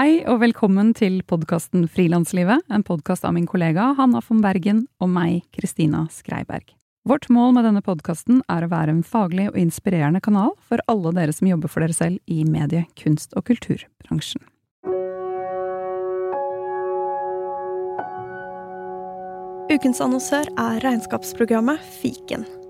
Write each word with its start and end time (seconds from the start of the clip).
Hei 0.00 0.22
og 0.32 0.38
velkommen 0.40 0.94
til 0.96 1.18
podkasten 1.28 1.82
Frilanslivet, 1.92 2.62
en 2.72 2.82
podkast 2.88 3.26
av 3.28 3.34
min 3.36 3.44
kollega 3.44 3.90
Hanna 3.98 4.22
von 4.24 4.38
Bergen 4.40 4.78
og 4.96 5.10
meg, 5.12 5.42
Kristina 5.52 6.06
Skreiberg. 6.08 6.70
Vårt 7.04 7.26
mål 7.28 7.52
med 7.52 7.66
denne 7.68 7.82
podkasten 7.84 8.38
er 8.48 8.64
å 8.64 8.70
være 8.70 8.94
en 8.94 9.02
faglig 9.04 9.50
og 9.50 9.58
inspirerende 9.60 10.22
kanal 10.24 10.54
for 10.64 10.80
alle 10.88 11.12
dere 11.18 11.34
som 11.36 11.50
jobber 11.50 11.68
for 11.68 11.84
dere 11.84 11.98
selv 11.98 12.32
i 12.32 12.46
medie-, 12.48 12.86
kunst- 12.96 13.36
og 13.36 13.44
kulturbransjen. 13.50 14.40
Ukens 19.68 20.00
annonsør 20.00 20.48
er 20.56 20.80
regnskapsprogrammet 20.86 21.84
Fiken. 22.00 22.48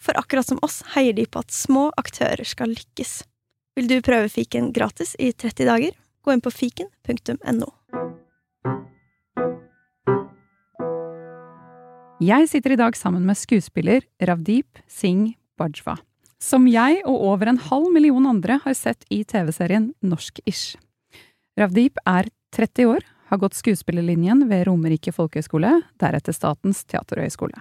For 0.00 0.16
akkurat 0.16 0.48
som 0.48 0.60
oss 0.64 0.80
heier 0.94 1.12
de 1.16 1.26
på 1.28 1.42
at 1.42 1.52
små 1.52 1.90
aktører 2.00 2.46
skal 2.48 2.72
lykkes. 2.72 3.20
Vil 3.76 3.90
du 3.90 4.00
prøve 4.04 4.30
fiken 4.32 4.72
gratis 4.76 5.12
i 5.20 5.30
30 5.32 5.68
dager? 5.68 5.92
Gå 6.24 6.32
inn 6.34 6.42
på 6.44 6.52
fiken.no. 6.52 7.68
Jeg 12.20 12.50
sitter 12.50 12.74
i 12.74 12.80
dag 12.80 12.96
sammen 12.98 13.24
med 13.24 13.38
skuespiller 13.40 14.04
Ravdeep 14.20 14.82
Singh 14.84 15.38
Bajwa, 15.56 15.94
som 16.36 16.66
jeg 16.68 17.00
og 17.08 17.16
over 17.30 17.48
en 17.48 17.60
halv 17.70 17.88
million 17.94 18.28
andre 18.28 18.58
har 18.60 18.76
sett 18.76 19.06
i 19.08 19.22
TV-serien 19.24 19.94
Norsk-ish. 20.04 20.76
Ravdeep 21.56 21.96
er 22.04 22.28
30 22.56 22.92
år, 22.92 23.08
har 23.32 23.40
gått 23.40 23.56
skuespillerlinjen 23.56 24.44
ved 24.50 24.66
Romerike 24.68 25.14
folkehøgskole, 25.16 25.78
deretter 26.02 26.36
Statens 26.36 26.84
teaterhøgskole. 26.84 27.56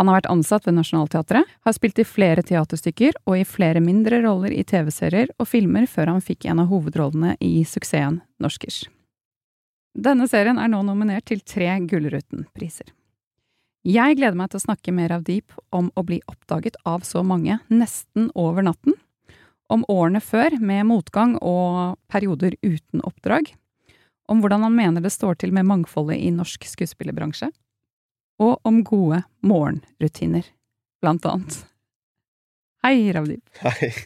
Han 0.00 0.08
har 0.08 0.22
vært 0.22 0.30
ansatt 0.32 0.64
ved 0.64 0.78
Nationaltheatret, 0.78 1.44
har 1.44 1.74
spilt 1.76 1.98
i 2.00 2.06
flere 2.08 2.40
teaterstykker 2.40 3.18
og 3.28 3.34
i 3.36 3.44
flere 3.44 3.82
mindre 3.84 4.22
roller 4.24 4.54
i 4.56 4.62
TV-serier 4.64 5.28
og 5.36 5.50
filmer 5.50 5.84
før 5.92 6.14
han 6.14 6.24
fikk 6.24 6.46
en 6.48 6.62
av 6.62 6.70
hovedrollene 6.70 7.34
i 7.44 7.58
suksessen 7.68 8.22
Norskers. 8.40 8.86
Denne 9.92 10.24
serien 10.30 10.56
er 10.56 10.72
nå 10.72 10.80
nominert 10.88 11.28
til 11.28 11.44
tre 11.44 11.68
Gullruten-priser. 11.84 12.88
Jeg 13.84 14.16
gleder 14.16 14.40
meg 14.40 14.48
til 14.48 14.62
å 14.62 14.64
snakke 14.64 14.96
mer 14.96 15.12
av 15.18 15.28
Deep 15.28 15.52
om 15.68 15.92
å 15.92 16.08
bli 16.08 16.22
oppdaget 16.32 16.80
av 16.88 17.04
så 17.04 17.20
mange 17.20 17.60
nesten 17.68 18.32
over 18.32 18.64
natten, 18.64 18.96
om 19.68 19.84
årene 19.84 20.24
før 20.24 20.56
med 20.64 20.88
motgang 20.88 21.36
og 21.44 21.98
perioder 22.08 22.56
uten 22.64 23.04
oppdrag, 23.04 23.52
om 24.32 24.40
hvordan 24.40 24.64
han 24.64 24.80
mener 24.80 25.04
det 25.04 25.12
står 25.12 25.42
til 25.44 25.52
med 25.52 25.68
mangfoldet 25.68 26.16
i 26.24 26.32
norsk 26.32 26.64
skuespillerbransje, 26.72 27.52
og 28.40 28.60
om 28.66 28.80
gode 28.86 29.22
morgenrutiner, 29.46 30.46
blant 31.02 31.26
annet. 31.28 31.60
Hei, 32.84 33.10
Ravdip. 33.12 33.44
Hei. 33.60 33.92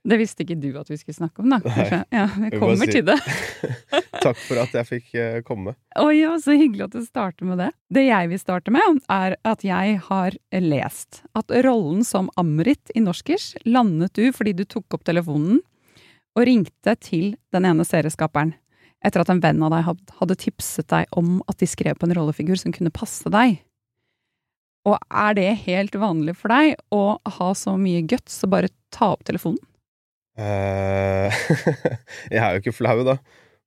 Det 0.00 0.16
visste 0.16 0.46
ikke 0.46 0.56
du 0.56 0.70
at 0.80 0.88
vi 0.88 0.96
skulle 0.96 1.16
snakke 1.18 1.42
om, 1.42 1.50
da. 1.52 1.58
kanskje? 1.60 1.98
Ja, 2.14 2.22
vi 2.40 2.48
kommer 2.56 2.86
si- 2.88 2.94
til 2.94 3.04
det. 3.04 3.18
Takk 4.24 4.38
for 4.46 4.60
at 4.62 4.72
jeg 4.78 4.88
fikk 4.88 5.10
eh, 5.20 5.40
komme. 5.44 5.74
Å 6.00 6.06
ja, 6.14 6.30
så 6.40 6.54
hyggelig 6.56 6.86
at 6.86 6.94
du 6.96 7.02
starter 7.04 7.44
med 7.48 7.60
det. 7.60 7.68
Det 7.92 8.06
jeg 8.06 8.30
vil 8.30 8.40
starte 8.40 8.72
med, 8.72 9.02
er 9.12 9.36
at 9.44 9.64
jeg 9.66 9.98
har 10.06 10.38
lest 10.64 11.20
at 11.36 11.52
rollen 11.66 12.00
som 12.06 12.30
Amrit 12.40 12.92
i 12.96 13.02
Norskers 13.04 13.52
landet 13.68 14.16
du 14.16 14.30
fordi 14.32 14.54
du 14.56 14.64
tok 14.64 14.96
opp 14.96 15.04
telefonen 15.04 15.60
og 16.38 16.46
ringte 16.48 16.96
til 17.02 17.34
den 17.52 17.68
ene 17.68 17.84
serieskaperen 17.84 18.54
etter 19.04 19.22
at 19.22 19.30
en 19.32 19.40
venn 19.40 19.62
av 19.64 19.72
deg 19.72 19.86
hadde 20.20 20.36
tipset 20.40 20.88
deg 20.92 21.06
om 21.16 21.38
at 21.48 21.58
de 21.62 21.68
skrev 21.70 21.96
på 21.98 22.06
en 22.08 22.14
rollefigur 22.18 22.58
som 22.60 22.72
kunne 22.74 22.92
passe 22.92 23.30
deg. 23.32 23.58
Og 24.88 24.96
er 25.12 25.34
det 25.36 25.48
helt 25.66 25.96
vanlig 26.00 26.34
for 26.40 26.52
deg 26.52 26.76
å 26.94 27.02
ha 27.38 27.50
så 27.56 27.74
mye 27.80 28.00
guts 28.08 28.38
og 28.46 28.52
bare 28.54 28.70
ta 28.92 29.10
opp 29.14 29.24
telefonen? 29.28 29.60
Uh, 30.40 31.28
jeg 32.32 32.40
er 32.40 32.54
jo 32.56 32.62
ikke 32.62 32.72
flau, 32.76 33.00
da. 33.04 33.18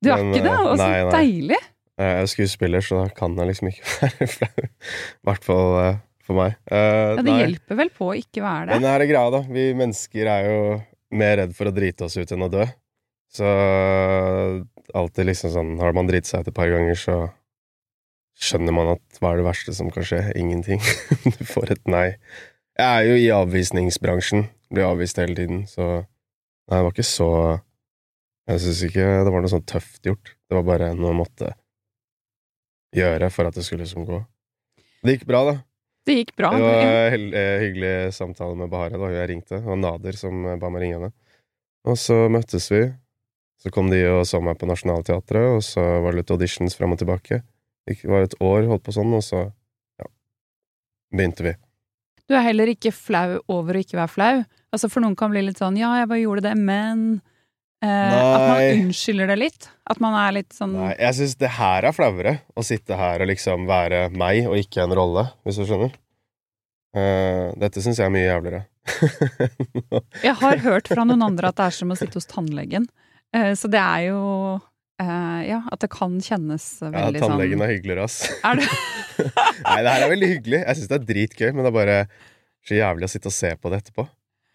Du 0.03 0.09
er 0.11 0.23
Men, 0.23 0.31
ikke 0.33 0.45
det? 0.47 0.53
eh, 0.53 0.63
Og 0.71 0.77
så 0.79 0.87
nei, 0.87 1.03
nei. 1.03 1.11
deilig! 1.19 1.59
Jeg 2.01 2.15
er 2.23 2.29
skuespiller, 2.31 2.81
så 2.81 3.03
da 3.03 3.11
kan 3.13 3.35
jeg 3.37 3.51
liksom 3.51 3.69
ikke 3.69 3.91
være 4.01 4.29
flau. 4.33 4.63
I 4.65 5.27
hvert 5.29 5.45
fall 5.45 5.69
eh, 5.83 5.99
for 6.25 6.39
meg. 6.39 6.55
Uh, 6.71 6.77
Ja, 6.79 7.19
det 7.19 7.27
nei. 7.29 7.37
hjelper 7.43 7.79
vel 7.83 7.91
på 7.93 8.09
å 8.09 8.15
ikke 8.17 8.41
være 8.45 8.65
det? 8.71 8.73
Men 8.79 8.87
det 8.87 8.93
er 8.95 9.03
det 9.05 9.09
greia, 9.13 9.33
da. 9.37 9.43
Vi 9.53 9.65
mennesker 9.83 10.31
er 10.33 10.49
jo 10.49 10.57
mer 11.13 11.37
redd 11.43 11.53
for 11.53 11.69
å 11.69 11.75
drite 11.77 12.07
oss 12.09 12.17
ut 12.17 12.33
enn 12.33 12.47
å 12.47 12.49
dø. 12.51 12.65
Så 13.33 13.45
alltid 14.93 15.29
liksom 15.29 15.53
sånn 15.53 15.71
Har 15.81 15.95
man 15.95 16.09
driti 16.09 16.29
seg 16.29 16.43
ut 16.43 16.51
et 16.51 16.57
par 16.57 16.71
ganger, 16.71 16.97
så 16.99 17.17
skjønner 18.39 18.75
man 18.75 18.95
at 18.95 19.19
hva 19.21 19.33
er 19.33 19.41
det 19.41 19.47
verste 19.47 19.75
som 19.77 19.91
kan 19.93 20.05
skje? 20.07 20.21
Ingenting. 20.39 20.81
du 21.37 21.43
får 21.47 21.75
et 21.75 21.91
nei. 21.91 22.07
Jeg 22.79 22.87
er 22.89 23.07
jo 23.07 23.17
i 23.19 23.29
avvisningsbransjen. 23.33 24.47
Blir 24.73 24.89
avvist 24.89 25.19
hele 25.21 25.37
tiden, 25.37 25.67
så 25.69 26.05
Nei, 26.63 26.77
det 26.79 26.85
var 26.85 26.93
ikke 26.93 27.03
så 27.03 27.25
Jeg 28.47 28.61
syns 28.63 28.77
ikke 28.87 29.07
det 29.27 29.31
var 29.35 29.43
noe 29.43 29.51
sånn 29.51 29.65
tøft 29.67 30.07
gjort. 30.07 30.31
Det 30.47 30.55
var 30.55 30.63
bare 30.67 30.93
noe 30.95 31.11
jeg 31.11 31.19
måtte 31.19 31.51
gjøre 32.95 33.29
for 33.33 33.49
at 33.49 33.57
det 33.57 33.65
skulle 33.65 33.83
liksom 33.83 34.07
gå. 34.07 34.19
Det 35.03 35.17
gikk 35.17 35.27
bra, 35.27 35.43
da. 35.49 35.55
Det 36.07 36.15
gikk 36.17 36.33
bra. 36.39 36.51
Det 36.55 36.63
var 36.63 37.15
en 37.15 37.27
eh, 37.39 37.61
hyggelig 37.63 37.93
samtale 38.15 38.57
med 38.59 38.71
Bahare 38.71 38.99
jo 38.99 39.11
jeg 39.11 39.29
ringte. 39.31 39.55
Det 39.55 39.67
var 39.67 39.79
Nader 39.79 40.19
som 40.19 40.43
eh, 40.45 40.59
ba 40.59 40.71
meg 40.71 40.83
ringe 40.83 40.99
henne. 40.99 41.11
Og 41.87 41.99
så 41.99 42.17
møttes 42.31 42.67
vi. 42.71 42.83
Så 43.63 43.71
kom 43.71 43.87
de 43.91 44.01
og 44.11 44.25
så 44.27 44.41
meg 44.43 44.57
på 44.59 44.67
Nationaltheatret, 44.67 45.55
og 45.55 45.61
så 45.63 45.83
var 46.03 46.11
det 46.11 46.23
litt 46.23 46.33
auditions 46.35 46.75
fram 46.75 46.95
og 46.95 46.99
tilbake. 46.99 47.39
Det 47.87 47.99
var 48.03 48.25
et 48.25 48.35
år, 48.43 48.65
holdt 48.67 48.83
på 48.83 48.95
sånn, 48.95 49.13
og 49.15 49.23
så 49.23 49.45
ja, 49.47 50.07
begynte 51.15 51.45
vi. 51.47 51.53
Du 52.27 52.35
er 52.35 52.43
heller 52.43 52.71
ikke 52.71 52.91
flau 52.95 53.37
over 53.51 53.77
å 53.77 53.83
ikke 53.83 53.99
være 53.99 54.11
flau. 54.11 54.41
Altså 54.73 54.89
For 54.91 55.03
noen 55.03 55.15
kan 55.19 55.31
bli 55.31 55.43
litt 55.45 55.59
sånn 55.59 55.77
'ja, 55.79 55.91
jeg 55.99 56.09
bare 56.11 56.23
gjorde 56.23 56.45
det, 56.47 56.53
men' 56.57 57.21
eh, 57.83 58.13
At 58.15 58.43
man 58.47 58.63
unnskylder 58.79 59.27
det 59.31 59.37
litt. 59.39 59.69
At 59.87 59.99
man 59.99 60.15
er 60.15 60.31
litt 60.39 60.55
sånn 60.55 60.73
Nei, 60.75 60.95
jeg 60.99 61.15
syns 61.19 61.35
det 61.39 61.51
her 61.59 61.83
er 61.83 61.95
flauere. 61.95 62.39
Å 62.55 62.63
sitte 62.63 62.95
her 62.99 63.21
og 63.21 63.31
liksom 63.31 63.67
være 63.67 64.09
meg 64.11 64.47
og 64.47 64.57
ikke 64.59 64.83
en 64.83 64.95
rolle, 64.95 65.27
hvis 65.43 65.59
du 65.59 65.67
skjønner. 65.67 65.95
Uh, 66.93 67.49
dette 67.57 67.81
syns 67.81 67.97
jeg 67.97 68.05
er 68.05 68.13
mye 68.13 68.27
jævligere. 68.27 68.65
Jeg 70.27 70.35
har 70.37 70.59
hørt 70.61 70.89
fra 70.91 71.05
noen 71.07 71.23
andre 71.23 71.49
at 71.49 71.57
det 71.57 71.65
er 71.65 71.75
som 71.79 71.93
å 71.93 71.97
sitte 71.97 72.19
hos 72.19 72.27
tannlegen. 72.29 72.85
Eh, 73.33 73.53
så 73.57 73.69
det 73.71 73.81
er 73.81 74.07
jo 74.11 74.21
eh, 75.01 75.39
Ja, 75.49 75.61
at 75.73 75.81
det 75.83 75.89
kan 75.93 76.19
kjennes 76.21 76.67
ja, 76.83 76.91
veldig 76.93 77.23
tannlegen 77.23 77.57
sånn 77.57 77.65
er 77.65 77.73
hyggeligere, 77.73 78.05
ass. 78.05 78.19
Er 78.45 78.59
det? 78.61 78.67
Nei, 79.67 79.79
det 79.79 79.95
her 79.95 80.05
er 80.05 80.11
veldig 80.13 80.29
hyggelig. 80.35 80.59
Jeg 80.61 80.79
syns 80.79 80.91
det 80.91 80.99
er 80.99 81.07
dritgøy, 81.09 81.49
men 81.51 81.65
det 81.65 81.71
er 81.71 81.79
bare 81.79 81.97
så 82.63 82.77
jævlig 82.77 83.07
å 83.07 83.11
sitte 83.11 83.31
og 83.31 83.35
se 83.35 83.51
på 83.59 83.71
det 83.71 83.81
etterpå. 83.83 84.07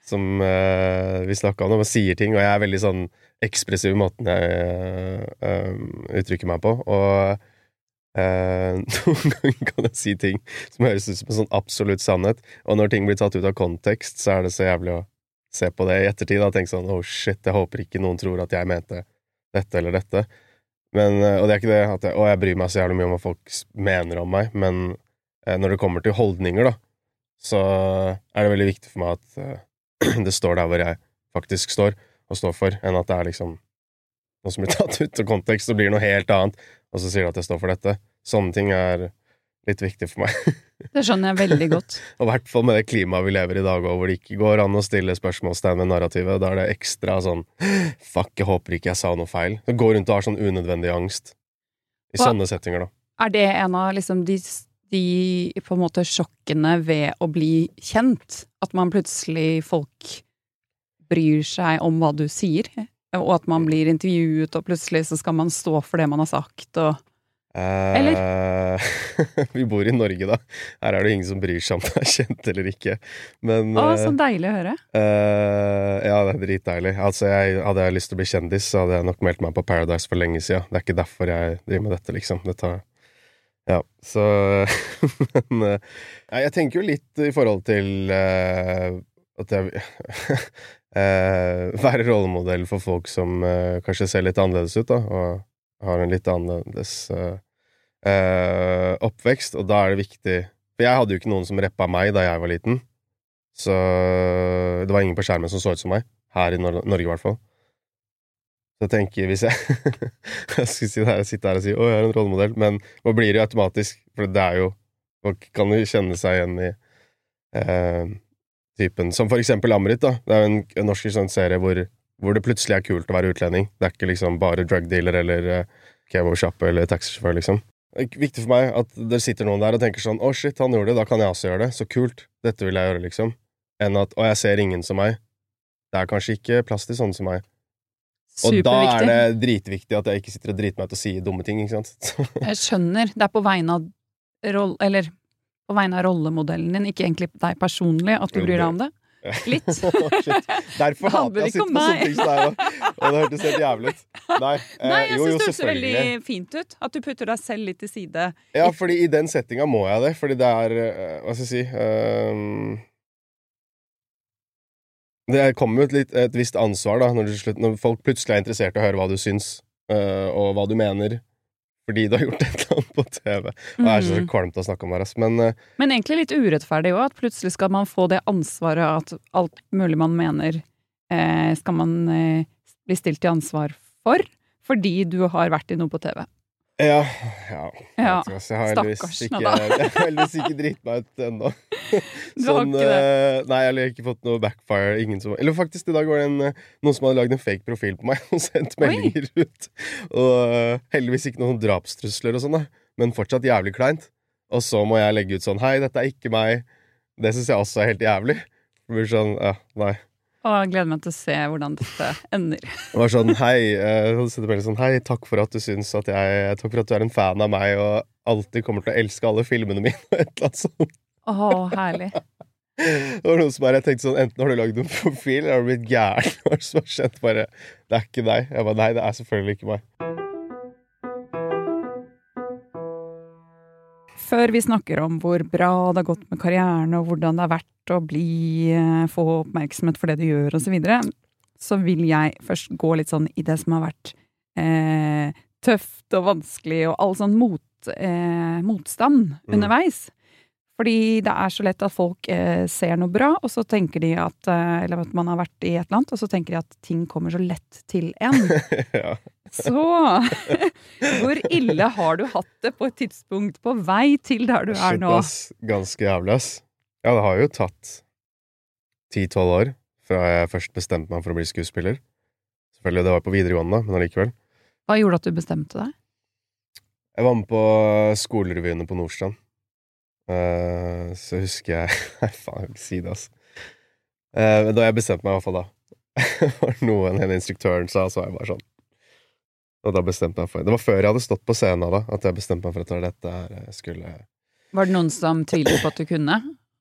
Som 0.09 0.41
uh, 0.41 1.21
vi 1.29 1.37
snakka 1.37 1.67
om, 1.67 1.75
når 1.75 1.83
man 1.83 1.89
sier 1.89 2.17
ting, 2.17 2.33
og 2.33 2.41
jeg 2.41 2.49
er 2.49 2.63
veldig 2.63 2.81
sånn 2.81 3.03
ekspressiv 3.45 3.93
i 3.93 3.99
måten 4.01 4.31
jeg 4.31 5.27
uh, 5.45 5.75
uttrykker 6.17 6.49
meg 6.49 6.63
på. 6.65 6.73
Og 6.81 7.35
uh, 7.37 8.81
noen 8.81 9.35
ganger 9.35 9.69
kan 9.69 9.91
jeg 9.91 10.01
si 10.01 10.17
ting 10.17 10.41
som 10.73 10.89
høres 10.89 11.11
ut 11.11 11.21
som 11.21 11.29
en 11.29 11.39
sånn 11.43 11.53
absolutt 11.61 12.05
sannhet, 12.05 12.41
og 12.65 12.81
når 12.81 12.95
ting 12.95 13.11
blir 13.11 13.21
tatt 13.21 13.37
ut 13.37 13.45
av 13.45 13.57
kontekst, 13.59 14.23
så 14.23 14.39
er 14.39 14.49
det 14.49 14.55
så 14.57 14.71
jævlig 14.71 14.97
å 14.97 15.05
se 15.55 15.71
på 15.73 15.87
det 15.89 16.03
i 16.03 16.09
ettertid 16.09 16.43
og 16.45 16.53
tenke 16.55 16.71
sånn 16.71 16.89
oh 16.93 17.01
shit, 17.05 17.41
jeg 17.45 17.57
håper 17.57 17.85
ikke 17.85 18.03
noen 18.03 18.21
tror 18.21 18.43
at 18.45 18.53
jeg 18.53 18.69
mente 18.69 19.05
dette 19.55 19.81
eller 19.81 19.97
dette. 19.97 20.25
Men, 20.97 21.21
eh, 21.23 21.39
og 21.41 21.49
det 21.49 21.55
er 21.55 21.63
ikke 21.63 21.73
det 21.73 21.85
at 21.85 22.09
jeg, 22.09 22.17
å, 22.17 22.27
jeg 22.29 22.41
bryr 22.43 22.59
meg 22.61 22.73
så 22.73 22.83
jævlig 22.83 22.99
mye 22.99 23.09
om 23.09 23.15
hva 23.17 23.23
folk 23.23 23.57
mener 23.89 24.23
om 24.23 24.31
meg, 24.33 24.53
men 24.57 24.83
eh, 25.47 25.57
når 25.61 25.75
det 25.75 25.81
kommer 25.83 26.05
til 26.05 26.17
holdninger, 26.17 26.69
da, 26.71 26.75
så 27.39 27.61
er 28.17 28.45
det 28.45 28.53
veldig 28.55 28.69
viktig 28.71 28.93
for 28.93 29.05
meg 29.05 29.19
at 29.19 29.41
eh, 29.43 30.21
det 30.27 30.35
står 30.35 30.61
der 30.61 30.71
hvor 30.71 30.85
jeg 30.85 31.01
faktisk 31.37 31.75
står, 31.75 31.97
og 32.29 32.41
står 32.41 32.57
for, 32.57 32.77
enn 32.85 32.99
at 32.99 33.09
det 33.09 33.17
er 33.17 33.31
liksom 33.31 33.57
noe 33.57 34.55
som 34.55 34.65
blir 34.65 34.75
tatt 34.79 35.01
ut 35.01 35.23
av 35.23 35.29
kontekst 35.29 35.73
og 35.73 35.81
blir 35.81 35.93
noe 35.93 36.03
helt 36.03 36.33
annet, 36.33 36.59
og 36.93 37.03
så 37.03 37.13
sier 37.13 37.27
du 37.27 37.33
at 37.33 37.41
jeg 37.41 37.49
står 37.49 37.61
for 37.61 37.73
dette. 37.73 37.99
Sånne 38.27 38.55
ting 38.57 38.73
er 38.73 39.11
litt 39.69 39.83
viktig 39.85 40.09
for 40.11 40.25
meg. 40.25 40.35
Det 40.95 41.03
skjønner 41.05 41.33
jeg 41.33 41.39
veldig 41.41 41.67
godt. 41.73 41.97
Og 42.21 42.27
i 42.27 42.31
hvert 42.31 42.51
fall 42.51 42.65
med 42.69 42.77
det 42.79 42.85
klimaet 42.87 43.25
vi 43.27 43.33
lever 43.35 43.59
i 43.59 43.63
i 43.63 43.67
dag, 43.67 43.83
og 43.83 43.97
hvor 43.99 44.07
det 44.11 44.21
ikke 44.21 44.37
går 44.39 44.61
an 44.63 44.77
å 44.79 44.83
stille 44.87 45.17
spørsmålstegn 45.19 45.81
ved 45.83 45.89
narrativet. 45.91 46.39
Da 46.39 46.53
er 46.53 46.61
det 46.61 46.67
ekstra 46.77 47.17
sånn 47.25 47.43
Fuck, 48.07 48.31
jeg 48.39 48.47
håper 48.47 48.77
ikke 48.77 48.93
jeg 48.93 49.01
sa 49.01 49.11
noe 49.19 49.27
feil. 49.27 49.57
Det 49.67 49.75
går 49.81 49.97
rundt 49.97 50.13
og 50.13 50.21
har 50.21 50.27
sånn 50.29 50.39
unødvendig 50.39 50.93
angst. 50.95 51.35
I 52.15 52.21
Hva- 52.21 52.31
sånne 52.31 52.47
settinger, 52.49 52.87
da. 52.87 52.91
Er 53.27 53.35
det 53.35 53.45
en 53.51 53.75
av 53.75 53.91
liksom 53.97 54.23
de, 54.29 54.39
de 54.95 55.03
på 55.67 55.75
en 55.75 55.83
måte 55.83 56.07
sjokkene 56.07 56.77
ved 56.87 57.19
å 57.19 57.27
bli 57.35 57.69
kjent? 57.83 58.45
At 58.63 58.73
man 58.79 58.95
plutselig 58.95 59.65
folk 59.67 60.13
bryr 61.11 61.43
seg 61.47 61.83
om 61.85 61.99
hva 61.99 62.13
du 62.15 62.29
sier? 62.31 62.71
Og 63.17 63.31
at 63.35 63.47
man 63.51 63.65
blir 63.67 63.89
intervjuet, 63.91 64.55
og 64.55 64.67
plutselig 64.69 65.07
så 65.09 65.19
skal 65.19 65.35
man 65.39 65.51
stå 65.53 65.79
for 65.83 65.99
det 66.01 66.07
man 66.13 66.21
har 66.23 66.29
sagt, 66.31 66.71
og 66.77 66.99
Eller? 67.57 68.83
vi 69.57 69.65
bor 69.67 69.89
i 69.89 69.93
Norge, 69.95 70.27
da. 70.29 70.37
Her 70.85 70.99
er 70.99 71.07
det 71.07 71.15
ingen 71.17 71.27
som 71.27 71.41
bryr 71.43 71.63
seg 71.65 71.79
om 71.79 71.85
det 71.87 71.95
er 72.03 72.11
kjent 72.13 72.51
eller 72.53 72.69
ikke. 72.71 72.99
Men 73.47 73.73
Å, 73.73 73.87
eh, 73.95 74.03
så 74.03 74.13
deilig 74.15 74.51
å 74.51 74.55
høre. 74.59 74.75
Uh, 74.95 75.97
Ja, 76.09 76.21
det 76.27 76.35
er 76.35 76.43
dritdeilig. 76.45 76.95
Altså, 77.09 77.27
jeg, 77.31 77.59
hadde 77.65 77.87
jeg 77.87 77.97
lyst 77.97 78.13
til 78.13 78.19
å 78.19 78.21
bli 78.21 78.29
kjendis, 78.31 78.69
så 78.71 78.85
hadde 78.85 79.01
jeg 79.01 79.09
nok 79.09 79.25
meldt 79.27 79.43
meg 79.45 79.57
på 79.57 79.65
Paradise 79.67 80.11
for 80.11 80.21
lenge 80.21 80.43
siden. 80.45 80.69
Det 80.69 80.81
er 80.81 80.87
ikke 80.87 81.01
derfor 81.01 81.33
jeg 81.33 81.59
driver 81.65 81.85
med 81.87 81.95
dette, 81.97 82.15
liksom. 82.17 82.43
Det 82.47 82.57
tar 82.61 82.81
Ja, 83.69 83.83
så 84.05 84.25
Men 85.51 85.67
eh, 85.67 85.79
jeg 86.47 86.55
tenker 86.57 86.81
jo 86.81 86.89
litt 86.89 87.21
i 87.21 87.33
forhold 87.37 87.67
til 87.69 88.13
uh, 88.13 88.97
at 89.39 89.55
jeg 89.55 89.83
uh, 90.97 91.67
Være 91.85 92.07
rollemodell 92.09 92.65
for 92.71 92.83
folk 92.83 93.11
som 93.13 93.43
eh, 93.45 93.79
kanskje 93.85 94.09
ser 94.11 94.25
litt 94.25 94.41
annerledes 94.41 94.79
ut, 94.81 94.89
da, 94.89 94.99
og 94.99 95.45
har 95.85 96.03
en 96.03 96.13
litt 96.13 96.29
annerledes 96.31 96.93
eh, 97.15 97.39
eh, 98.09 98.95
oppvekst, 99.05 99.59
og 99.59 99.69
da 99.71 99.85
er 99.85 99.95
det 99.95 100.07
viktig 100.07 100.39
For 100.79 100.87
jeg 100.87 101.01
hadde 101.01 101.15
jo 101.15 101.21
ikke 101.21 101.33
noen 101.33 101.47
som 101.49 101.61
rappa 101.63 101.89
meg 101.91 102.13
da 102.15 102.23
jeg 102.23 102.41
var 102.43 102.51
liten. 102.53 102.81
Så 103.59 103.75
det 104.87 104.95
var 104.95 105.03
ingen 105.03 105.17
på 105.19 105.25
skjermen 105.27 105.51
som 105.51 105.59
så 105.59 105.75
ut 105.75 105.81
som 105.81 105.91
meg. 105.91 106.05
Her 106.37 106.55
i 106.55 106.61
Nor 106.63 106.79
Norge, 106.87 107.03
i 107.03 107.09
hvert 107.11 107.23
fall. 107.25 107.39
Så 108.79 108.87
jeg 108.87 108.93
tenker, 108.93 109.27
hvis 109.27 109.43
jeg 109.43 109.55
Jeg 110.59 110.69
skulle 110.71 111.25
sitte 111.27 111.51
her 111.51 111.59
og 111.59 111.65
si 111.65 111.75
'Å, 111.75 111.89
jeg 111.91 111.97
er 111.99 112.07
en 112.07 112.15
rollemodell', 112.15 112.55
men 112.55 112.79
nå 112.79 113.15
blir 113.19 113.35
jo 113.35 113.43
automatisk, 113.43 113.99
for 114.15 114.31
det 114.31 114.45
er 114.45 114.61
jo 114.63 114.69
Folk 115.27 115.49
kan 115.51 115.73
jo 115.75 115.83
kjenne 115.83 116.15
seg 116.15 116.37
igjen 116.37 116.59
i 116.63 116.69
eh, 117.59 118.11
typen 118.79 119.11
Som 119.11 119.27
for 119.27 119.43
eksempel 119.43 119.75
Amrit, 119.75 119.99
da. 120.05 120.15
Det 120.23 120.37
er 120.37 120.45
jo 120.45 120.51
en, 120.53 120.61
en 120.79 120.87
norsk 120.93 121.11
sånn 121.11 121.33
serie 121.33 121.59
hvor, 121.59 121.81
hvor 122.23 122.35
det 122.35 122.45
plutselig 122.47 122.79
er 122.79 122.87
kult 122.87 123.11
å 123.11 123.17
være 123.17 123.33
utlending. 123.33 123.69
Det 123.79 123.89
er 123.89 123.95
ikke 123.95 124.11
liksom 124.11 124.39
bare 124.43 124.67
drug 124.69 124.89
dealer 124.91 125.21
eller 125.21 125.51
uh, 125.61 125.91
kebabsjappe 126.13 126.71
eller 126.71 126.89
taxisjåfør, 126.91 127.37
liksom. 127.39 127.61
Det 127.95 128.05
er 128.05 128.21
viktig 128.21 128.45
for 128.45 128.53
meg 128.53 128.73
at 128.77 128.99
det 129.11 129.21
sitter 129.25 129.49
noen 129.49 129.63
der 129.63 129.79
og 129.79 129.83
tenker 129.83 130.03
sånn 130.03 130.21
'Å, 130.21 130.33
shit, 130.37 130.59
han 130.59 130.75
gjorde 130.75 130.93
det, 130.93 130.99
da 131.01 131.07
kan 131.09 131.23
jeg 131.23 131.33
også 131.33 131.49
gjøre 131.49 131.63
det'. 131.65 131.77
Så 131.79 131.87
kult. 131.89 132.27
Dette 132.45 132.67
vil 132.67 132.77
jeg 132.77 132.91
gjøre, 132.91 133.05
liksom. 133.07 133.33
Enn 133.81 133.97
at 133.97 134.15
'Å, 134.15 134.27
jeg 134.29 134.41
ser 134.43 134.61
ingen 134.63 134.83
som 134.83 134.99
meg'. 135.01 135.19
Det 135.93 136.03
er 136.03 136.11
kanskje 136.11 136.37
ikke 136.37 136.67
plass 136.69 136.85
til 136.87 136.99
sånne 136.99 137.17
som 137.17 137.31
meg. 137.31 137.47
Og 138.47 138.59
da 138.63 138.75
er 138.87 139.07
det 139.09 139.23
dritviktig 139.43 139.97
at 139.99 140.07
jeg 140.07 140.21
ikke 140.21 140.31
sitter 140.35 140.53
og 140.53 140.59
driter 140.61 140.79
meg 140.79 140.91
ut 140.91 140.95
og 140.95 141.01
sier 141.01 141.25
dumme 141.25 141.47
ting, 141.47 141.63
ikke 141.63 141.81
sant. 141.81 142.13
Jeg 142.49 142.59
skjønner. 142.61 143.11
Det 143.11 143.25
er 143.27 143.33
på 143.35 143.43
vegne 143.43 143.79
av 143.79 143.89
roll... 144.55 144.77
Eller 144.85 145.09
på 145.69 145.75
vegne 145.77 145.99
av 145.99 146.07
rollemodellen 146.07 146.77
din, 146.77 146.87
ikke 146.93 147.05
egentlig 147.05 147.29
deg 147.35 147.59
personlig, 147.61 148.15
at 148.15 148.31
du 148.33 148.41
bryr 148.41 148.57
deg 148.57 148.69
om 148.69 148.79
det. 148.81 148.89
Litt. 149.23 149.67
Derfor 150.79 151.11
hater 151.11 151.43
jeg 151.43 151.49
å 151.49 151.53
sitte 151.53 151.65
på 151.67 151.83
sånne 151.83 152.03
ting 152.05 152.15
som 152.15 152.29
deg. 152.31 152.61
Og 152.95 153.05
det 153.05 153.23
hørtes 153.23 153.45
helt 153.49 153.63
jævlig 153.65 153.93
ut. 153.93 154.03
Nei, 154.29 154.53
eh, 154.81 154.93
Nei, 154.93 155.01
jeg 155.03 155.19
jo, 155.19 155.25
jo, 155.25 155.31
syns 155.33 155.41
det 155.41 155.49
høres 155.49 155.63
veldig 155.73 156.03
fint 156.29 156.59
ut. 156.59 156.77
At 156.87 156.95
du 156.95 157.01
putter 157.05 157.33
deg 157.33 157.41
selv 157.43 157.71
litt 157.71 157.81
til 157.83 157.93
side. 157.93 158.29
Ja, 158.57 158.69
fordi 158.75 159.01
i 159.03 159.09
den 159.11 159.31
settinga 159.31 159.67
må 159.71 159.85
jeg 159.89 160.05
det, 160.07 160.13
fordi 160.21 160.39
det 160.39 160.53
er 160.65 160.77
eh, 160.85 161.17
Hva 161.25 161.35
skal 161.35 161.47
jeg 161.47 161.51
si 161.51 161.63
um, 161.75 162.77
Det 165.35 165.49
kommer 165.59 165.83
jo 165.83 165.91
et, 165.91 165.97
litt, 165.99 166.15
et 166.17 166.37
visst 166.39 166.59
ansvar, 166.59 167.03
da, 167.03 167.11
når, 167.17 167.33
du 167.33 167.41
slutt, 167.41 167.59
når 167.63 167.79
folk 167.81 168.05
plutselig 168.07 168.37
er 168.37 168.45
interessert 168.45 168.79
i 168.79 168.83
å 168.83 168.87
høre 168.87 169.03
hva 169.03 169.09
du 169.11 169.19
syns, 169.21 169.59
eh, 169.93 170.29
og 170.31 170.55
hva 170.57 170.69
du 170.71 170.77
mener, 170.79 171.19
fordi 171.89 172.05
du 172.09 172.17
har 172.19 172.25
gjort 172.27 172.43
et 172.45 172.63
eller 172.63 172.79
annet 172.79 172.95
på 172.99 173.05
TV. 173.17 173.49
Og 173.49 173.87
det 173.87 173.93
er 173.95 174.03
så 174.05 174.15
kvalm 174.15 174.31
kvalmt 174.33 174.61
å 174.61 174.65
snakke 174.67 174.85
om 174.85 174.93
det. 174.93 175.07
Men 175.25 175.41
eh, 175.41 175.69
Men 175.81 175.95
egentlig 175.95 176.19
litt 176.23 176.35
urettferdig 176.37 176.93
òg, 176.93 177.05
at 177.07 177.17
plutselig 177.17 177.55
skal 177.55 177.73
man 177.73 177.89
få 177.89 178.09
det 178.13 178.21
ansvaret 178.29 178.85
at 178.85 179.15
alt 179.39 179.63
mulig 179.73 179.97
man 180.01 180.17
mener, 180.19 180.61
eh, 181.09 181.53
skal 181.57 181.79
man 181.81 181.95
eh, 182.13 182.43
bli 182.85 182.99
stilt 182.99 183.23
til 183.25 183.33
ansvar 183.33 183.73
for. 184.05 184.21
Fordi 184.69 184.99
du 185.09 185.23
har 185.33 185.49
vært 185.49 185.73
i 185.73 185.79
noe 185.81 185.89
på 185.89 186.01
TV. 186.05 186.27
Ja, 186.79 186.99
ja, 187.51 187.63
Ja. 187.99 188.15
Jeg 188.29 188.59
har 188.59 188.69
heldigvis 188.71 189.23
ikke, 189.27 189.41
jeg 189.43 189.49
har 189.51 189.95
heldigvis 189.97 190.37
ikke 190.39 190.59
dritt 190.59 190.81
meg 190.87 191.03
ut 191.03 191.23
ennå. 191.27 191.51
Sånn, 192.47 192.75
eh, 192.79 193.41
nei, 193.49 193.61
jeg 193.65 193.73
har 193.73 193.91
ikke 193.91 194.07
fått 194.07 194.21
noe 194.29 194.43
backfire. 194.43 194.99
Ingen 195.03 195.23
som, 195.25 195.35
eller 195.41 195.57
faktisk, 195.57 195.91
i 195.91 195.97
dag 195.97 196.07
var 196.11 196.23
det 196.23 196.29
en, 196.29 196.39
eh, 196.51 196.61
noen 196.87 196.97
som 196.97 197.09
hadde 197.09 197.19
lagd 197.19 197.35
en 197.35 197.43
fake 197.43 197.67
profil 197.67 197.99
på 197.99 198.07
meg 198.13 198.23
og 198.35 198.43
sendt 198.45 198.79
Oi. 198.79 198.85
meldinger 198.87 199.27
ut. 199.43 199.71
Og 200.13 200.55
eh, 200.55 200.85
heldigvis 200.95 201.27
ikke 201.33 201.43
noen 201.43 201.59
drapstrusler 201.63 202.39
og 202.39 202.45
sånn, 202.47 202.61
men 203.01 203.17
fortsatt 203.17 203.47
jævlig 203.49 203.75
kleint. 203.79 204.11
Og 204.55 204.63
så 204.65 204.85
må 204.89 205.01
jeg 205.01 205.17
legge 205.17 205.37
ut 205.37 205.45
sånn 205.45 205.59
Hei, 205.61 205.77
dette 205.83 206.01
er 206.01 206.13
ikke 206.13 206.31
meg. 206.33 206.63
Det 207.19 207.35
syns 207.35 207.51
jeg 207.51 207.59
også 207.59 207.83
er 207.83 207.91
helt 207.93 208.05
jævlig. 208.07 208.39
Det 208.87 208.97
blir 208.97 209.11
sånn, 209.11 209.35
ja, 209.37 209.57
nei. 209.83 209.97
Og 210.49 210.71
gleder 210.73 210.89
meg 210.89 211.03
til 211.05 211.13
å 211.13 211.17
se 211.17 211.35
hvordan 211.53 211.75
dette 211.77 212.09
ender. 212.33 212.63
Det 212.63 213.01
var 213.03 213.13
sånn, 213.13 213.35
hei, 213.37 213.59
sånn, 214.65 214.79
hei, 214.81 214.93
takk 215.05 215.29
for 215.29 215.43
at 215.43 215.53
du 215.53 215.61
syns 215.61 215.91
at 215.99 216.09
jeg 216.09 216.57
Takk 216.61 216.73
for 216.73 216.83
at 216.83 216.89
du 216.89 216.95
er 216.97 217.05
en 217.05 217.13
fan 217.13 217.45
av 217.45 217.53
meg 217.53 217.77
og 217.83 218.07
alltid 218.29 218.65
kommer 218.65 218.85
til 218.85 218.95
å 218.95 219.01
elske 219.03 219.29
alle 219.29 219.45
filmene 219.49 219.85
mine, 219.85 220.01
og 220.13 220.19
et 220.23 220.33
eller 220.33 220.49
annet 220.49 220.63
sånt. 220.65 220.99
Å, 221.29 221.51
herlig. 221.75 222.13
Det 222.79 223.27
var 223.27 223.41
noe 223.43 223.51
som 223.51 223.65
bare, 223.65 223.81
jeg 223.81 223.89
tenkte 223.89 224.07
sånn, 224.07 224.21
Enten 224.23 224.45
har 224.45 224.53
du 224.53 224.61
lagd 224.61 224.79
en 224.79 224.93
profil, 224.93 225.43
eller 225.43 225.57
har 225.57 225.65
du 225.67 225.73
blitt 225.73 225.91
gæren? 225.91 226.33
Det 227.19 227.37
det 227.89 227.97
er 227.97 228.07
ikke 228.07 228.25
deg. 228.29 228.53
Jeg 228.53 228.69
bare, 228.69 228.79
nei, 228.79 228.91
det 228.97 229.05
er 229.05 229.21
selvfølgelig 229.21 229.59
ikke 229.59 229.73
meg. 229.75 230.27
Før 234.29 234.53
vi 234.53 234.61
snakker 234.61 235.01
om 235.01 235.17
hvor 235.23 235.41
bra 235.49 235.71
det 235.93 236.03
har 236.03 236.09
gått 236.11 236.27
med 236.31 236.41
karrieren, 236.43 236.93
og 236.99 237.07
hvordan 237.09 237.39
det 237.39 237.47
har 237.47 237.55
vært 237.57 237.95
å 237.95 238.01
bli, 238.05 238.71
eh, 238.77 239.07
få 239.09 239.25
oppmerksomhet 239.43 239.97
for 240.01 240.11
det 240.11 240.19
du 240.21 240.27
gjør, 240.29 240.55
osv., 240.59 240.67
så, 240.67 240.75
videre, 240.75 240.99
så 241.59 241.79
vil 241.81 242.05
jeg 242.07 242.35
først 242.45 242.75
gå 242.79 242.91
litt 243.01 243.09
sånn 243.13 243.29
i 243.41 243.43
det 243.47 243.57
som 243.63 243.79
har 243.79 243.87
vært 243.89 244.13
eh, 244.59 245.33
tøft 245.65 246.15
og 246.19 246.27
vanskelig, 246.29 246.83
og 246.91 246.97
all 247.01 247.17
sånn 247.19 247.35
mot, 247.41 247.63
eh, 247.97 248.61
motstand 248.67 249.39
Mm. 249.49 249.55
underveis. 249.55 250.11
Fordi 250.79 251.21
det 251.27 251.33
er 251.33 251.51
så 251.51 251.65
lett 251.67 251.83
at 251.83 251.91
folk 251.91 252.29
eh, 252.31 252.67
ser 252.71 252.97
noe 253.01 253.11
bra, 253.11 253.33
og 253.43 253.51
så 253.51 253.65
tenker 253.67 253.99
de 254.01 254.13
at 254.15 254.47
eh, 254.47 254.85
Eller 254.85 255.01
at 255.03 255.13
man 255.15 255.27
har 255.27 255.41
vært 255.41 255.65
i 255.67 255.73
et 255.75 255.87
eller 255.89 255.99
annet, 256.03 256.13
og 256.13 256.19
så 256.21 256.29
tenker 256.31 256.55
de 256.55 256.59
at 256.61 256.77
ting 256.87 257.07
kommer 257.07 257.31
så 257.35 257.41
lett 257.43 257.81
til 257.91 258.13
en. 258.21 258.37
ja. 258.95 259.17
Så 259.55 259.73
hvor 261.21 261.41
ille 261.55 261.89
har 261.97 262.19
du 262.21 262.27
hatt 262.33 262.51
det 262.65 262.75
på 262.77 262.89
et 262.91 262.97
tidspunkt 263.05 263.61
på 263.65 263.75
vei 263.87 264.19
til 264.23 264.47
der 264.49 264.69
du 264.69 264.75
er 264.75 265.01
nå? 265.01 265.15
Ganske 265.69 266.05
jævlig, 266.05 266.37
ass. 266.39 266.51
Ja, 267.07 267.15
det 267.15 267.25
har 267.25 267.41
jo 267.41 267.49
tatt 267.61 267.95
ti-tolv 269.15 269.55
år 269.55 269.73
fra 270.09 270.21
jeg 270.25 270.53
først 270.53 270.75
bestemte 270.77 271.13
meg 271.13 271.25
for 271.25 271.35
å 271.35 271.39
bli 271.39 271.47
skuespiller. 271.49 271.99
Selvfølgelig, 272.79 273.05
det 273.07 273.15
var 273.15 273.25
på 273.25 273.35
videregående, 273.35 273.83
men 273.85 273.99
allikevel. 273.99 274.33
Hva 274.89 274.97
gjorde 274.97 275.19
at 275.21 275.29
du 275.29 275.37
bestemte 275.37 275.81
deg? 275.81 275.95
Jeg 277.19 277.27
var 277.27 277.35
med 277.35 277.49
på 277.51 277.63
skolerevyene 278.21 278.87
på 278.89 278.97
Nordstrand. 278.97 279.37
Uh, 280.29 281.11
så 281.17 281.41
husker 281.41 281.73
jeg 281.73 282.01
Nei, 282.21 282.29
faen, 282.37 282.61
jeg 282.61 282.69
vil 282.69 282.77
ikke 282.77 282.85
si 282.85 283.01
det, 283.01 283.15
altså. 283.15 283.35
Uh, 284.37 284.71
da 284.77 284.85
jeg 284.85 284.97
bestemte 284.99 285.25
meg, 285.25 285.33
i 285.33 285.39
hvert 285.39 285.47
fall 285.49 285.59
da. 285.59 285.67
var 286.61 286.75
det 286.77 286.89
noe 286.89 287.13
en 287.15 287.35
instruktøren 287.35 287.89
sa, 287.91 288.07
så 288.13 288.23
var 288.23 288.29
jeg 288.29 288.37
bare 288.39 288.51
sånn. 288.53 288.67
Og 289.87 289.95
da 289.95 290.03
bestemte 290.03 290.43
jeg 290.43 290.51
for 290.51 290.67
Det 290.67 290.75
var 290.75 290.83
før 290.83 290.99
jeg 290.99 291.11
hadde 291.13 291.23
stått 291.23 291.45
på 291.47 291.55
scenen 291.57 291.93
da, 291.95 292.03
at 292.11 292.25
jeg 292.27 292.37
bestemte 292.37 292.67
meg 292.67 292.75
for 292.75 292.83
at 292.83 293.07
dette 293.07 293.35
her 293.35 293.71
skulle 293.77 294.15
Var 294.75 294.89
det 294.89 294.95
noen 294.97 295.11
som 295.15 295.45
tvilte 295.49 295.79
på 295.79 295.93
at 295.93 296.01
du 296.01 296.09
kunne, 296.09 296.39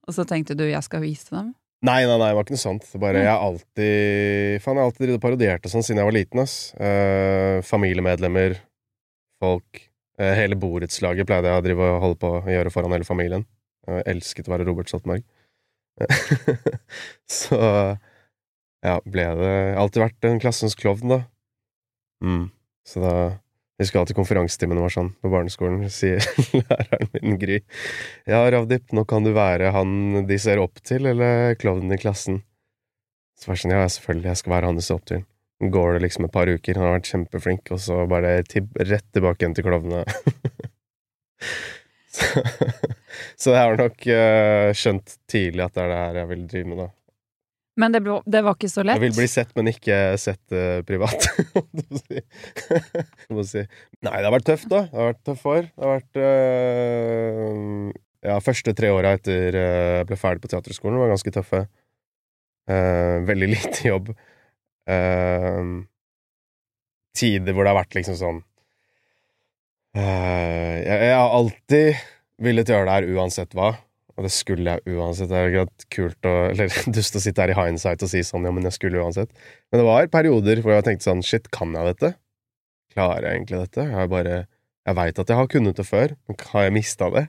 og 0.07 0.15
så 0.15 0.25
tenkte 0.27 0.57
du 0.57 0.65
'jeg 0.65 0.83
skal 0.83 1.01
vise 1.01 1.29
dem'? 1.31 1.53
Nei, 1.85 2.05
nei, 2.09 2.17
nei, 2.17 2.29
det 2.31 2.35
var 2.37 2.43
ikke 2.43 2.55
noe 2.55 2.63
sånt. 2.63 2.85
Bare, 2.97 3.21
jeg 3.21 3.29
har 3.29 3.43
alltid 3.45 4.61
Faen, 4.63 4.79
jeg 4.79 4.81
har 4.81 4.89
alltid 4.89 5.13
og 5.13 5.21
parodiert 5.21 5.65
og 5.65 5.71
sånn 5.71 5.85
siden 5.85 6.01
jeg 6.01 6.09
var 6.09 6.15
liten, 6.15 6.39
ass. 6.41 6.73
Eh, 6.73 7.61
familiemedlemmer, 7.61 8.57
folk 9.39 9.83
eh, 10.17 10.33
Hele 10.33 10.57
borettslaget 10.57 11.27
pleide 11.29 11.45
jeg 11.45 11.61
å 11.61 11.65
drive 11.65 11.91
og 11.91 12.01
holde 12.01 12.19
på 12.23 12.33
å 12.39 12.43
gjøre 12.49 12.73
foran 12.73 12.95
hele 12.97 13.05
familien. 13.05 13.45
Jeg 13.85 14.03
elsket 14.09 14.49
å 14.49 14.55
være 14.55 14.65
Robert 14.65 14.89
Stoltenberg. 14.89 15.23
Så 17.39 17.57
ja, 18.85 18.99
ble 19.05 19.25
det 19.39 19.53
Alltid 19.81 20.03
vært 20.03 20.27
en 20.29 20.41
klassens 20.41 20.77
klovn, 20.77 21.13
da. 21.13 21.21
Mm. 22.25 22.49
Så 22.87 23.03
da 23.03 23.13
jeg 23.77 23.85
husker 23.85 23.99
alltid 24.01 24.17
konferansetimen 24.17 24.79
var 24.81 24.89
sånn 24.89 25.11
på 25.21 25.29
barneskolen, 25.29 25.83
sier 25.93 26.23
læreren 26.63 27.11
min 27.13 27.35
Gry. 27.37 27.59
Ja, 28.25 28.39
Ravdip, 28.49 28.89
nå 28.97 29.03
kan 29.05 29.27
du 29.27 29.35
være 29.35 29.69
han 29.75 30.23
de 30.25 30.39
ser 30.41 30.57
opp 30.63 30.81
til, 30.81 31.05
eller 31.11 31.53
klovnen 31.61 31.93
i 31.93 31.99
klassen. 32.01 32.39
Så 33.37 33.51
var 33.51 33.59
det 33.59 33.61
sånn, 33.61 33.75
ja, 33.75 33.83
selvfølgelig, 33.93 34.31
jeg 34.31 34.41
skal 34.41 34.53
være 34.55 34.71
han 34.71 34.81
de 34.81 34.85
ser 34.87 34.97
opp 34.97 35.05
til. 35.11 35.21
Går 35.77 35.93
det 35.93 36.01
liksom 36.07 36.25
et 36.25 36.33
par 36.33 36.49
uker, 36.49 36.79
han 36.79 36.87
har 36.87 36.97
vært 36.97 37.11
kjempeflink, 37.11 37.69
og 37.75 37.83
så 37.85 37.99
bare 38.09 38.39
rett 38.41 39.07
tilbake 39.13 39.45
igjen 39.45 39.53
til 39.59 39.67
klovnene. 39.69 40.01
så, 42.17 42.43
så 43.43 43.53
jeg 43.53 43.61
har 43.61 43.77
nok 43.83 44.09
uh, 44.09 44.73
skjønt 44.73 45.19
tidlig 45.29 45.67
at 45.67 45.77
det 45.77 45.85
er 45.85 45.93
det 45.93 46.01
her 46.01 46.21
jeg 46.23 46.31
vil 46.33 46.47
drive 46.49 46.71
med, 46.71 46.81
da. 46.81 46.89
Men 47.77 47.93
det, 47.93 48.01
ble- 48.01 48.23
det 48.25 48.41
var 48.41 48.55
ikke 48.57 48.69
så 48.71 48.81
lett? 48.85 48.97
Jeg 48.97 49.05
vil 49.11 49.17
bli 49.19 49.27
sett, 49.29 49.51
men 49.57 49.69
ikke 49.69 49.97
sett 50.17 50.55
uh, 50.55 50.79
privat. 50.87 51.27
må 53.35 53.43
si. 53.45 53.61
Nei, 54.01 54.15
det 54.17 54.25
har 54.25 54.33
vært 54.33 54.47
tøft, 54.49 54.65
da. 54.71 54.79
Det 54.89 54.97
har 54.97 55.11
vært 55.11 55.21
tøffe 55.29 55.51
år. 55.53 55.67
Det 55.69 55.85
har 55.85 55.99
vært 55.99 56.19
uh, 56.23 57.91
Ja, 58.25 58.39
første 58.41 58.73
tre 58.77 58.89
åra 58.91 59.11
etter 59.19 59.55
eh, 59.55 59.91
jeg 59.99 60.07
ble 60.09 60.17
ferdig 60.19 60.41
på 60.43 60.49
teaterskolen, 60.51 60.97
var 60.99 61.13
ganske 61.13 61.33
tøffe. 61.35 61.61
Uh, 62.67 63.21
veldig 63.29 63.51
lite 63.55 63.85
jobb. 63.91 64.09
Tider 67.17 67.51
hvor 67.55 67.65
det 67.67 67.71
har 67.73 67.81
vært 67.81 67.95
liksom 67.97 68.15
sånn 68.15 68.37
jeg, 69.97 70.85
jeg 70.85 71.15
har 71.17 71.33
alltid 71.35 71.99
villet 72.45 72.69
gjøre 72.71 72.85
det 72.87 72.93
her 72.93 73.07
uansett 73.17 73.55
hva. 73.57 73.71
Og 74.17 74.25
det 74.25 74.31
skulle 74.33 74.73
jeg 74.73 74.97
uansett. 74.97 75.29
Det 75.29 75.37
er 75.37 75.51
jo 75.53 75.65
ikke 75.67 75.89
kult 75.93 76.27
å 76.27 76.35
Eller 76.49 76.73
dust 76.97 77.17
å 77.17 77.21
sitte 77.21 77.43
her 77.43 77.53
i 77.53 77.57
hindsight 77.57 78.05
og 78.05 78.11
si 78.11 78.23
sånn, 78.25 78.47
ja, 78.49 78.53
men 78.53 78.65
jeg 78.65 78.77
skulle 78.79 79.03
uansett. 79.03 79.33
Men 79.69 79.81
det 79.81 79.85
var 79.87 80.09
perioder 80.13 80.63
hvor 80.63 80.73
jeg 80.73 80.87
tenkte 80.87 81.09
sånn, 81.09 81.25
shit, 81.25 81.51
kan 81.53 81.75
jeg 81.77 81.91
dette? 81.91 82.15
Klarer 82.95 83.27
jeg 83.27 83.41
egentlig 83.41 83.61
dette? 83.65 83.85
Jeg 83.85 83.99
har 83.99 84.09
bare 84.11 84.39
Jeg 84.87 84.95
veit 84.97 85.19
at 85.19 85.29
jeg 85.29 85.37
har 85.37 85.51
kunnet 85.51 85.77
det 85.77 85.83
før, 85.83 86.13
men 86.29 86.37
har 86.53 86.65
jeg 86.65 86.73
mista 86.77 87.09
det? 87.11 87.25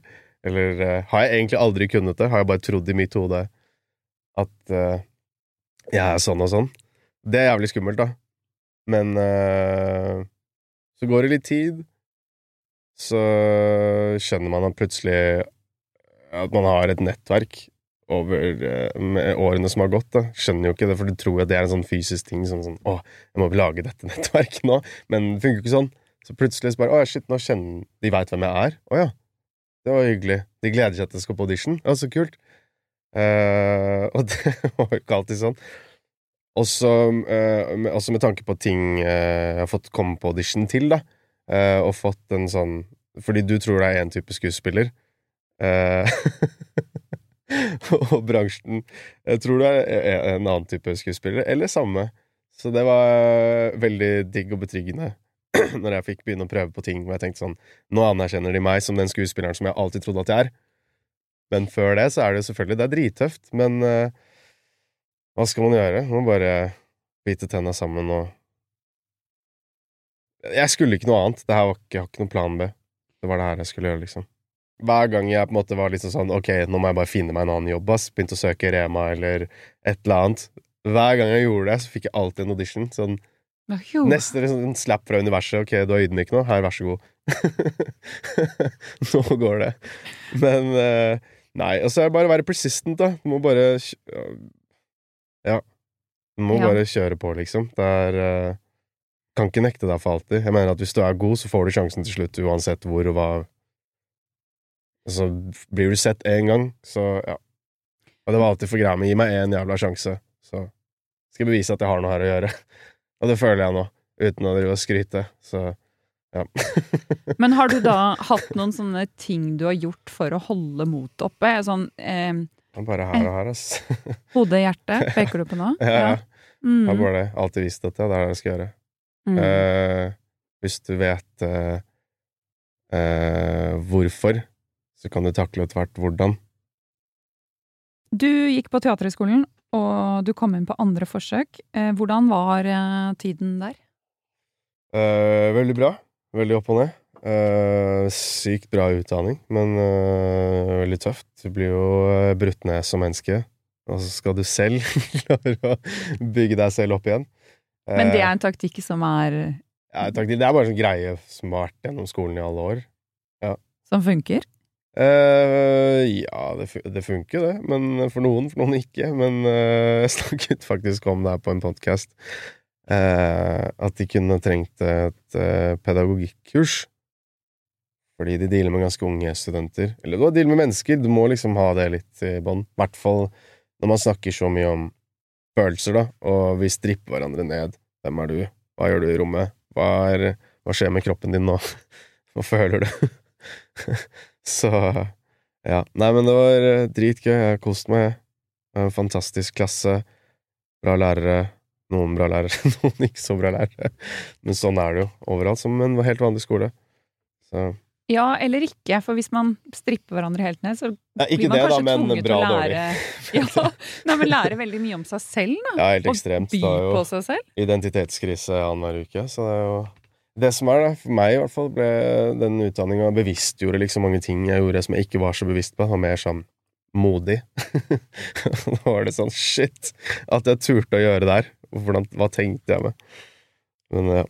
Eller 0.47 0.78
uh, 0.78 0.99
har 1.11 1.25
jeg 1.25 1.40
egentlig 1.40 1.59
aldri 1.59 1.88
kunnet 1.90 2.21
det? 2.21 2.28
Har 2.30 2.45
jeg 2.45 2.49
bare 2.52 2.62
trodd 2.62 2.88
i 2.88 2.95
mitt 2.95 3.16
hode 3.18 3.40
at 4.38 4.71
uh, 4.71 5.00
jeg 5.90 6.04
er 6.04 6.23
sånn 6.23 6.45
og 6.45 6.52
sånn? 6.52 6.68
Det 7.26 7.40
er 7.40 7.50
jævlig 7.50 7.73
skummelt, 7.73 7.99
da. 7.99 8.12
Men 8.88 9.11
uh, 9.18 10.23
så 11.02 11.11
går 11.11 11.26
det 11.26 11.33
litt 11.35 11.49
tid, 11.50 11.83
så 12.99 13.18
skjønner 14.23 14.54
man 14.54 14.68
at 14.71 14.78
plutselig 14.78 15.18
at 16.32 16.54
man 16.54 16.66
har 16.68 16.92
et 16.92 17.02
nettverk 17.04 17.68
over 18.08 18.64
eh, 18.64 19.37
årene 19.37 19.68
som 19.68 19.85
har 19.85 19.92
gått. 19.92 20.08
da 20.16 20.25
Skjønner 20.37 20.70
jo 20.70 20.76
ikke 20.76 20.88
det, 20.90 20.99
for 20.99 21.08
du 21.08 21.16
tror 21.18 21.42
at 21.44 21.50
det 21.50 21.58
er 21.58 21.66
en 21.66 21.75
sånn 21.76 21.87
fysisk 21.87 22.30
ting. 22.30 22.44
Sånn, 22.49 22.64
sånn 22.64 22.78
'Å, 22.82 22.99
jeg 23.04 23.42
må 23.42 23.49
lage 23.52 23.85
dette 23.85 24.08
nettverket 24.11 24.64
nå.' 24.68 24.80
Men 25.12 25.35
det 25.37 25.42
funker 25.44 25.61
jo 25.61 25.64
ikke 25.64 25.76
sånn. 25.76 25.90
Så 26.26 26.37
plutselig 26.37 26.75
så 26.75 26.82
bare 26.82 26.97
'Å, 26.97 27.08
shit, 27.08 27.26
nå 27.28 27.40
kjenner 27.42 27.85
de 27.85 28.12
veit 28.14 28.32
hvem 28.32 28.47
jeg 28.47 28.62
er'. 28.66 28.78
'Å 28.88 29.02
ja, 29.02 29.08
det 29.85 29.97
var 29.97 30.08
hyggelig'. 30.08 30.44
De 30.64 30.73
gleder 30.75 30.97
seg 30.97 31.11
til 31.11 31.20
jeg 31.20 31.26
skal 31.26 31.38
på 31.38 31.49
audition. 31.49 31.80
Ja, 31.85 31.97
så 31.99 32.08
kult. 32.12 32.40
Uh, 33.16 34.04
og 34.12 34.26
det 34.30 34.52
var 34.76 34.90
jo 34.92 35.00
ikke 35.00 35.20
alltid 35.20 35.40
sånn. 35.40 35.61
Også, 36.58 36.90
uh, 37.12 37.76
med, 37.76 37.92
også 37.94 38.12
med 38.12 38.25
tanke 38.25 38.44
på 38.44 38.56
ting 38.61 38.99
uh, 39.00 39.06
jeg 39.08 39.62
har 39.62 39.70
fått 39.70 39.92
komme 39.94 40.18
på 40.20 40.32
audition 40.32 40.66
til, 40.68 40.90
da. 40.92 41.02
Og 41.49 41.94
fått 41.97 42.35
en 42.37 42.42
sånn 42.44 42.73
Fordi 43.25 43.40
du 43.40 43.54
tror 43.56 43.78
det 43.80 43.87
er 43.87 44.02
én 44.02 44.11
type 44.12 44.35
skuespiller. 44.37 44.90
Eh, 45.58 46.10
og 48.12 48.20
bransjen 48.28 48.84
Jeg 49.26 49.40
tror 49.42 49.62
det 49.62 49.70
er 49.88 50.36
en 50.36 50.46
annen 50.46 50.66
type 50.70 50.94
skuespiller, 51.00 51.42
eller 51.46 51.70
samme. 51.70 52.08
Så 52.58 52.70
det 52.74 52.84
var 52.86 53.74
veldig 53.78 54.12
digg 54.34 54.52
og 54.54 54.62
betryggende 54.64 55.12
når 55.82 55.98
jeg 55.98 56.06
fikk 56.08 56.24
begynne 56.26 56.46
å 56.46 56.50
prøve 56.50 56.72
på 56.74 56.84
ting 56.84 57.04
hvor 57.04 57.16
jeg 57.16 57.22
tenkte 57.22 57.44
sånn 57.44 57.58
Nå 57.94 58.04
anerkjenner 58.04 58.54
de 58.54 58.62
meg 58.62 58.82
som 58.84 58.98
den 58.98 59.10
skuespilleren 59.10 59.56
som 59.56 59.68
jeg 59.70 59.78
alltid 59.78 60.04
trodde 60.04 60.24
at 60.26 60.32
jeg 60.32 60.46
er. 60.46 60.50
Men 61.54 61.68
før 61.72 61.94
det 61.96 62.10
så 62.12 62.24
er 62.24 62.34
det 62.34 62.42
jo 62.42 62.48
selvfølgelig 62.50 62.78
Det 62.78 62.86
er 62.86 62.94
drittøft, 62.94 63.44
men 63.56 63.78
uh, 63.80 64.10
hva 65.38 65.46
skal 65.48 65.68
man 65.68 65.78
gjøre? 65.78 66.02
Man 66.10 66.18
må 66.18 66.24
bare 66.26 66.54
bite 67.26 67.48
tenna 67.50 67.72
sammen 67.76 68.10
og 68.10 68.34
Jeg 70.54 70.70
skulle 70.70 70.98
ikke 70.98 71.08
noe 71.10 71.22
annet. 71.24 71.46
Det 71.46 71.54
her 71.54 71.70
var 71.70 71.78
ikke, 71.78 71.94
jeg 71.94 72.02
har 72.02 72.10
ikke 72.10 72.22
noen 72.22 72.34
plan 72.34 72.58
B. 72.58 72.68
Det 73.18 73.30
var 73.30 73.40
det 73.40 73.48
her 73.48 73.62
jeg 73.62 73.70
skulle 73.70 73.90
gjøre, 73.90 74.02
liksom 74.04 74.26
hver 74.85 75.08
gang 75.11 75.28
jeg 75.30 75.49
på 75.49 75.54
en 75.54 75.58
måte 75.58 75.76
var 75.78 75.90
liksom 75.90 76.12
sånn 76.14 76.30
Ok, 76.30 76.49
nå 76.70 76.78
må 76.78 76.90
jeg 76.90 76.97
bare 77.00 77.11
finne 77.11 77.35
meg 77.35 77.47
en 77.47 77.54
annen 77.56 77.73
jobb, 77.73 77.90
ass. 77.97 78.11
Begynte 78.14 78.37
å 78.37 78.40
søke 78.40 78.70
Rema 78.75 79.08
eller 79.14 79.49
et 79.82 79.99
eller 80.04 80.16
annet. 80.28 80.44
Hver 80.88 81.16
gang 81.18 81.32
jeg 81.35 81.47
gjorde 81.49 81.70
det, 81.73 81.78
så 81.82 81.90
fikk 81.94 82.06
jeg 82.08 82.14
alltid 82.20 82.44
en 82.47 82.54
audition. 82.54 82.87
Sånn 82.94 83.16
Jo. 83.92 84.04
Neste 84.08 84.40
liksom, 84.40 84.62
en 84.64 84.76
slap 84.78 85.02
fra 85.11 85.18
universet. 85.20 85.61
Ok, 85.66 85.75
du 85.88 85.92
er 85.97 86.06
ydmyk 86.06 86.30
nå. 86.32 86.44
Her, 86.49 86.62
vær 86.64 86.73
så 86.73 86.92
god. 86.92 87.08
nå 89.12 89.37
går 89.42 89.58
det. 89.64 89.73
Men 90.40 90.70
uh, 90.76 91.26
Nei. 91.58 91.75
Og 91.82 91.90
så 91.90 92.04
er 92.04 92.08
det 92.08 92.14
bare 92.14 92.28
å 92.30 92.32
være 92.32 92.47
persistent, 92.47 92.99
da. 93.00 93.11
Du 93.23 93.28
må 93.32 93.40
bare 93.42 93.75
Ja. 95.49 95.58
Du 96.38 96.44
må 96.47 96.61
Ja. 96.61 96.68
bare 96.70 96.87
kjøre 96.87 97.18
på, 97.18 97.35
liksom. 97.37 97.68
Det 97.75 97.85
er 97.85 98.18
uh, 98.23 98.56
Kan 99.37 99.50
ikke 99.50 99.62
nekte 99.62 99.87
deg 99.90 100.00
for 100.02 100.16
alltid. 100.18 100.42
Jeg 100.44 100.52
mener 100.54 100.73
at 100.73 100.80
hvis 100.82 100.94
du 100.94 101.02
er 101.02 101.14
god, 101.14 101.37
så 101.38 101.50
får 101.50 101.66
du 101.68 101.70
sjansen 101.76 102.04
til 102.06 102.14
slutt, 102.16 102.38
uansett 102.42 102.87
hvor 102.88 103.06
og 103.06 103.14
hva 103.14 103.28
så 105.08 105.28
blir 105.74 105.92
du 105.92 105.98
sett 105.98 106.24
én 106.28 106.50
gang, 106.50 106.70
så 106.84 107.18
ja. 107.26 107.38
Og 108.28 108.34
det 108.34 108.40
var 108.42 108.52
alltid 108.52 108.68
for 108.68 108.80
greia 108.80 108.96
mi. 109.00 109.08
Gi 109.08 109.16
meg 109.16 109.32
én 109.32 109.54
jævla 109.56 109.78
sjanse, 109.80 110.18
så 110.44 110.66
skal 111.32 111.46
jeg 111.46 111.48
bevise 111.48 111.72
at 111.72 111.80
jeg 111.80 111.88
har 111.88 112.02
noe 112.04 112.12
her 112.12 112.24
å 112.24 112.32
gjøre. 112.32 112.50
Og 113.22 113.30
det 113.30 113.36
føler 113.40 113.62
jeg 113.64 113.74
nå, 113.74 113.84
uten 114.20 114.48
å 114.50 114.52
drive 114.58 114.74
og 114.74 114.80
skryte. 114.82 115.22
Så 115.42 115.62
ja. 116.36 116.44
Men 117.42 117.56
har 117.56 117.72
du 117.72 117.78
da 117.80 117.96
hatt 118.28 118.52
noen 118.58 118.74
sånne 118.76 119.06
ting 119.16 119.54
du 119.58 119.64
har 119.70 119.78
gjort 119.78 120.12
for 120.12 120.36
å 120.36 120.42
holde 120.50 120.84
motet 120.90 121.24
oppe? 121.30 121.54
Sånn 121.64 121.88
eh, 121.96 122.44
bare 122.86 123.08
her 123.08 123.24
og 123.24 123.36
her, 123.38 123.50
ass. 123.54 123.64
hode, 124.36 124.60
hjerte, 124.60 125.00
peker 125.16 125.42
du 125.42 125.48
på 125.48 125.58
nå? 125.58 125.72
Ja, 125.80 125.96
ja. 125.96 126.16
Mm. 126.64 126.84
Jeg 126.84 126.90
har 126.90 127.00
bare. 127.00 127.24
Alltid 127.38 127.68
visst 127.68 127.86
at 127.86 127.96
det 127.96 128.04
er 128.04 128.12
det 128.12 128.20
jeg 128.26 128.38
skal 128.40 128.52
gjøre. 128.52 128.68
Mm. 129.28 129.38
Eh, 129.44 130.04
hvis 130.64 130.78
du 130.86 130.92
vet 130.98 131.46
eh, 131.46 131.80
eh, 132.98 133.74
hvorfor, 133.90 134.40
så 134.98 135.10
kan 135.12 135.26
du 135.26 135.32
takle 135.34 135.64
etter 135.64 135.80
hvert 135.80 136.00
hvordan. 136.02 136.36
Du 138.08 138.28
gikk 138.28 138.70
på 138.72 138.80
Teaterhøgskolen, 138.82 139.44
og 139.76 140.24
du 140.24 140.32
kom 140.36 140.54
inn 140.56 140.66
på 140.68 140.76
andre 140.80 141.06
forsøk. 141.08 141.60
Eh, 141.76 141.90
hvordan 141.96 142.30
var 142.32 142.66
eh, 142.66 143.12
tiden 143.20 143.58
der? 143.60 143.76
Eh, 144.96 145.50
veldig 145.56 145.76
bra. 145.76 145.92
Veldig 146.36 146.56
opp 146.58 146.72
og 146.72 146.80
ned. 146.82 146.96
Eh, 147.18 148.06
sykt 148.14 148.68
bra 148.72 148.88
utdanning, 148.94 149.38
men 149.52 149.76
eh, 149.82 150.74
veldig 150.84 151.00
tøft. 151.02 151.28
Du 151.42 151.50
blir 151.52 151.72
jo 151.74 151.86
eh, 152.12 152.34
brutt 152.38 152.64
ned 152.68 152.86
som 152.86 153.02
menneske, 153.04 153.42
og 153.90 154.00
så 154.00 154.10
skal 154.12 154.36
du 154.38 154.44
selv 154.46 154.84
klare 155.24 155.56
å 155.66 155.76
bygge 156.20 156.58
deg 156.60 156.74
selv 156.74 156.98
opp 156.98 157.08
igjen. 157.10 157.26
Men 157.88 158.12
det 158.12 158.20
er 158.20 158.34
en 158.34 158.40
taktikk 158.42 158.82
som 158.84 159.00
er 159.06 159.38
ja, 159.96 160.10
det 160.12 160.20
er 160.20 160.52
bare 160.52 160.66
en 160.66 160.74
sånn 160.74 160.76
greie 160.76 161.14
som 161.32 161.54
har 161.56 161.70
vært 161.70 161.86
gjennom 161.86 162.08
skolen 162.08 162.36
i 162.36 162.42
alle 162.44 162.64
år. 162.72 162.82
som 163.88 164.02
funker? 164.04 164.44
Eh, 164.97 166.02
ja, 166.23 166.45
det, 166.59 166.71
det 166.95 167.02
funker, 167.07 167.45
det. 167.45 167.57
Men 167.68 168.09
for 168.12 168.25
noen, 168.25 168.49
for 168.52 168.62
noen 168.62 168.78
ikke. 168.80 169.11
Men 169.16 169.42
uh, 169.47 170.04
jeg 170.04 170.14
snakket 170.16 170.66
faktisk 170.66 171.11
om 171.11 171.26
det 171.26 171.37
her 171.37 171.42
på 171.45 171.54
en 171.54 171.64
podkast. 171.64 172.14
at 172.88 173.99
de 174.00 174.07
kunne 174.09 174.40
trengt 174.40 174.80
et 174.80 175.37
uh, 175.37 175.76
pedagogikkurs. 175.85 176.87
Fordi 178.18 178.38
de 178.40 178.49
dealer 178.50 178.73
med 178.75 178.83
ganske 178.83 179.04
unge 179.07 179.35
studenter. 179.38 179.92
Eller 180.02 180.18
du 180.18 180.25
har 180.25 180.33
deal 180.35 180.49
med 180.50 180.59
mennesker. 180.64 180.97
Du 180.99 181.11
må 181.12 181.28
liksom 181.30 181.54
ha 181.61 181.68
det 181.78 181.90
litt 181.95 182.23
i 182.26 182.38
bånn. 182.42 182.64
I 182.64 182.80
hvert 182.80 182.97
fall 182.99 183.28
når 183.78 183.92
man 183.92 184.00
snakker 184.02 184.35
så 184.35 184.49
mye 184.50 184.71
om 184.73 184.88
følelser, 185.59 185.95
da, 185.95 186.04
og 186.26 186.59
vi 186.62 186.71
stripper 186.71 187.14
hverandre 187.14 187.47
ned. 187.47 187.76
Hvem 188.02 188.23
er 188.23 188.30
du? 188.30 188.38
Hva 188.78 188.90
gjør 188.90 189.04
du 189.04 189.09
i 189.11 189.18
rommet? 189.21 189.54
Hva, 189.75 189.88
er, 190.14 190.35
hva 190.66 190.75
skjer 190.75 190.90
med 190.95 191.07
kroppen 191.07 191.35
din 191.35 191.47
nå? 191.47 191.59
Hva 192.35 192.45
føler 192.47 192.85
du? 192.85 193.09
Så 194.48 194.70
ja. 195.68 195.82
Nei, 195.98 196.08
men 196.16 196.24
det 196.28 196.34
var 196.36 196.66
eh, 196.72 196.86
dritgøy. 196.96 197.34
Jeg 197.34 197.60
koste 197.64 197.92
meg. 197.92 198.16
En 198.78 198.92
fantastisk 198.94 199.56
klasse. 199.58 200.00
Bra 200.84 200.94
lærere. 201.00 201.50
Noen 201.92 202.12
bra 202.18 202.26
lærere, 202.28 202.52
noen 202.82 203.04
ikke 203.06 203.20
så 203.22 203.34
bra 203.38 203.48
lærere. 203.54 203.88
Men 204.44 204.56
sånn 204.56 204.76
er 204.80 204.92
det 204.96 205.04
jo 205.06 205.10
overalt, 205.32 205.60
som 205.60 205.78
en 205.80 205.94
helt 206.04 206.20
vanlig 206.20 206.42
skole. 206.44 206.68
Så 207.48 207.70
Ja, 208.12 208.26
eller 208.44 208.64
ikke. 208.66 208.98
For 209.04 209.16
hvis 209.16 209.30
man 209.32 209.54
stripper 209.76 210.18
hverandre 210.18 210.44
helt 210.44 210.60
ned, 210.64 210.76
så 210.80 210.90
ikke 210.92 211.38
blir 211.46 211.48
man 211.48 211.56
det, 211.56 211.62
kanskje 211.64 211.86
da, 211.88 211.94
tvunget 211.96 212.26
bra 212.28 212.38
til 212.38 212.44
å 212.44 212.58
lære 212.60 212.82
Ja, 213.38 213.64
nei, 214.08 214.16
men 214.20 214.30
lære 214.34 214.58
veldig 214.60 214.80
mye 214.84 214.98
om 215.00 215.06
seg 215.08 215.24
selv, 215.24 215.56
da. 215.64 215.74
Ja, 215.80 215.88
helt 215.96 216.08
Og 216.08 216.14
ekstremt. 216.14 216.52
by 216.52 216.60
Det 216.60 216.74
er 216.76 216.92
på 216.98 217.02
seg 217.08 217.24
selv. 217.30 217.48
identitetskrise 217.64 218.60
annenhver 218.68 219.00
uke, 219.08 219.24
så 219.32 219.48
det 219.48 219.56
er 219.56 219.64
jo 219.64 219.78
Det 220.38 220.52
som 220.54 220.68
er, 220.71 220.85
da, 220.85 220.90
for 220.95 221.14
meg 221.18 221.35
i 221.35 221.38
hvert 221.40 221.50
fall, 221.50 221.68
ble 221.75 221.88
den 222.38 222.61
utdanninga 222.62 223.11
bevisstgjorde 223.16 223.80
liksom 223.83 224.04
mange 224.07 224.21
ting 224.23 224.45
jeg 224.47 224.62
gjorde 224.62 224.85
som 224.87 224.95
jeg 224.95 225.09
ikke 225.09 225.23
var 225.23 225.35
så 225.35 225.49
bevisst 225.49 225.75
på. 225.78 225.88
Og 225.88 225.99
mer 225.99 226.21
sånn 226.21 226.45
modig. 226.95 227.40
da 228.68 228.78
var 228.85 229.09
det 229.09 229.16
sånn 229.16 229.33
shit! 229.35 229.92
At 230.30 230.47
jeg 230.47 230.62
turte 230.62 230.99
å 230.99 231.02
gjøre 231.02 231.26
det 231.26 231.38
her. 231.40 231.50
Hvordan, 231.75 232.07
hva 232.14 232.30
tenkte 232.33 232.76
jeg 232.76 232.87
med? 232.87 233.09
Men 233.95 234.12
ja. 234.14 234.26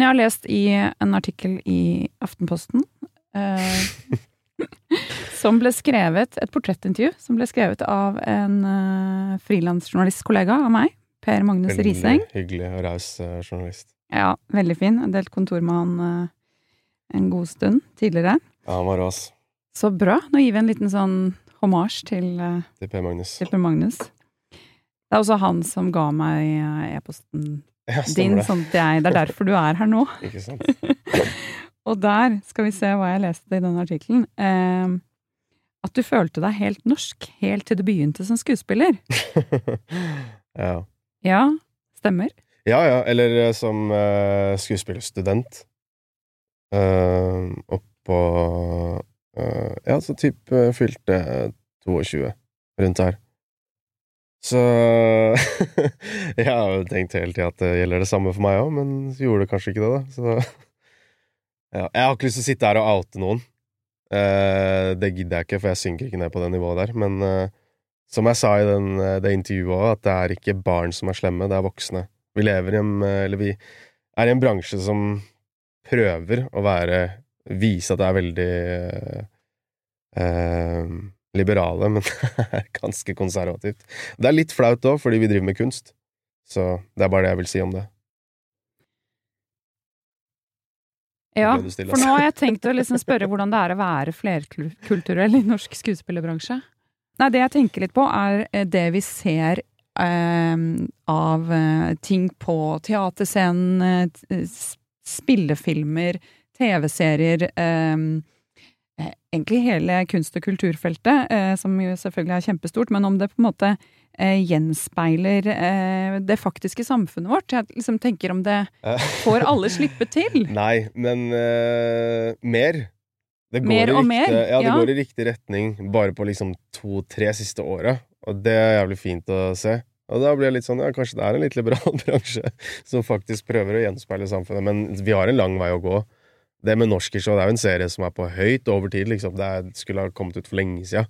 Jeg 0.00 0.06
har 0.08 0.16
lest 0.16 0.46
i 0.48 0.64
en 0.72 1.14
artikkel 1.14 1.58
i 1.68 2.08
Aftenposten 2.24 2.86
eh, 3.36 3.82
som 5.40 5.58
ble 5.60 5.72
skrevet, 5.74 6.36
et 6.40 6.52
portrettintervju 6.52 7.14
som 7.20 7.38
ble 7.38 7.46
skrevet 7.48 7.82
av 7.88 8.18
en 8.28 8.58
uh, 8.64 9.38
frilansjournalistkollega 9.46 10.58
av 10.66 10.70
meg, 10.74 10.92
Per 11.24 11.42
Magnus 11.48 11.76
Riseng. 11.80 12.22
Veldig 12.22 12.36
hyggelig 12.38 12.68
og 12.70 12.84
raus 12.86 13.08
uh, 13.20 13.38
journalist. 13.44 13.88
Ja, 14.12 14.34
veldig 14.56 14.76
fin. 14.80 15.00
Jeg 15.04 15.12
delt 15.14 15.32
kontor 15.34 15.60
med 15.64 15.76
han 15.76 15.92
uh, 16.00 16.30
en 17.16 17.28
god 17.32 17.48
stund 17.50 17.82
tidligere. 18.00 18.38
Ja, 18.66 18.78
han 18.78 18.88
var 18.88 19.00
rå, 19.02 19.08
ass. 19.12 19.30
Så 19.76 19.90
bra. 19.94 20.18
Nå 20.32 20.40
gir 20.42 20.54
vi 20.56 20.60
en 20.62 20.70
liten 20.70 20.90
sånn 20.92 21.16
hommage 21.62 22.04
til, 22.08 22.32
uh, 22.40 22.62
Til 22.80 22.90
Per 22.92 23.04
Magnus. 23.04 23.36
til 23.40 23.50
Per 23.52 23.60
Magnus. 23.60 24.00
Det 24.00 25.16
er 25.18 25.24
også 25.24 25.40
han 25.42 25.60
som 25.66 25.90
ga 25.94 26.06
meg 26.14 26.94
e-posten 26.94 27.62
Ja, 27.90 28.04
din, 28.14 28.36
det. 28.38 28.44
sånn 28.46 28.60
at 28.68 28.76
jeg 28.78 29.02
Det 29.02 29.10
er 29.10 29.16
derfor 29.24 29.48
du 29.48 29.54
er 29.58 29.74
her 29.80 29.88
nå. 29.90 30.04
Ikke 30.22 30.42
sant? 30.44 30.62
Og 31.90 31.96
der 31.98 32.36
skal 32.46 32.68
vi 32.68 32.72
se 32.76 32.90
hva 32.94 33.08
jeg 33.14 33.22
leste 33.24 33.56
i 33.56 33.62
den 33.64 33.78
artikkelen. 33.80 34.26
Eh, 34.38 34.92
at 35.86 35.96
du 35.96 36.02
følte 36.04 36.42
deg 36.44 36.58
helt 36.58 36.82
norsk 36.88 37.26
helt 37.40 37.66
til 37.68 37.78
du 37.80 37.84
begynte 37.86 38.26
som 38.26 38.38
skuespiller. 38.40 38.98
ja. 40.64 40.74
Ja, 41.24 41.42
stemmer? 42.00 42.32
Ja, 42.68 42.82
ja. 42.84 43.00
Eller 43.08 43.36
eh, 43.46 43.54
som 43.56 43.88
uh, 43.92 44.56
skuespillerstudent. 44.60 45.64
Uh, 46.70 47.50
oppå 47.66 48.20
uh, 49.00 49.72
Ja, 49.86 49.96
så 50.04 50.14
typ 50.14 50.52
uh, 50.52 50.70
fylte 50.76 51.50
22 51.86 52.28
rundt 52.80 53.02
her. 53.02 53.18
Så 54.40 54.60
jeg 56.38 56.46
har 56.46 56.70
jo 56.72 56.84
tenkt 56.88 57.16
hele 57.18 57.34
tida 57.36 57.50
at 57.50 57.60
det 57.60 57.74
gjelder 57.76 58.04
det 58.04 58.08
samme 58.08 58.32
for 58.32 58.44
meg 58.44 58.60
òg, 58.62 58.70
men 58.72 58.92
gjorde 59.18 59.44
det 59.44 59.50
kanskje 59.50 59.74
ikke 59.74 59.82
det, 59.84 59.90
da. 59.96 60.02
Så 60.14 60.26
ja. 61.76 61.86
Jeg 61.86 62.04
har 62.04 62.14
ikke 62.16 62.28
lyst 62.28 62.40
til 62.40 62.46
å 62.46 62.48
sitte 62.48 62.70
her 62.70 62.80
og 62.80 62.92
oute 62.94 63.20
noen. 63.20 63.42
Uh, 64.10 64.96
det 64.98 65.12
gidder 65.14 65.40
jeg 65.40 65.46
ikke, 65.46 65.60
for 65.62 65.70
jeg 65.70 65.80
synker 65.80 66.08
ikke 66.08 66.20
ned 66.20 66.32
på 66.34 66.42
det 66.42 66.50
nivået 66.54 66.80
der. 66.82 66.94
Men 66.98 67.20
uh, 67.22 67.52
som 68.10 68.26
jeg 68.26 68.40
sa 68.40 68.56
i 68.58 68.66
den, 68.66 68.96
det 69.22 69.34
intervjuet 69.36 69.76
òg, 69.76 69.90
at 69.92 70.02
det 70.06 70.14
er 70.14 70.34
ikke 70.34 70.56
barn 70.66 70.94
som 70.94 71.12
er 71.12 71.18
slemme, 71.18 71.46
det 71.50 71.58
er 71.58 71.66
voksne. 71.66 72.08
Vi 72.34 72.42
lever 72.46 72.74
i 72.74 72.80
en 72.80 73.02
Eller 73.06 73.38
vi 73.38 73.50
er 73.52 74.26
i 74.26 74.32
en 74.34 74.42
bransje 74.42 74.78
som 74.82 75.20
prøver 75.86 76.46
å 76.50 76.62
være 76.62 77.00
Vise 77.60 77.94
at 77.94 77.98
det 77.98 78.06
er 78.06 78.16
veldig 78.18 78.50
uh, 80.20 80.90
liberale, 81.38 81.88
men 81.88 82.04
det 82.04 82.44
er 82.60 82.66
ganske 82.76 83.14
konservativt. 83.18 83.86
Det 84.18 84.28
er 84.28 84.36
litt 84.36 84.54
flaut 84.54 84.84
òg, 84.86 85.00
fordi 85.02 85.22
vi 85.22 85.30
driver 85.30 85.48
med 85.48 85.58
kunst. 85.58 85.94
Så 86.50 86.76
det 86.98 87.06
er 87.06 87.12
bare 87.12 87.26
det 87.28 87.32
jeg 87.32 87.40
vil 87.40 87.50
si 87.50 87.62
om 87.64 87.72
det. 87.74 87.86
Ja, 91.38 91.54
for 91.60 92.00
nå 92.00 92.10
har 92.10 92.24
jeg 92.24 92.36
tenkt 92.40 92.66
å 92.66 92.74
liksom 92.74 92.98
spørre 92.98 93.28
hvordan 93.30 93.52
det 93.52 93.58
er 93.60 93.74
å 93.74 93.78
være 93.78 94.14
flerkulturell 94.16 95.36
i 95.38 95.44
norsk 95.46 95.76
skuespillerbransje. 95.78 96.58
Nei, 97.20 97.28
det 97.30 97.42
jeg 97.44 97.52
tenker 97.54 97.84
litt 97.84 97.94
på, 97.94 98.06
er 98.08 98.46
eh, 98.50 98.66
det 98.66 98.88
vi 98.96 99.02
ser 99.04 99.60
eh, 99.60 100.64
av 101.12 101.54
ting 102.02 102.26
på 102.42 102.58
teaterscenen, 102.86 104.10
eh, 104.32 104.42
spillefilmer, 105.06 106.18
TV-serier 106.58 107.46
eh, 107.54 107.96
Egentlig 109.30 109.62
hele 109.66 110.02
kunst- 110.10 110.36
og 110.36 110.44
kulturfeltet, 110.44 111.30
eh, 111.30 111.54
som 111.60 111.74
jo 111.80 111.96
selvfølgelig 111.98 112.36
er 112.36 112.46
kjempestort, 112.48 112.92
men 112.94 113.06
om 113.06 113.18
det 113.20 113.30
på 113.32 113.42
en 113.42 113.50
måte 113.50 113.74
gjenspeiler 114.20 115.46
det 116.26 116.36
faktiske 116.36 116.84
samfunnet 116.84 117.30
vårt. 117.30 117.54
Jeg 117.54 117.70
liksom 117.70 117.96
tenker 118.02 118.34
om 118.34 118.42
det 118.44 118.58
får 119.22 119.46
alle 119.48 119.70
slippe 119.72 120.04
til. 120.12 120.42
Nei, 120.58 120.90
men 120.92 121.30
uh, 121.32 122.34
mer. 122.42 122.82
Det 123.54 123.62
mer 123.64 123.94
og 123.94 124.02
riktig, 124.02 124.10
mer? 124.10 124.34
Ja, 124.34 124.58
det 124.58 124.66
ja. 124.66 124.74
går 124.76 124.92
i 124.92 124.98
riktig 124.98 125.26
retning 125.30 125.70
bare 125.94 126.12
på 126.12 126.26
liksom 126.28 126.52
to-tre 126.74 127.30
siste 127.38 127.64
åra, 127.64 127.96
og 128.28 128.44
det 128.44 128.58
er 128.58 128.76
jævlig 128.82 129.00
fint 129.00 129.32
å 129.32 129.40
se. 129.58 129.78
Og 130.10 130.22
da 130.24 130.32
blir 130.34 130.48
jeg 130.48 130.58
litt 130.58 130.66
sånn, 130.66 130.82
ja, 130.82 130.90
kanskje 130.94 131.20
det 131.20 131.26
er 131.26 131.36
en 131.36 131.44
litt 131.44 131.56
liberal 131.58 131.98
bransje 132.02 132.52
som 132.88 133.06
faktisk 133.06 133.46
prøver 133.50 133.78
å 133.78 133.84
gjenspeile 133.84 134.28
samfunnet, 134.30 134.66
men 134.66 135.04
vi 135.06 135.14
har 135.14 135.30
en 135.30 135.38
lang 135.38 135.58
vei 135.60 135.70
å 135.74 135.82
gå. 135.82 136.00
Det 136.66 136.76
med 136.76 136.90
Norskers, 136.90 137.24
det 137.24 137.40
er 137.40 137.48
jo 137.48 137.54
en 137.54 137.60
serie 137.60 137.88
som 137.92 138.04
er 138.04 138.12
på 138.14 138.28
høyt 138.28 138.68
over 138.68 138.92
tid, 138.92 139.08
liksom. 139.08 139.36
Det 139.38 139.78
skulle 139.80 140.04
ha 140.04 140.12
kommet 140.12 140.36
ut 140.36 140.48
for 140.48 140.60
lenge 140.60 140.84
siden. 140.88 141.08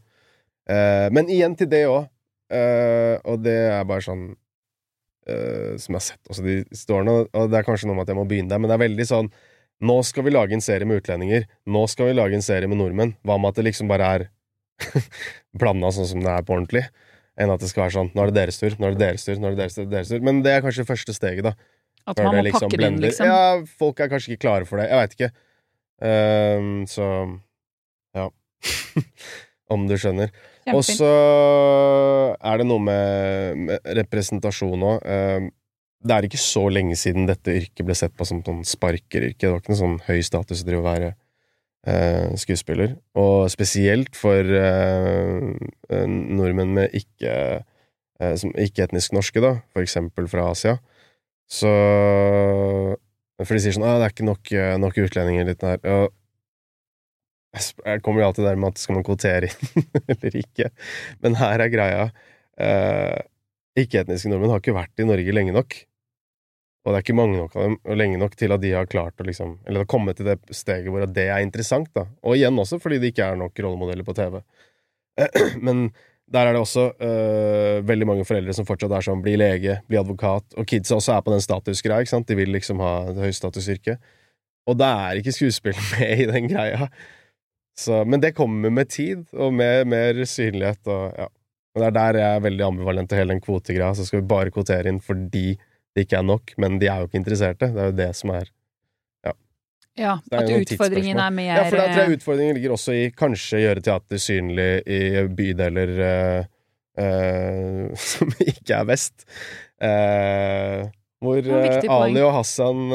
Uh, 0.70 1.08
men 1.14 1.30
igjen 1.32 1.56
til 1.58 1.70
det 1.70 1.84
òg. 1.90 2.06
Uh, 2.50 3.16
og 3.30 3.42
det 3.44 3.56
er 3.70 3.84
bare 3.86 4.02
sånn 4.02 4.22
uh, 4.34 5.76
Som 5.78 5.94
jeg 5.94 6.00
har 6.00 6.02
sett 6.02 6.30
også 6.32 6.42
de 6.42 6.56
siste 6.72 6.94
årene, 6.96 7.12
og 7.30 7.52
det 7.52 7.60
er 7.60 7.66
kanskje 7.66 7.86
noe 7.86 7.94
med 7.94 8.08
at 8.08 8.10
jeg 8.10 8.18
må 8.18 8.24
begynne 8.26 8.50
der, 8.50 8.58
men 8.58 8.66
det 8.66 8.74
er 8.74 8.82
veldig 8.82 9.06
sånn 9.06 9.28
Nå 9.86 10.00
skal 10.04 10.26
vi 10.26 10.32
lage 10.34 10.52
en 10.52 10.60
serie 10.60 10.84
med 10.84 10.98
utlendinger. 11.00 11.46
Nå 11.70 11.86
skal 11.88 12.10
vi 12.10 12.16
lage 12.18 12.36
en 12.36 12.44
serie 12.44 12.68
med 12.68 12.76
nordmenn. 12.76 13.14
Hva 13.24 13.38
med 13.40 13.54
at 13.54 13.60
det 13.60 13.64
liksom 13.70 13.88
bare 13.88 14.10
er 14.12 14.24
blanda 15.60 15.88
sånn 15.94 16.10
som 16.10 16.20
det 16.20 16.34
er 16.34 16.44
på 16.44 16.52
ordentlig? 16.58 16.82
Enn 17.40 17.52
at 17.54 17.62
det 17.62 17.70
skal 17.70 17.86
være 17.86 17.94
sånn 17.94 18.10
Nå 18.12 18.26
er 18.26 18.28
det 18.28 18.36
deres 18.42 18.60
tur, 18.60 18.76
nå 18.76 18.90
er 18.90 18.98
det 18.98 19.00
deres 19.06 19.24
tur, 19.24 19.38
nå 19.40 19.48
er 19.48 19.56
det 19.56 19.62
deres 19.62 19.78
tur. 19.78 19.86
Deres 19.88 20.12
tur. 20.12 20.20
Men 20.26 20.42
det 20.44 20.52
er 20.52 20.66
kanskje 20.66 20.84
første 20.88 21.14
steget, 21.16 21.48
da. 21.48 21.54
At 22.08 22.20
man 22.24 22.38
må 22.38 22.44
liksom 22.46 22.68
pakke 22.68 22.80
det 22.80 22.88
inn, 22.88 22.98
liksom? 23.02 23.28
Ja, 23.28 23.60
folk 23.80 24.00
er 24.00 24.10
kanskje 24.12 24.34
ikke 24.34 24.46
klare 24.46 24.68
for 24.68 24.80
det. 24.80 24.88
Jeg 24.90 25.02
veit 25.02 25.16
ikke. 25.18 25.30
Um, 26.00 26.86
så 26.88 27.06
ja. 28.16 28.30
Om 29.74 29.86
du 29.86 29.96
skjønner. 30.00 30.32
Og 30.74 30.82
så 30.86 31.08
er 32.36 32.60
det 32.60 32.66
noe 32.68 32.82
med, 32.84 33.64
med 33.68 33.90
representasjon 34.00 34.86
òg. 34.86 35.04
Um, 35.04 35.48
det 36.00 36.16
er 36.16 36.26
ikke 36.26 36.40
så 36.40 36.64
lenge 36.72 36.96
siden 36.96 37.26
dette 37.28 37.52
yrket 37.58 37.84
ble 37.84 37.96
sett 37.96 38.14
på 38.16 38.24
som 38.28 38.40
sånn 38.44 38.62
sparkeryrke. 38.66 39.42
Det 39.42 39.50
var 39.52 39.60
ikke 39.60 39.74
noe 39.74 39.82
sånn 39.82 39.98
høy 40.06 40.22
status 40.24 40.64
å 40.64 40.84
være 40.84 41.10
uh, 41.12 42.30
skuespiller. 42.40 42.96
Og 43.20 43.50
spesielt 43.52 44.16
for 44.16 44.40
uh, 44.40 45.50
nordmenn 45.90 46.72
med 46.78 46.96
ikke, 46.96 47.34
som 48.40 48.52
ikke-etnisk 48.52 49.14
norske, 49.16 49.40
da, 49.40 49.54
for 49.72 49.84
eksempel 49.84 50.26
fra 50.28 50.50
Asia. 50.52 50.78
Så 51.50 51.70
For 53.40 53.56
de 53.56 53.60
sier 53.64 53.72
sånn 53.74 53.86
'Å, 53.88 53.98
det 53.98 54.06
er 54.06 54.12
ikke 54.12 54.28
nok, 54.28 54.50
nok 54.82 54.98
utlendinger 55.00 55.46
litt 55.48 55.62
der'. 55.64 55.80
Og 55.88 56.12
jeg 57.56 58.02
kommer 58.04 58.22
jo 58.22 58.26
alltid 58.28 58.46
der 58.46 58.58
med 58.60 58.74
at 58.74 58.80
skal 58.82 58.98
man 58.98 59.06
kvotere 59.06 59.48
inn 59.50 59.86
eller 60.12 60.36
ikke. 60.38 60.70
Men 61.24 61.38
her 61.40 61.64
er 61.64 61.72
greia 61.72 62.02
eh, 62.60 63.18
Ikke-etniske 63.80 64.30
nordmenn 64.30 64.52
har 64.54 64.62
ikke 64.62 64.76
vært 64.76 65.02
i 65.02 65.06
Norge 65.08 65.34
lenge 65.34 65.54
nok. 65.56 65.78
Og 66.80 66.92
det 66.92 66.98
er 67.00 67.04
ikke 67.04 67.16
mange 67.18 67.36
nok 67.36 67.56
av 67.58 67.66
dem, 67.66 67.74
og 67.84 67.98
lenge 67.98 68.20
nok 68.20 68.36
til 68.40 68.54
at 68.54 68.62
de 68.62 68.70
har 68.72 68.88
klart 68.88 69.20
å 69.20 69.26
liksom 69.26 69.58
Eller 69.66 69.82
har 69.82 69.90
kommet 69.90 70.16
til 70.20 70.30
det 70.30 70.38
steget 70.54 70.88
hvor 70.92 71.04
det 71.04 71.26
er 71.26 71.42
interessant, 71.44 71.90
da. 71.96 72.06
Og 72.24 72.38
igjen 72.38 72.58
også 72.60 72.80
fordi 72.82 73.00
det 73.02 73.12
ikke 73.12 73.32
er 73.32 73.40
nok 73.40 73.58
rollemodeller 73.58 74.06
på 74.06 74.16
TV. 74.16 74.40
Men 75.66 75.90
der 76.30 76.46
er 76.46 76.54
det 76.54 76.62
også 76.62 76.86
øh, 77.02 77.88
veldig 77.88 78.06
mange 78.06 78.24
foreldre 78.28 78.54
som 78.54 78.66
fortsatt 78.68 78.92
er 78.94 79.06
sånn 79.06 79.22
bli 79.24 79.34
lege, 79.40 79.80
bli 79.90 79.98
advokat, 79.98 80.46
og 80.54 80.68
kidsa 80.68 80.98
også 80.98 81.16
er 81.16 81.24
på 81.26 81.34
den 81.34 81.42
statusgreia, 81.42 82.04
ikke 82.04 82.12
sant. 82.12 82.28
De 82.28 82.38
vil 82.38 82.52
liksom 82.54 82.82
ha 82.84 82.92
et 83.10 83.18
høystatusyrke. 83.24 83.96
Og 84.70 84.78
det 84.78 84.90
er 85.02 85.20
ikke 85.20 85.34
skuespill 85.34 85.80
med 85.96 86.24
i 86.24 86.28
den 86.30 86.46
greia. 86.52 86.90
Så, 87.78 88.04
men 88.04 88.22
det 88.22 88.36
kommer 88.36 88.72
med 88.74 88.92
tid, 88.92 89.24
og 89.34 89.54
med 89.56 89.90
mer 89.90 90.24
synlighet, 90.28 90.82
og 90.86 91.12
ja. 91.18 91.28
Og 91.70 91.78
det 91.78 91.86
er 91.86 91.94
der 91.94 92.16
jeg 92.18 92.36
er 92.36 92.40
veldig 92.42 92.64
ambivalent 92.66 93.10
til 93.10 93.20
hele 93.20 93.30
den 93.36 93.42
kvotegreia. 93.44 93.94
Så 93.94 94.02
skal 94.02 94.18
vi 94.18 94.30
bare 94.32 94.50
kvotere 94.50 94.90
inn 94.90 94.96
fordi 94.98 95.52
det 95.94 96.02
ikke 96.02 96.18
er 96.18 96.26
nok, 96.26 96.50
men 96.58 96.80
de 96.82 96.88
er 96.90 96.98
jo 96.98 97.06
ikke 97.06 97.20
interesserte. 97.20 97.68
Det 97.70 97.78
er 97.78 97.92
jo 97.92 97.98
det 98.00 98.08
som 98.18 98.32
er 98.34 98.50
ja 100.00 100.14
at 100.18 100.52
utfordringen 100.54 101.20
er 101.20 101.34
mer 101.34 101.50
Ja, 101.52 101.64
for 101.68 101.80
da 101.80 101.88
tror 101.90 102.06
jeg 102.06 102.18
utfordringen 102.18 102.56
ligger 102.56 102.76
også 102.76 102.96
i 102.96 103.10
kanskje 103.16 103.64
gjøre 103.64 103.84
teater 103.84 104.22
synlig 104.22 104.70
i 104.88 105.26
bydeler 105.36 105.92
uh, 106.00 106.48
uh, 107.00 108.00
som 108.12 108.32
ikke 108.40 108.80
er 108.80 108.88
vest. 108.88 109.26
Uh, 109.80 110.88
hvor 111.20 111.44
uh, 111.44 111.92
Ali 112.00 112.22
og 112.24 112.32
Hassan 112.32 112.94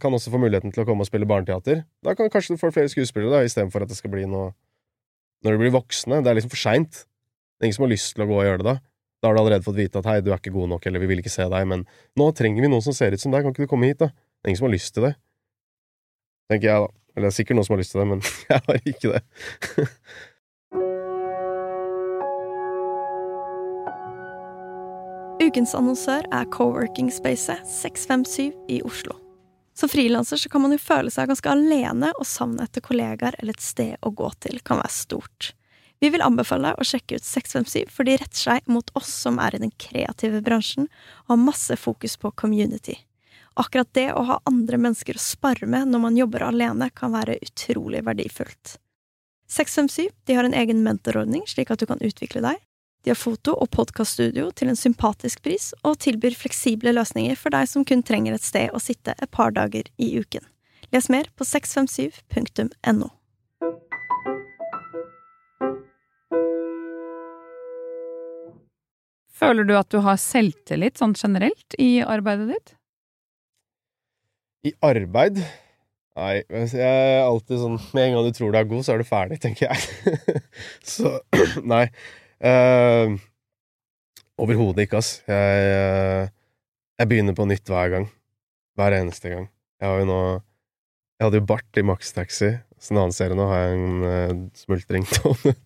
kan 0.00 0.12
også 0.12 0.32
få 0.32 0.40
muligheten 0.42 0.74
til 0.74 0.84
å 0.84 0.88
komme 0.88 1.06
og 1.06 1.08
spille 1.08 1.28
barneteater. 1.28 1.86
Da 2.04 2.12
kan 2.18 2.28
kanskje 2.32 2.58
du 2.58 2.60
få 2.60 2.72
flere 2.74 2.92
skuespillere, 2.92 3.46
istedenfor 3.48 3.86
at 3.86 3.92
det 3.92 3.96
skal 3.96 4.12
bli 4.12 4.26
noe 4.28 4.52
Når 5.42 5.56
de 5.56 5.58
blir 5.64 5.72
voksne. 5.74 6.20
Det 6.22 6.30
er 6.30 6.36
liksom 6.38 6.52
for 6.52 6.60
seint. 6.60 7.04
Det 7.56 7.64
er 7.64 7.70
ingen 7.70 7.78
som 7.80 7.86
har 7.88 7.94
lyst 7.94 8.12
til 8.14 8.22
å 8.22 8.28
gå 8.28 8.36
og 8.36 8.44
gjøre 8.46 8.60
det 8.60 8.68
da. 8.68 8.76
Da 9.22 9.30
har 9.30 9.36
du 9.36 9.40
allerede 9.40 9.62
fått 9.62 9.78
vite 9.78 10.00
at 10.02 10.06
hei, 10.10 10.20
du 10.20 10.32
er 10.32 10.40
ikke 10.40 10.52
god 10.54 10.72
nok, 10.74 10.86
eller 10.86 11.02
vi 11.02 11.08
vil 11.12 11.20
ikke 11.22 11.30
se 11.30 11.44
deg, 11.46 11.66
men 11.70 11.84
nå 12.18 12.24
trenger 12.34 12.64
vi 12.64 12.70
noen 12.72 12.82
som 12.82 12.94
ser 12.96 13.14
ut 13.14 13.22
som 13.22 13.30
deg, 13.30 13.44
kan 13.44 13.54
ikke 13.54 13.68
du 13.68 13.70
komme 13.70 13.86
hit, 13.86 14.00
da? 14.02 14.08
Det 14.10 14.48
er 14.48 14.50
ingen 14.50 14.58
som 14.58 14.66
har 14.66 14.74
lyst 14.74 14.94
til 14.96 15.06
det. 15.06 15.12
Tenker 16.52 16.68
jeg, 16.68 16.84
da. 16.84 16.92
Eller 17.16 17.28
det 17.28 17.32
er 17.32 17.38
sikkert 17.38 17.58
noen 17.58 17.66
som 17.68 17.74
har 17.74 17.80
lyst 17.82 17.94
til 17.94 18.02
det, 18.02 18.08
men 18.10 18.20
jeg 18.50 18.60
har 18.68 18.76
ikke 18.92 19.12
det. 19.14 19.22
Ukens 25.42 25.72
annonsør 25.74 26.28
er 26.30 26.46
coworking-spacet 26.54 27.64
657 27.66 28.52
i 28.70 28.78
Oslo. 28.86 29.16
Som 29.74 29.88
frilanser 29.88 30.38
kan 30.52 30.62
man 30.62 30.74
jo 30.74 30.80
føle 30.80 31.10
seg 31.10 31.30
ganske 31.32 31.50
alene, 31.50 32.12
og 32.20 32.28
savnet 32.28 32.68
etter 32.68 32.84
kollegaer 32.84 33.34
eller 33.40 33.56
et 33.56 33.64
sted 33.64 33.96
å 34.04 34.12
gå 34.14 34.28
til 34.44 34.60
kan 34.64 34.78
være 34.82 34.92
stort. 34.92 35.54
Vi 36.02 36.10
vil 36.12 36.24
anbefale 36.24 36.72
deg 36.72 36.82
å 36.82 36.86
sjekke 36.86 37.16
ut 37.16 37.26
657, 37.26 37.88
for 37.94 38.06
de 38.06 38.18
retter 38.20 38.40
seg 38.44 38.68
mot 38.70 38.88
oss 38.98 39.10
som 39.24 39.40
er 39.42 39.56
i 39.56 39.62
den 39.62 39.72
kreative 39.80 40.42
bransjen 40.44 40.88
og 41.24 41.34
har 41.34 41.42
masse 41.46 41.78
fokus 41.80 42.18
på 42.20 42.32
community. 42.36 42.98
Akkurat 43.54 43.88
det 43.92 44.08
å 44.16 44.22
ha 44.24 44.40
andre 44.48 44.78
mennesker 44.80 45.18
å 45.18 45.22
spare 45.22 45.66
med 45.68 45.90
når 45.92 46.02
man 46.06 46.16
jobber 46.16 46.46
alene, 46.46 46.88
kan 46.94 47.12
være 47.12 47.36
utrolig 47.44 48.00
verdifullt. 48.06 48.78
657 49.52 50.08
de 50.24 50.36
har 50.38 50.48
en 50.48 50.56
egen 50.56 50.80
mentorordning, 50.84 51.44
slik 51.46 51.70
at 51.70 51.82
du 51.82 51.86
kan 51.90 52.00
utvikle 52.00 52.40
deg, 52.44 52.60
de 53.04 53.10
har 53.10 53.18
foto- 53.18 53.56
og 53.58 53.68
podkaststudio 53.74 54.52
til 54.56 54.70
en 54.70 54.78
sympatisk 54.78 55.42
pris, 55.42 55.72
og 55.82 55.98
tilbyr 56.00 56.36
fleksible 56.38 56.94
løsninger 56.94 57.36
for 57.36 57.52
deg 57.52 57.68
som 57.68 57.84
kun 57.84 58.04
trenger 58.06 58.36
et 58.36 58.46
sted 58.46 58.70
å 58.72 58.80
sitte 58.80 59.16
et 59.18 59.30
par 59.30 59.52
dager 59.52 59.90
i 59.98 60.12
uken. 60.22 60.46
Les 60.94 61.08
mer 61.10 61.28
på 61.36 61.44
657.no. 61.44 63.10
Føler 69.42 69.66
du 69.66 69.74
at 69.74 69.90
du 69.90 69.98
har 70.04 70.20
selvtillit 70.22 71.00
sånn 71.00 71.16
generelt 71.18 71.74
i 71.82 71.96
arbeidet 72.06 72.52
ditt? 72.54 72.76
I 74.62 74.70
arbeid? 74.84 75.40
Nei, 76.12 76.34
jeg 76.44 76.84
er 76.84 77.22
alltid 77.24 77.56
sånn 77.56 77.78
Med 77.96 78.04
en 78.04 78.14
gang 78.14 78.26
du 78.26 78.36
tror 78.36 78.52
du 78.52 78.58
er 78.60 78.68
god, 78.68 78.84
så 78.84 78.94
er 78.94 79.00
du 79.02 79.08
ferdig, 79.08 79.40
tenker 79.42 79.70
jeg. 79.70 80.42
så 80.94 81.16
nei. 81.72 81.86
Uh, 82.42 83.16
Overhodet 84.42 84.86
ikke, 84.86 85.00
ass. 85.02 85.16
Jeg, 85.26 85.66
uh, 85.74 86.30
jeg 87.00 87.10
begynner 87.10 87.36
på 87.38 87.46
nytt 87.48 87.66
hver 87.70 87.90
gang. 87.96 88.08
Hver 88.78 88.98
eneste 89.00 89.32
gang. 89.32 89.48
Jeg 89.82 89.90
har 89.90 90.02
jo 90.02 90.08
nå 90.08 90.20
Jeg 90.30 91.26
hadde 91.26 91.40
jo 91.40 91.48
bart 91.48 91.78
i 91.78 91.84
Max 91.86 92.14
Taxi, 92.14 92.52
så 92.78 92.94
en 92.94 93.02
annen 93.02 93.14
serie 93.14 93.38
nå, 93.38 93.46
har 93.50 93.64
jeg 93.66 93.78
en 93.78 94.02
uh, 94.06 94.42
smultringtone. 94.62 95.56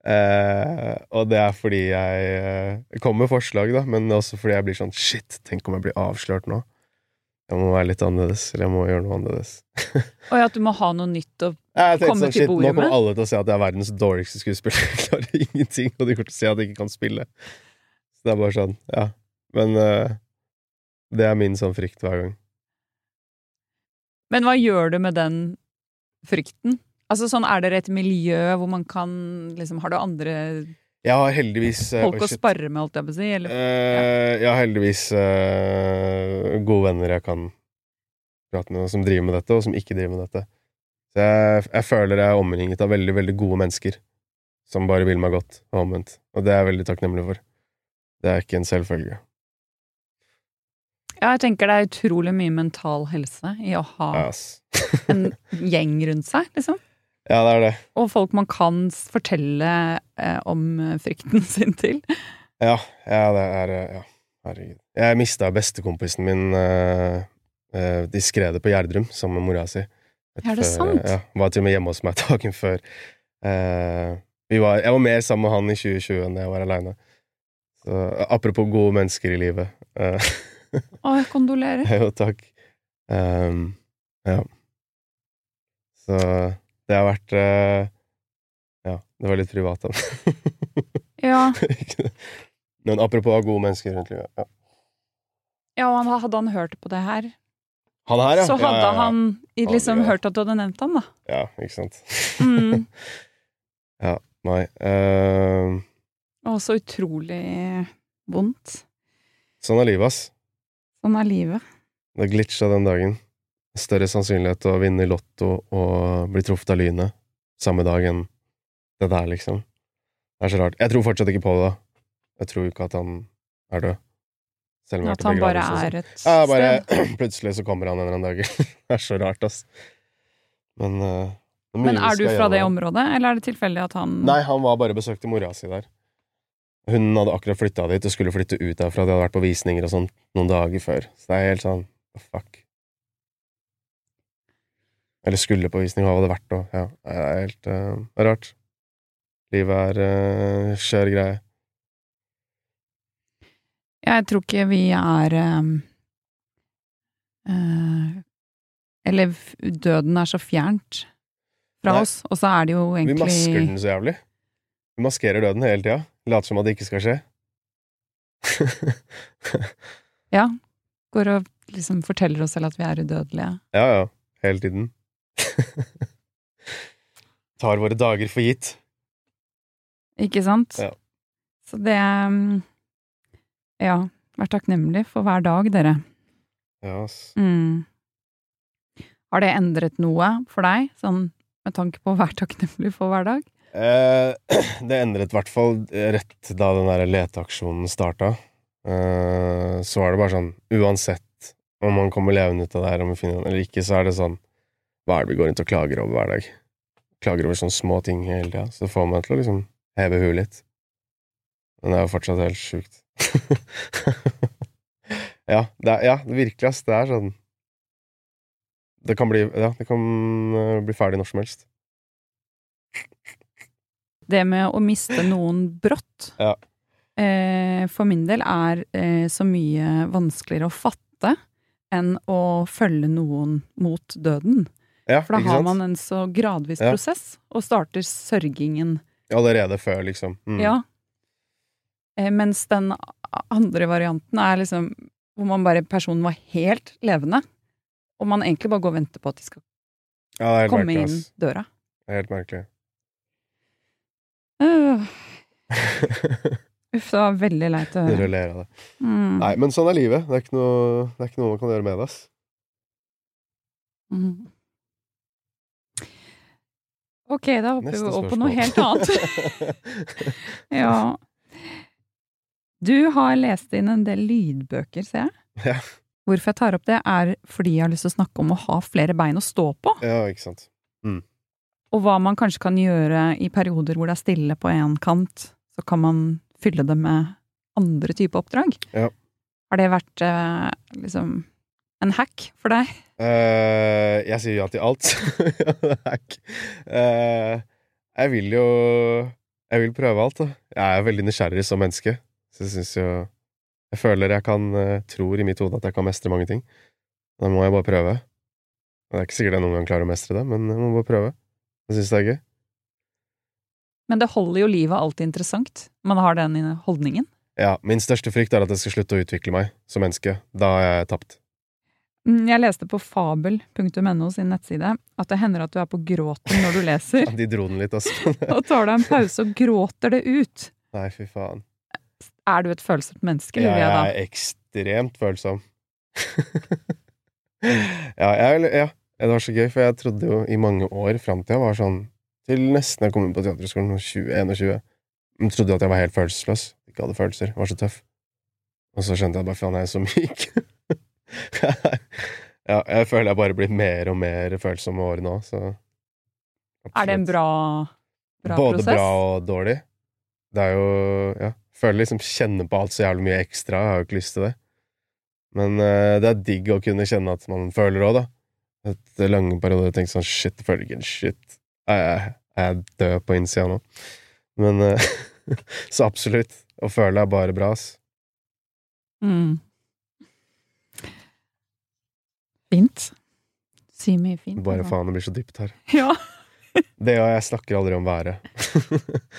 Uh, 0.00 0.96
og 1.12 1.26
det 1.28 1.36
er 1.36 1.50
fordi 1.52 1.80
jeg 1.90 2.28
uh, 2.40 3.00
kommer 3.04 3.26
med 3.26 3.28
forslag, 3.28 3.68
da, 3.76 3.82
men 3.84 4.06
også 4.16 4.38
fordi 4.40 4.54
jeg 4.54 4.64
blir 4.64 4.78
sånn 4.78 4.94
Shit, 4.96 5.36
tenk 5.44 5.68
om 5.68 5.76
jeg 5.76 5.90
blir 5.90 5.98
avslørt 6.00 6.48
nå. 6.48 6.62
Jeg 7.50 7.58
må 7.58 7.72
være 7.74 7.88
litt 7.88 8.02
annerledes, 8.06 8.44
eller 8.54 8.68
jeg 8.68 8.72
må 8.72 8.82
gjøre 8.86 9.02
noe 9.02 9.16
annerledes. 9.16 9.52
og 10.30 10.36
ja, 10.38 10.44
at 10.46 10.54
du 10.54 10.60
må 10.62 10.74
ha 10.78 10.90
noe 10.94 11.10
nytt 11.10 11.46
å 11.46 11.50
komme 11.50 11.96
sånn, 11.98 12.34
til 12.36 12.46
bordet 12.46 12.70
med? 12.70 12.76
Nå 12.78 12.84
kommer 12.84 12.94
alle 12.94 13.14
til 13.16 13.24
å 13.24 13.26
si 13.26 13.38
at 13.40 13.50
jeg 13.50 13.56
er 13.56 13.62
verdens 13.64 13.90
dårligste 13.98 14.42
skuespiller. 14.42 14.84
Jeg 14.92 15.08
klarer 15.08 15.40
ingenting, 15.40 15.90
og 15.96 16.04
de 16.04 16.14
kommer 16.14 16.30
til 16.30 16.36
å 16.36 16.38
si 16.38 16.50
at 16.50 16.62
jeg 16.62 16.70
ikke 16.70 16.82
kan 16.84 16.92
spille. 16.92 17.26
Så 18.14 18.28
det 18.28 18.34
er 18.34 18.38
bare 18.44 18.54
sånn, 18.54 18.76
ja. 18.94 19.06
Men 19.56 19.74
uh, 19.74 20.12
det 21.18 21.26
er 21.26 21.40
min 21.40 21.58
sånn 21.58 21.74
frykt 21.74 22.04
hver 22.06 22.22
gang. 22.22 22.36
Men 24.30 24.46
hva 24.46 24.54
gjør 24.54 24.94
du 24.94 25.00
med 25.02 25.18
den 25.18 25.40
frykten? 26.30 26.78
Altså 27.10 27.26
sånn, 27.26 27.46
Er 27.48 27.64
dere 27.64 27.80
et 27.80 27.90
miljø 27.90 28.38
hvor 28.60 28.70
man 28.70 28.84
kan 28.86 29.10
liksom 29.58 29.80
Har 29.82 29.90
du 29.90 29.96
andre 29.98 30.34
jeg 31.06 31.16
har 31.16 31.32
heldigvis 31.32 31.82
uh, 31.94 32.04
Folk 32.08 32.26
å 32.26 32.28
sparre 32.30 32.68
med, 32.68 32.82
holdt 32.82 32.98
jeg 32.98 33.06
på 33.06 33.14
å 33.14 33.16
si? 33.16 33.30
Eller? 33.38 33.54
Uh, 33.54 34.32
jeg 34.42 34.48
har 34.50 34.60
heldigvis 34.60 35.04
uh, 35.16 36.58
gode 36.66 36.90
venner 36.90 37.16
jeg 37.16 37.24
kan 37.26 37.48
prate 38.50 38.74
med, 38.74 38.90
som 38.92 39.04
driver 39.06 39.28
med 39.28 39.38
dette, 39.38 39.56
og 39.56 39.64
som 39.64 39.76
ikke 39.78 39.96
driver 39.96 40.16
med 40.16 40.24
dette. 40.26 40.44
Så 41.14 41.24
jeg, 41.24 41.64
jeg 41.70 41.86
føler 41.86 42.22
jeg 42.22 42.34
er 42.34 42.42
omringet 42.42 42.82
av 42.84 42.92
veldig, 42.92 43.14
veldig 43.16 43.36
gode 43.38 43.58
mennesker 43.64 43.98
som 44.70 44.86
bare 44.90 45.06
vil 45.08 45.18
meg 45.18 45.34
godt, 45.34 45.62
og 45.74 45.84
omvendt. 45.84 46.18
Og 46.36 46.46
det 46.46 46.54
er 46.54 46.62
jeg 46.62 46.70
veldig 46.70 46.86
takknemlig 46.86 47.26
for. 47.26 47.42
Det 48.20 48.30
er 48.30 48.44
ikke 48.44 48.60
en 48.60 48.68
selvfølge. 48.68 49.18
Ja, 51.20 51.34
jeg 51.34 51.42
tenker 51.42 51.68
det 51.68 51.76
er 51.76 51.88
utrolig 51.88 52.32
mye 52.36 52.52
mental 52.54 53.08
helse 53.10 53.52
i 53.60 53.74
å 53.76 53.82
ha 53.96 54.10
en 55.12 55.26
gjeng 55.74 55.98
rundt 56.08 56.28
seg, 56.28 56.48
liksom. 56.56 56.78
Ja, 57.28 57.42
det 57.44 57.50
er 57.52 57.64
det. 57.66 57.72
Og 58.00 58.08
folk 58.12 58.32
man 58.36 58.46
kan 58.48 58.86
fortelle 58.90 59.72
eh, 60.18 60.38
om 60.48 60.78
frykten 61.02 61.44
sin 61.54 61.76
til. 61.78 62.00
Ja, 62.60 62.76
ja 63.08 63.26
det 63.34 63.44
er 63.60 63.74
eh, 63.74 63.92
Ja, 63.98 64.02
herregud. 64.48 64.78
Jeg 64.96 65.18
mista 65.20 65.50
bestekompisen 65.54 66.26
min 66.26 66.56
eh, 66.56 67.22
eh, 67.76 68.02
De 68.10 68.20
skredet 68.24 68.62
på 68.62 68.72
Gjerdrum 68.72 69.06
sammen 69.12 69.40
med 69.40 69.48
mora 69.48 69.66
si. 69.70 69.84
Er 70.44 70.56
det 70.56 70.66
sant? 70.68 71.00
Ja, 71.04 71.20
Var 71.36 71.52
til 71.52 71.62
og 71.62 71.66
med 71.66 71.74
hjemme 71.74 71.92
hos 71.92 72.02
meg 72.06 72.18
dagen 72.24 72.54
før. 72.56 72.82
Uh, 73.40 74.20
var, 74.52 74.82
jeg 74.82 74.92
var 74.92 75.02
mer 75.02 75.20
sammen 75.24 75.46
med 75.46 75.54
han 75.54 75.72
i 75.72 75.76
2020 75.78 76.22
enn 76.26 76.38
jeg 76.40 76.50
var 76.52 76.64
aleine. 76.64 76.94
Apropos 78.28 78.68
gode 78.68 78.92
mennesker 78.98 79.32
i 79.32 79.38
livet. 79.40 79.70
Å, 79.96 81.14
jeg 81.16 81.26
kondolerer. 81.32 81.88
jo, 81.88 82.10
takk. 82.14 82.42
Um, 83.10 83.72
ja. 84.28 84.42
Så 86.04 86.18
det 86.90 86.98
har 86.98 87.06
vært 87.06 87.34
uh, 87.38 87.82
Ja, 88.88 88.96
det 88.98 89.30
var 89.30 89.38
litt 89.38 89.52
privat, 89.52 89.84
da. 89.86 89.90
ja. 91.30 91.42
Men 92.88 93.02
apropos 93.02 93.44
gode 93.44 93.62
mennesker 93.62 93.94
rundt 93.94 94.10
livet. 94.10 94.26
Ja. 94.40 94.46
ja, 95.82 95.90
og 95.92 96.08
hadde 96.24 96.40
han 96.40 96.50
hørt 96.54 96.74
på 96.80 96.90
det 96.90 97.02
her, 97.04 97.28
han 98.10 98.22
her, 98.24 98.40
ja. 98.40 98.46
så 98.48 98.56
hadde 98.58 98.80
ja, 98.80 98.86
ja, 98.88 99.02
han 99.04 99.18
liksom 99.70 100.00
hørt 100.02 100.24
at 100.26 100.34
du 100.34 100.40
hadde 100.42 100.56
nevnt 100.58 100.80
han, 100.82 100.96
da. 100.96 101.02
Ja, 101.30 101.42
ikke 101.60 101.76
sant. 101.76 102.00
Mm. 102.42 102.86
ja, 104.06 104.16
nei 104.48 104.62
uh... 104.82 105.76
Og 106.50 106.56
så 106.64 106.78
utrolig 106.80 107.44
vondt. 108.32 108.80
Sånn 109.62 109.78
er 109.82 109.92
livet, 109.92 110.08
ass. 110.08 110.20
Sånn 111.04 111.18
er 111.20 111.28
livet. 111.28 111.74
Det 112.18 112.30
glitcha 112.32 112.66
den 112.72 112.88
dagen 112.88 113.18
større 113.78 114.08
sannsynlighet 114.10 114.60
til 114.64 114.74
å 114.74 114.80
vinne 114.82 115.04
i 115.04 115.08
Lotto 115.10 115.52
og 115.70 116.30
bli 116.32 116.42
truffet 116.46 116.72
av 116.74 116.80
lynet 116.80 117.16
samme 117.60 117.84
dag 117.86 118.04
enn 118.08 118.24
det 119.00 119.08
der, 119.12 119.26
liksom. 119.30 119.60
Det 120.40 120.48
er 120.48 120.52
så 120.54 120.60
rart. 120.60 120.78
Jeg 120.80 120.92
tror 120.92 121.04
fortsatt 121.04 121.30
ikke 121.32 121.44
på 121.44 121.56
det, 121.56 121.68
da. 121.68 121.72
Jeg 122.40 122.50
tror 122.52 122.70
ikke 122.70 122.86
at 122.88 122.96
han 122.96 123.10
er 123.72 123.84
død. 123.84 124.00
Selv 124.90 125.04
om 125.04 125.12
at 125.12 125.24
han 125.28 125.40
bare 125.40 125.64
er 125.84 125.96
et 126.00 126.08
sted? 126.16 126.32
Ja, 126.32 126.46
bare 126.50 126.70
plutselig 127.20 127.54
så 127.60 127.64
kommer 127.66 127.90
han 127.90 128.00
en 128.00 128.08
eller 128.08 128.18
annen 128.18 128.26
dag. 128.26 128.40
det 128.88 128.96
er 128.96 129.04
så 129.04 129.20
rart, 129.20 129.44
ass. 129.46 129.62
Men 130.80 130.96
uh, 131.04 131.32
Men 131.76 132.00
er 132.00 132.18
du 132.18 132.24
fra 132.26 132.48
det 132.52 132.62
området, 132.66 133.04
eller 133.16 133.30
er 133.30 133.40
det 133.40 133.46
tilfeldig 133.46 133.84
at 133.84 133.96
han 134.00 134.22
Nei, 134.26 134.40
han 134.46 134.64
var 134.64 134.80
bare 134.80 134.96
besøkte 134.96 135.30
mora 135.30 135.52
si 135.54 135.68
der. 135.70 135.86
Hun 136.90 137.12
hadde 137.14 137.36
akkurat 137.36 137.60
flytta 137.60 137.86
dit 137.92 138.08
og 138.08 138.14
skulle 138.14 138.32
flytte 138.34 138.58
ut 138.58 138.80
derfra. 138.80 139.04
De 139.04 139.12
hadde 139.12 139.22
vært 139.22 139.36
på 139.36 139.44
visninger 139.44 139.84
og 139.86 139.92
sånn 139.92 140.10
noen 140.34 140.50
dager 140.50 140.82
før. 140.82 141.06
Så 141.20 141.30
det 141.30 141.38
er 141.38 141.52
helt 141.52 141.66
sånn 141.66 141.84
fuck. 142.32 142.64
Eller 145.26 145.40
skulle 145.40 145.68
på 145.72 145.82
visning, 145.82 146.06
hva 146.06 146.14
hadde 146.16 146.28
det 146.28 146.32
vært? 146.32 146.56
Og, 146.56 146.72
ja, 146.72 146.86
det 147.04 147.14
er 147.20 147.40
helt 147.42 147.68
uh, 147.68 148.00
det 148.00 148.22
er 148.22 148.28
rart. 148.30 148.50
Livet 149.54 149.80
er 149.90 150.00
uh, 150.00 150.80
skjør 150.80 151.12
greie. 151.12 151.36
Jeg 154.00 154.26
tror 154.30 154.44
ikke 154.46 154.64
vi 154.70 154.80
er 154.96 155.34
um, 155.36 155.70
uh, 157.50 158.20
Eller 159.04 159.34
døden 159.60 160.16
er 160.16 160.30
så 160.30 160.40
fjernt 160.40 161.02
fra 161.84 161.96
Nei. 161.96 162.04
oss, 162.04 162.20
og 162.28 162.40
så 162.40 162.48
er 162.54 162.70
det 162.70 162.76
jo 162.76 162.84
egentlig 162.94 163.18
Vi 163.18 163.24
masker 163.24 163.58
den 163.60 163.80
så 163.80 163.92
jævlig. 163.92 164.14
Vi 164.96 165.04
maskerer 165.04 165.44
døden 165.44 165.64
hele 165.64 165.84
tida. 165.84 166.00
Later 166.28 166.48
som 166.48 166.60
at 166.60 166.66
det 166.66 166.74
ikke 166.76 166.88
skal 166.88 167.04
skje. 167.04 167.16
ja. 170.36 170.46
Går 171.10 171.30
og 171.32 171.48
liksom 171.74 172.02
forteller 172.06 172.44
oss 172.44 172.54
selv 172.56 172.70
at 172.70 172.76
vi 172.78 172.84
er 172.86 173.00
udødelige. 173.02 173.52
Ja, 173.74 173.84
ja. 173.98 174.02
Hele 174.44 174.62
tiden. 174.62 174.90
Tar 177.60 177.80
våre 177.82 177.96
dager 177.98 178.30
for 178.32 178.44
gitt. 178.44 178.74
Ikke 180.20 180.42
sant? 180.44 180.76
Ja. 180.80 180.92
Så 181.68 181.78
det 181.80 181.96
mm, 181.96 182.60
Ja, 183.80 183.96
vær 184.40 184.50
takknemlig 184.52 185.06
for 185.08 185.24
hver 185.26 185.44
dag, 185.44 185.68
dere. 185.72 185.98
Ja, 186.84 187.04
ass. 187.04 187.32
Mm. 187.36 187.84
Har 189.30 189.44
det 189.44 189.52
endret 189.54 190.00
noe 190.02 190.32
for 190.50 190.66
deg, 190.66 190.90
sånn 191.00 191.30
med 191.64 191.76
tanke 191.76 192.00
på 192.02 192.14
å 192.14 192.18
være 192.18 192.36
takknemlig 192.40 192.92
for 192.96 193.12
hver 193.12 193.26
dag? 193.28 193.42
Eh, 193.70 194.32
det 194.88 195.02
endret 195.04 195.32
i 195.32 195.38
hvert 195.38 195.52
fall 195.52 195.82
rett 195.90 196.52
da 196.56 196.72
den 196.76 196.88
der 196.90 197.06
leteaksjonen 197.06 197.90
starta. 197.90 198.34
Eh, 198.88 199.80
så 199.86 200.02
var 200.02 200.12
det 200.12 200.22
bare 200.22 200.34
sånn, 200.34 200.52
uansett 200.74 201.54
om 201.84 201.94
man 201.96 202.10
kommer 202.12 202.36
levende 202.36 202.64
ut 202.64 202.74
av 202.76 202.84
det 202.84 202.94
her, 202.94 203.04
om 203.04 203.12
vi 203.12 203.20
finner 203.20 203.38
den 203.38 203.52
eller 203.52 203.64
ikke, 203.64 203.84
så 203.84 204.00
er 204.00 204.08
det 204.08 204.16
sånn 204.16 204.36
hva 205.10 205.18
er 205.18 205.26
det 205.26 205.34
vi 205.34 205.40
går 205.40 205.48
rundt 205.50 205.60
og 205.64 205.66
klager 205.66 206.00
over 206.04 206.14
hver 206.14 206.28
dag? 206.30 206.44
Klager 207.24 207.48
over 207.48 207.56
sånne 207.58 207.74
små 207.74 207.96
ting 208.06 208.20
hele 208.28 208.46
tida. 208.46 208.68
Så 208.70 208.84
det 208.84 208.92
får 208.92 209.08
meg 209.10 209.24
til 209.26 209.34
å 209.34 209.38
liksom 209.40 209.58
heve 209.98 210.20
huet 210.22 210.36
litt. 210.38 210.60
Men 211.82 211.90
det 211.90 211.98
er 211.98 212.06
jo 212.06 212.12
fortsatt 212.12 212.42
helt 212.44 212.60
sjukt. 212.60 213.00
ja, 215.50 215.64
det 215.82 215.96
er, 215.96 216.04
ja, 216.06 216.14
virkelig, 216.28 216.70
ass. 216.70 216.84
Det 216.86 216.94
er 216.94 217.10
sånn 217.10 217.34
Det 219.04 219.18
kan 219.18 219.28
bli 219.32 219.42
Ja, 219.48 219.72
det 219.76 219.84
kan 219.88 220.00
uh, 220.54 220.78
bli 220.86 220.94
ferdig 220.96 221.18
når 221.18 221.28
som 221.32 221.42
helst. 221.42 221.66
Det 224.30 224.46
med 224.46 224.70
å 224.70 224.78
miste 224.84 225.24
noen 225.26 225.64
brått, 225.82 226.36
ja. 226.38 226.54
eh, 227.18 227.88
for 227.90 228.06
min 228.06 228.22
del, 228.28 228.44
er 228.46 228.84
eh, 228.94 229.26
så 229.26 229.42
mye 229.42 230.06
vanskeligere 230.12 230.68
å 230.68 230.70
fatte 230.70 231.32
enn 231.90 232.12
å 232.30 232.62
følge 232.70 233.08
noen 233.10 233.64
mot 233.82 234.14
døden. 234.14 234.68
Ja, 235.10 235.22
For 235.26 235.36
da 235.36 235.42
har 235.50 235.62
man 235.66 235.80
en 235.82 235.96
så 235.98 236.24
gradvis 236.30 236.82
ja. 236.82 236.92
prosess, 236.92 237.38
og 237.50 237.64
starter 237.66 238.04
sørgingen 238.06 238.98
Allerede 239.30 239.76
før, 239.78 240.00
liksom. 240.02 240.34
Mm. 240.46 240.58
Ja. 240.58 240.72
Eh, 242.18 242.32
mens 242.34 242.64
den 242.66 242.90
andre 243.46 243.86
varianten 243.86 244.40
er 244.42 244.58
liksom 244.58 244.88
hvor 245.38 245.46
man 245.46 245.64
bare 245.64 245.84
personen 245.86 246.24
var 246.26 246.34
helt 246.52 246.96
levende, 247.06 247.40
og 248.20 248.28
man 248.28 248.42
egentlig 248.42 248.72
bare 248.72 248.82
går 248.84 248.92
og 248.92 248.98
venter 248.98 249.22
på 249.22 249.30
at 249.30 249.38
de 249.38 249.46
skal 249.46 249.62
ja, 250.40 250.66
komme 250.68 250.84
merkelig, 250.88 251.06
inn 251.06 251.22
døra. 251.40 251.64
Det 252.04 252.12
er 252.12 252.20
helt 252.20 252.34
merkelig. 252.34 252.64
Uh. 254.60 255.06
Uff, 256.90 257.10
det 257.12 257.22
var 257.22 257.36
veldig 257.38 257.70
leit 257.70 257.94
å 257.94 258.02
høre. 258.02 258.18
Dere 258.18 258.30
ler 258.34 258.52
av 258.52 258.62
det. 258.64 258.86
Mm. 258.98 259.34
Nei, 259.38 259.52
men 259.62 259.72
sånn 259.72 259.88
er 259.92 259.96
livet. 259.96 260.26
Det 260.26 260.36
er 260.36 260.42
ikke 260.42 260.56
noe, 260.58 261.04
det 261.14 261.22
er 261.22 261.30
ikke 261.30 261.40
noe 261.40 261.52
man 261.52 261.60
kan 261.62 261.72
gjøre 261.72 261.86
med 261.86 262.00
det, 262.00 262.08
ass. 262.10 262.16
Mm. 264.10 264.49
Ok, 267.30 267.46
da 267.62 267.76
hopper 267.76 267.94
vi 267.94 268.02
over 268.10 268.28
på 268.32 268.38
noe 268.40 268.50
helt 268.54 268.78
annet. 268.82 269.08
ja. 270.82 270.94
Du 272.80 272.96
har 273.14 273.36
lest 273.38 273.74
inn 273.76 273.90
en 273.92 274.04
del 274.06 274.24
lydbøker, 274.26 275.06
ser 275.06 275.28
jeg. 275.28 275.34
Ja. 275.66 275.78
Hvorfor 276.28 276.52
jeg 276.52 276.58
tar 276.60 276.76
opp 276.76 276.86
det, 276.88 276.98
er 277.04 277.34
fordi 277.48 277.76
jeg 277.76 277.84
har 277.86 277.92
lyst 277.92 278.06
til 278.06 278.12
å 278.12 278.18
snakke 278.18 278.42
om 278.42 278.52
å 278.54 278.60
ha 278.66 278.78
flere 278.84 279.16
bein 279.18 279.38
å 279.38 279.44
stå 279.44 279.70
på. 279.82 279.94
Ja, 280.04 280.24
ikke 280.30 280.48
sant. 280.48 280.68
Og 281.90 282.04
hva 282.04 282.16
man 282.22 282.38
kanskje 282.38 282.62
kan 282.62 282.78
gjøre 282.78 283.32
i 283.42 283.50
perioder 283.52 283.98
hvor 283.98 284.10
det 284.10 284.14
er 284.14 284.22
stille 284.22 284.56
på 284.58 284.70
én 284.70 284.94
kant. 285.02 285.50
Så 285.74 285.84
kan 285.86 286.02
man 286.04 286.20
fylle 286.62 286.84
det 286.86 286.96
med 286.98 287.32
andre 287.78 288.14
typer 288.16 288.42
oppdrag. 288.42 288.76
Ja. 288.94 289.08
Har 289.70 289.80
det 289.80 289.88
vært 289.90 290.24
eh, 290.26 290.68
liksom 290.98 291.32
en 292.04 292.14
hack 292.16 292.50
for 292.58 292.72
deg? 292.74 292.90
Eh, 293.20 294.22
jeg 294.24 294.40
sier 294.40 294.60
ja 294.62 294.70
til 294.70 294.84
alt. 294.84 295.10
Eh, 296.90 297.60
jeg 298.16 298.30
vil 298.32 298.54
jo 298.54 298.64
Jeg 299.70 299.82
vil 299.84 299.92
prøve 299.94 300.22
alt, 300.24 300.40
da. 300.40 300.46
Jeg 300.74 300.98
er 300.98 301.04
veldig 301.06 301.26
nysgjerrig 301.28 301.64
som 301.66 301.78
menneske. 301.80 302.16
Så 302.50 302.64
jeg 302.64 302.72
syns 302.74 302.96
jo 302.96 303.06
Jeg 303.92 304.00
føler 304.00 304.34
jeg 304.34 304.44
kan 304.46 304.66
uh, 304.74 305.02
tror 305.10 305.40
i 305.40 305.46
mitt 305.46 305.60
hode 305.62 305.78
at 305.78 305.86
jeg 305.86 305.94
kan 305.94 306.06
mestre 306.06 306.30
mange 306.30 306.46
ting. 306.46 306.62
Da 307.42 307.50
må 307.50 307.62
jeg 307.64 307.74
bare 307.74 307.86
prøve. 307.86 308.14
Det 309.10 309.18
er 309.18 309.26
ikke 309.26 309.38
sikkert 309.38 309.58
jeg 309.58 309.64
noen 309.64 309.78
gang 309.78 309.88
klarer 309.88 310.06
å 310.06 310.10
mestre 310.10 310.36
det, 310.38 310.44
men 310.46 310.68
jeg 310.70 310.78
må 310.78 310.92
bare 310.94 311.08
prøve. 311.08 311.32
Jeg 311.90 311.98
syns 311.98 312.12
det 312.12 312.18
er 312.20 312.28
gøy. 312.28 312.38
Men 314.10 314.22
det 314.22 314.30
holder 314.30 314.62
jo 314.62 314.70
livet 314.70 314.98
alltid 314.98 315.26
interessant. 315.26 315.88
Man 316.06 316.22
har 316.22 316.38
den 316.38 316.58
holdningen. 316.86 317.26
Ja, 317.58 317.76
Min 317.82 318.02
største 318.02 318.30
frykt 318.34 318.54
er 318.54 318.62
at 318.62 318.70
jeg 318.70 318.82
skal 318.84 318.94
slutte 318.98 319.18
å 319.18 319.24
utvikle 319.24 319.54
meg 319.54 319.74
som 319.90 320.06
menneske. 320.06 320.38
Da 320.54 320.70
har 320.76 320.86
jeg 320.86 321.10
tapt. 321.10 321.40
Mm, 322.28 322.42
Jeg 322.50 322.60
leste 322.60 322.86
på 322.88 322.98
fabel.no 323.00 324.26
sin 324.34 324.50
nettside 324.52 324.92
at 324.92 325.30
det 325.30 325.38
hender 325.40 325.64
at 325.64 325.72
du 325.72 325.78
er 325.80 325.88
på 325.88 326.00
gråten 326.04 326.60
når 326.64 326.76
du 326.76 326.82
leser, 326.84 327.24
ja, 327.28 327.32
De 327.38 327.46
dro 327.48 327.66
den 327.70 327.80
litt, 327.80 327.94
også. 327.96 328.34
og 328.54 328.60
tar 328.68 328.86
deg 328.90 328.98
en 328.98 329.06
pause 329.08 329.44
og 329.46 329.54
gråter 329.56 330.16
det 330.16 330.22
ut. 330.28 330.70
Nei, 330.96 331.06
fy 331.14 331.26
faen. 331.30 331.64
Er 332.50 332.64
du 332.66 332.70
et 332.72 332.82
følsomt 332.82 333.22
menneske, 333.24 333.62
lurer 333.62 333.78
jeg 333.78 333.88
jeg 333.88 334.10
er 334.10 334.22
ekstremt 334.24 335.16
følsom. 335.20 335.60
ja, 337.62 338.30
jeg, 338.34 338.70
ja, 338.72 338.86
det 339.20 339.28
var 339.30 339.44
så 339.44 339.54
gøy, 339.54 339.68
for 339.72 339.84
jeg 339.84 339.96
trodde 340.00 340.26
jo 340.28 340.40
i 340.50 340.58
mange 340.60 340.88
år 340.90 341.20
fram 341.22 341.44
til 341.44 341.56
jeg 341.56 341.62
var 341.62 341.76
sånn 341.78 341.98
Til 342.50 342.64
nesten 342.74 343.06
jeg 343.06 343.14
kom 343.14 343.28
inn 343.28 343.34
på 343.36 343.44
teaterskolen, 343.46 343.94
20-21, 344.00 344.80
jeg 345.40 345.52
trodde 345.54 345.70
jo 345.72 345.76
at 345.78 345.84
jeg 345.84 345.92
var 345.92 346.00
helt 346.02 346.14
følelsesløs. 346.16 346.62
Ikke 346.90 347.04
hadde 347.04 347.14
følelser. 347.16 347.52
Var 347.56 347.68
så 347.70 347.76
tøff. 347.78 348.00
Og 348.98 349.06
så 349.06 349.14
skjønte 349.16 349.38
jeg 349.38 349.46
bare 349.46 349.56
faen, 349.60 349.76
jeg 349.78 349.86
er 349.86 349.92
så 349.92 350.00
myk. 350.02 350.46
ja, 352.70 352.80
jeg 352.80 353.08
føler 353.10 353.30
jeg 353.30 353.38
bare 353.40 353.56
blir 353.58 353.72
mer 353.72 354.10
og 354.12 354.18
mer 354.20 354.56
følsom 354.62 354.98
med 354.98 355.06
årene 355.06 355.34
òg, 355.36 355.46
så 355.46 355.62
Er 356.94 357.10
det 357.10 357.16
en 357.18 357.26
bra, 357.28 357.46
bra 358.44 358.58
Både 358.58 358.80
prosess? 358.80 358.94
bra 358.94 359.08
og 359.24 359.46
dårlig. 359.48 359.76
Det 360.54 360.66
er 360.68 360.76
jo 360.78 360.86
Ja. 361.40 361.52
Føler 361.80 362.02
liksom 362.02 362.18
kjenner 362.20 362.66
på 362.68 362.76
alt 362.76 362.92
så 362.92 363.06
jævlig 363.06 363.22
mye 363.24 363.38
ekstra. 363.40 363.78
Jeg 363.80 363.88
har 363.88 364.00
jo 364.00 364.04
ikke 364.04 364.16
lyst 364.18 364.34
til 364.36 364.42
det. 364.44 364.50
Men 365.56 365.78
uh, 365.80 366.18
det 366.20 366.28
er 366.28 366.42
digg 366.44 366.68
å 366.74 366.76
kunne 366.84 367.06
kjenne 367.08 367.32
at 367.38 367.46
man 367.48 367.70
føler 367.72 368.04
òg, 368.04 368.18
da. 368.18 368.24
Etter 368.90 369.30
lange 369.32 369.56
perioder 369.62 369.94
tenker 369.96 370.12
sånn 370.12 370.26
shit, 370.28 370.58
jeg 370.60 370.66
føler 370.68 370.84
ikke 370.84 370.98
en 370.98 371.08
shit. 371.08 371.56
Er 371.88 372.02
jeg, 372.02 372.34
er 372.60 372.68
jeg 372.68 372.82
død 373.00 373.24
på 373.24 373.38
innsida 373.38 373.64
nå? 373.72 373.78
Men 374.60 374.84
uh, 374.92 375.08
Så 375.94 376.04
absolutt. 376.04 376.52
Å 376.80 376.88
føle 376.92 377.24
er 377.24 377.32
bare 377.32 377.56
bra, 377.56 377.72
ass. 377.74 377.94
Mm. 379.24 379.58
Fint. 382.70 383.10
Si 384.00 384.16
mye 384.16 384.38
fint. 384.40 384.60
Bare 384.64 384.84
altså. 384.84 384.94
faen, 384.94 385.08
det 385.10 385.16
blir 385.16 385.26
så 385.26 385.34
dypt 385.34 385.62
her. 385.62 385.74
Ja. 386.00 386.14
Det 387.02 387.16
og 387.18 387.26
jeg 387.26 387.42
snakker 387.42 387.80
aldri 387.80 387.96
om 387.96 388.04
været. 388.06 388.44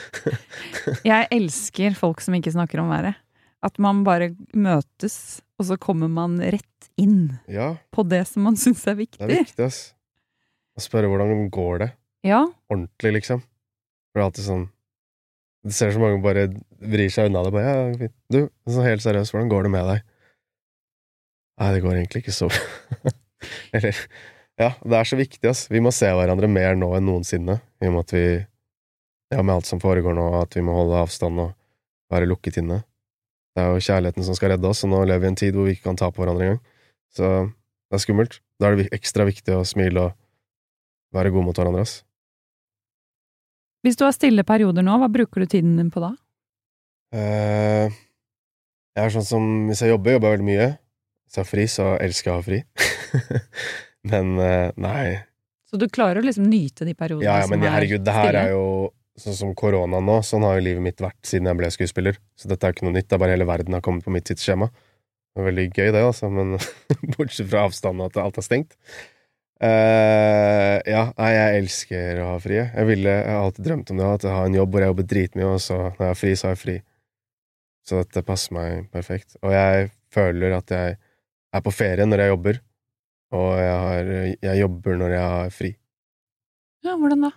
Jeg 1.07 1.29
elsker 1.31 1.93
folk 1.95 2.19
som 2.19 2.35
ikke 2.35 2.51
snakker 2.51 2.81
om 2.83 2.89
været. 2.91 3.15
At 3.63 3.77
man 3.79 4.01
bare 4.03 4.33
møtes, 4.57 5.39
og 5.55 5.69
så 5.69 5.77
kommer 5.79 6.11
man 6.11 6.35
rett 6.41 6.89
inn 6.99 7.37
ja, 7.47 7.75
på 7.93 8.03
det 8.03 8.25
som 8.27 8.43
man 8.49 8.57
syns 8.59 8.83
er 8.89 8.97
viktig. 8.99 9.21
det 9.21 9.37
er 9.37 9.45
viktig, 9.45 9.69
ass. 9.69 9.79
Å 10.75 10.83
spørre 10.83 11.07
hvordan 11.07 11.47
går 11.53 11.83
det. 11.85 11.89
Ja, 12.27 12.43
ordentlig, 12.67 13.13
liksom. 13.21 13.45
For 14.11 14.19
det 14.19 14.25
er 14.25 14.27
alltid 14.27 14.45
sånn 14.49 14.67
Du 15.63 15.71
ser 15.73 15.93
så 15.93 16.01
mange 16.01 16.19
bare 16.25 16.49
vrir 16.81 17.13
seg 17.13 17.29
unna 17.29 17.45
det. 17.45 17.53
Bare, 17.55 17.71
ja, 17.71 17.97
fint. 18.01 18.17
Du, 18.33 18.41
sånn 18.67 18.89
helt 18.89 19.05
seriøst, 19.05 19.31
hvordan 19.31 19.51
går 19.53 19.69
det 19.69 19.73
med 19.77 19.87
deg? 19.93 20.05
Nei, 21.61 21.73
det 21.75 21.83
går 21.85 21.99
egentlig 21.99 22.25
ikke 22.25 22.33
så 22.33 22.49
bra. 22.49 23.13
Eller 23.75 23.97
Ja, 24.59 24.73
det 24.83 24.97
er 24.97 25.07
så 25.07 25.17
viktig, 25.17 25.41
ass. 25.49 25.65
Vi 25.71 25.81
må 25.81 25.93
se 25.95 26.09
hverandre 26.11 26.49
mer 26.51 26.75
nå 26.77 26.91
enn 26.97 27.07
noensinne, 27.07 27.57
i 27.81 27.89
og 27.89 27.95
med 27.95 28.05
at 28.05 28.15
vi 28.15 28.25
Ja, 29.31 29.39
med 29.39 29.55
alt 29.55 29.69
som 29.69 29.79
foregår 29.79 30.11
nå, 30.17 30.25
at 30.41 30.57
vi 30.57 30.63
må 30.65 30.73
holde 30.75 30.97
avstand 30.99 31.39
og 31.39 31.53
være 32.11 32.27
lukket 32.27 32.57
inne. 32.59 32.81
Det 33.55 33.63
er 33.63 33.69
jo 33.71 33.83
kjærligheten 33.83 34.25
som 34.27 34.35
skal 34.35 34.53
redde 34.53 34.67
oss, 34.67 34.83
og 34.83 34.91
nå 34.91 34.99
lever 35.07 35.23
vi 35.23 35.29
i 35.29 35.31
en 35.31 35.39
tid 35.39 35.55
hvor 35.55 35.67
vi 35.67 35.75
ikke 35.77 35.87
kan 35.87 35.99
ta 35.99 36.09
på 36.11 36.19
hverandre 36.19 36.49
engang. 36.49 36.59
Så 37.15 37.29
det 37.47 37.95
er 37.95 38.03
skummelt. 38.03 38.39
Da 38.59 38.67
er 38.67 38.79
det 38.79 38.91
ekstra 38.95 39.23
viktig 39.27 39.55
å 39.55 39.63
smile 39.67 40.09
og 40.09 40.17
være 41.15 41.31
gode 41.31 41.47
mot 41.47 41.57
hverandre, 41.57 41.83
ass. 41.87 42.01
Hvis 43.81 43.97
du 43.97 44.05
har 44.05 44.13
stille 44.15 44.45
perioder 44.47 44.85
nå, 44.85 44.99
hva 45.01 45.09
bruker 45.11 45.41
du 45.41 45.49
tiden 45.49 45.73
din 45.79 45.89
på 45.91 46.03
da? 46.03 46.11
Uh, 47.11 47.91
jeg 48.95 49.03
er 49.03 49.11
sånn 49.11 49.25
som 49.27 49.47
Hvis 49.67 49.81
jeg 49.83 49.91
jobber, 49.91 50.15
jobber 50.15 50.31
jeg 50.31 50.37
veldig 50.37 50.47
mye. 50.47 50.67
Jeg 51.37 51.45
har 51.45 51.47
fri, 51.49 51.67
så 51.71 51.93
elsker 52.03 52.31
jeg 52.31 52.33
å 52.33 52.39
ha 52.39 52.45
fri. 52.45 52.61
Men 54.11 54.33
eh, 54.41 54.71
nei. 54.81 55.03
Så 55.71 55.79
du 55.79 55.87
klarer 55.87 56.19
å 56.19 56.25
liksom 56.25 56.49
nyte 56.51 56.87
de 56.87 56.95
periodene 56.97 57.29
Ja, 57.29 57.37
ja, 57.39 57.47
som 57.47 57.53
men 57.55 57.63
er 57.63 57.77
herregud, 57.77 58.03
det 58.03 58.15
her 58.15 58.35
er 58.35 58.49
jo 58.51 58.65
sånn 59.21 59.37
som 59.37 59.53
korona 59.55 60.01
nå. 60.03 60.17
Sånn 60.25 60.43
har 60.43 60.57
jo 60.57 60.65
livet 60.65 60.83
mitt 60.83 61.03
vært 61.03 61.21
siden 61.27 61.47
jeg 61.47 61.59
ble 61.61 61.69
skuespiller. 61.71 62.17
Så 62.35 62.51
dette 62.51 62.67
er 62.67 62.75
ikke 62.75 62.87
noe 62.87 62.97
nytt. 62.97 63.07
Det 63.07 63.15
er 63.15 63.21
bare 63.23 63.37
hele 63.37 63.47
verden 63.47 63.77
har 63.77 63.83
kommet 63.85 64.03
på 64.03 64.11
mitt 64.11 64.27
tidsskjema. 64.27 64.67
Det 65.31 65.39
er 65.39 65.47
veldig 65.47 65.65
gøy, 65.69 65.89
det, 65.95 66.03
altså, 66.03 66.27
men 66.33 66.57
bortsett 67.15 67.47
fra 67.47 67.63
avstanden 67.69 68.03
og 68.03 68.11
at 68.11 68.19
alt 68.19 68.39
er 68.41 68.47
stengt. 68.47 68.75
Uh, 69.61 70.81
ja, 70.89 71.05
nei, 71.15 71.29
jeg 71.35 71.61
elsker 71.61 72.19
å 72.23 72.31
ha 72.33 72.39
fri. 72.41 72.57
jeg. 72.57 72.71
Jeg, 72.73 72.87
ville, 72.89 73.13
jeg 73.21 73.31
har 73.31 73.45
alltid 73.45 73.67
drømt 73.69 73.93
om 73.93 74.01
det, 74.01 74.09
at 74.17 74.25
jeg 74.27 74.35
har 74.35 74.49
en 74.49 74.57
jobb 74.57 74.73
hvor 74.73 74.83
jeg 74.83 74.91
jobber 74.91 75.07
dritmye, 75.13 75.51
og 75.53 75.61
så 75.63 75.77
når 75.85 76.01
jeg 76.01 76.11
har 76.11 76.19
fri, 76.19 76.33
så 76.35 76.47
har 76.47 76.57
jeg 76.57 76.61
fri. 76.63 76.75
Så 77.87 78.01
dette 78.01 78.25
passer 78.25 78.57
meg 78.57 78.91
perfekt. 78.91 79.37
Og 79.45 79.55
jeg 79.55 79.87
føler 80.11 80.57
at 80.57 80.73
jeg 80.73 80.97
er 81.53 81.63
på 81.65 81.73
ferie 81.75 82.05
når 82.07 82.23
jeg 82.23 82.31
jobber, 82.33 82.59
og 83.35 83.47
jeg, 83.59 83.77
har, 83.85 84.09
jeg 84.49 84.59
jobber 84.61 84.97
når 84.99 85.15
jeg 85.15 85.29
har 85.35 85.53
fri. 85.55 85.71
Ja, 86.85 86.95
hvordan 86.97 87.27
da? 87.27 87.31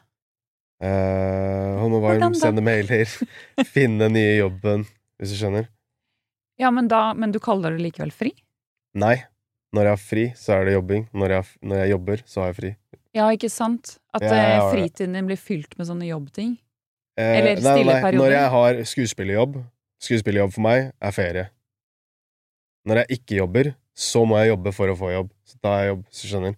Eh, 0.85 1.71
Hold 1.81 1.93
meg 1.95 2.03
varm, 2.05 2.35
sende 2.39 2.65
mailer, 2.65 3.07
finne 3.75 4.07
den 4.09 4.17
nye 4.19 4.35
jobben, 4.41 4.87
hvis 5.21 5.35
du 5.35 5.39
skjønner. 5.39 5.69
Ja, 6.61 6.71
men, 6.75 6.89
da, 6.91 7.09
men 7.19 7.33
du 7.35 7.41
kaller 7.43 7.75
det 7.75 7.83
likevel 7.83 8.13
fri? 8.15 8.31
Nei. 8.99 9.17
Når 9.75 9.89
jeg 9.89 9.91
har 9.97 10.03
fri, 10.03 10.25
så 10.39 10.53
er 10.55 10.69
det 10.69 10.75
jobbing. 10.77 11.09
Når 11.19 11.33
jeg, 11.35 11.47
når 11.67 11.81
jeg 11.83 11.91
jobber, 11.91 12.21
så 12.31 12.41
har 12.45 12.53
jeg 12.53 12.57
fri. 12.61 12.69
Ja, 13.19 13.25
ikke 13.35 13.49
sant? 13.51 13.97
At 14.15 14.23
Ja, 14.23 14.35
eh, 14.39 14.67
fritiden 14.71 15.17
din 15.19 15.27
blir 15.27 15.39
fylt 15.41 15.75
med 15.79 15.89
sånne 15.89 16.07
jobbting? 16.07 16.53
Eh, 17.19 17.33
Eller 17.41 17.59
nei, 17.59 17.63
nei, 17.65 17.73
stille 17.81 17.97
nei. 17.97 18.03
perioder. 18.05 18.21
Når 18.23 18.35
jeg 18.37 18.53
har 18.55 18.79
skuespillerjobb, 18.93 19.59
skuespillerjobb 20.07 20.55
for 20.55 20.67
meg 20.69 20.93
er 20.95 21.15
ferie. 21.15 21.45
Når 22.87 23.03
jeg 23.03 23.19
ikke 23.19 23.39
jobber, 23.41 23.73
så 23.95 24.25
må 24.27 24.39
jeg 24.43 24.53
jobbe 24.55 24.73
for 24.75 24.91
å 24.93 24.97
få 24.99 25.11
jobb. 25.15 25.33
Så 25.47 25.59
da 25.63 25.75
er 25.79 25.83
jeg 25.85 25.93
jobb, 25.95 26.05
hvis 26.11 26.23
du 26.23 26.29
skjønner. 26.33 26.55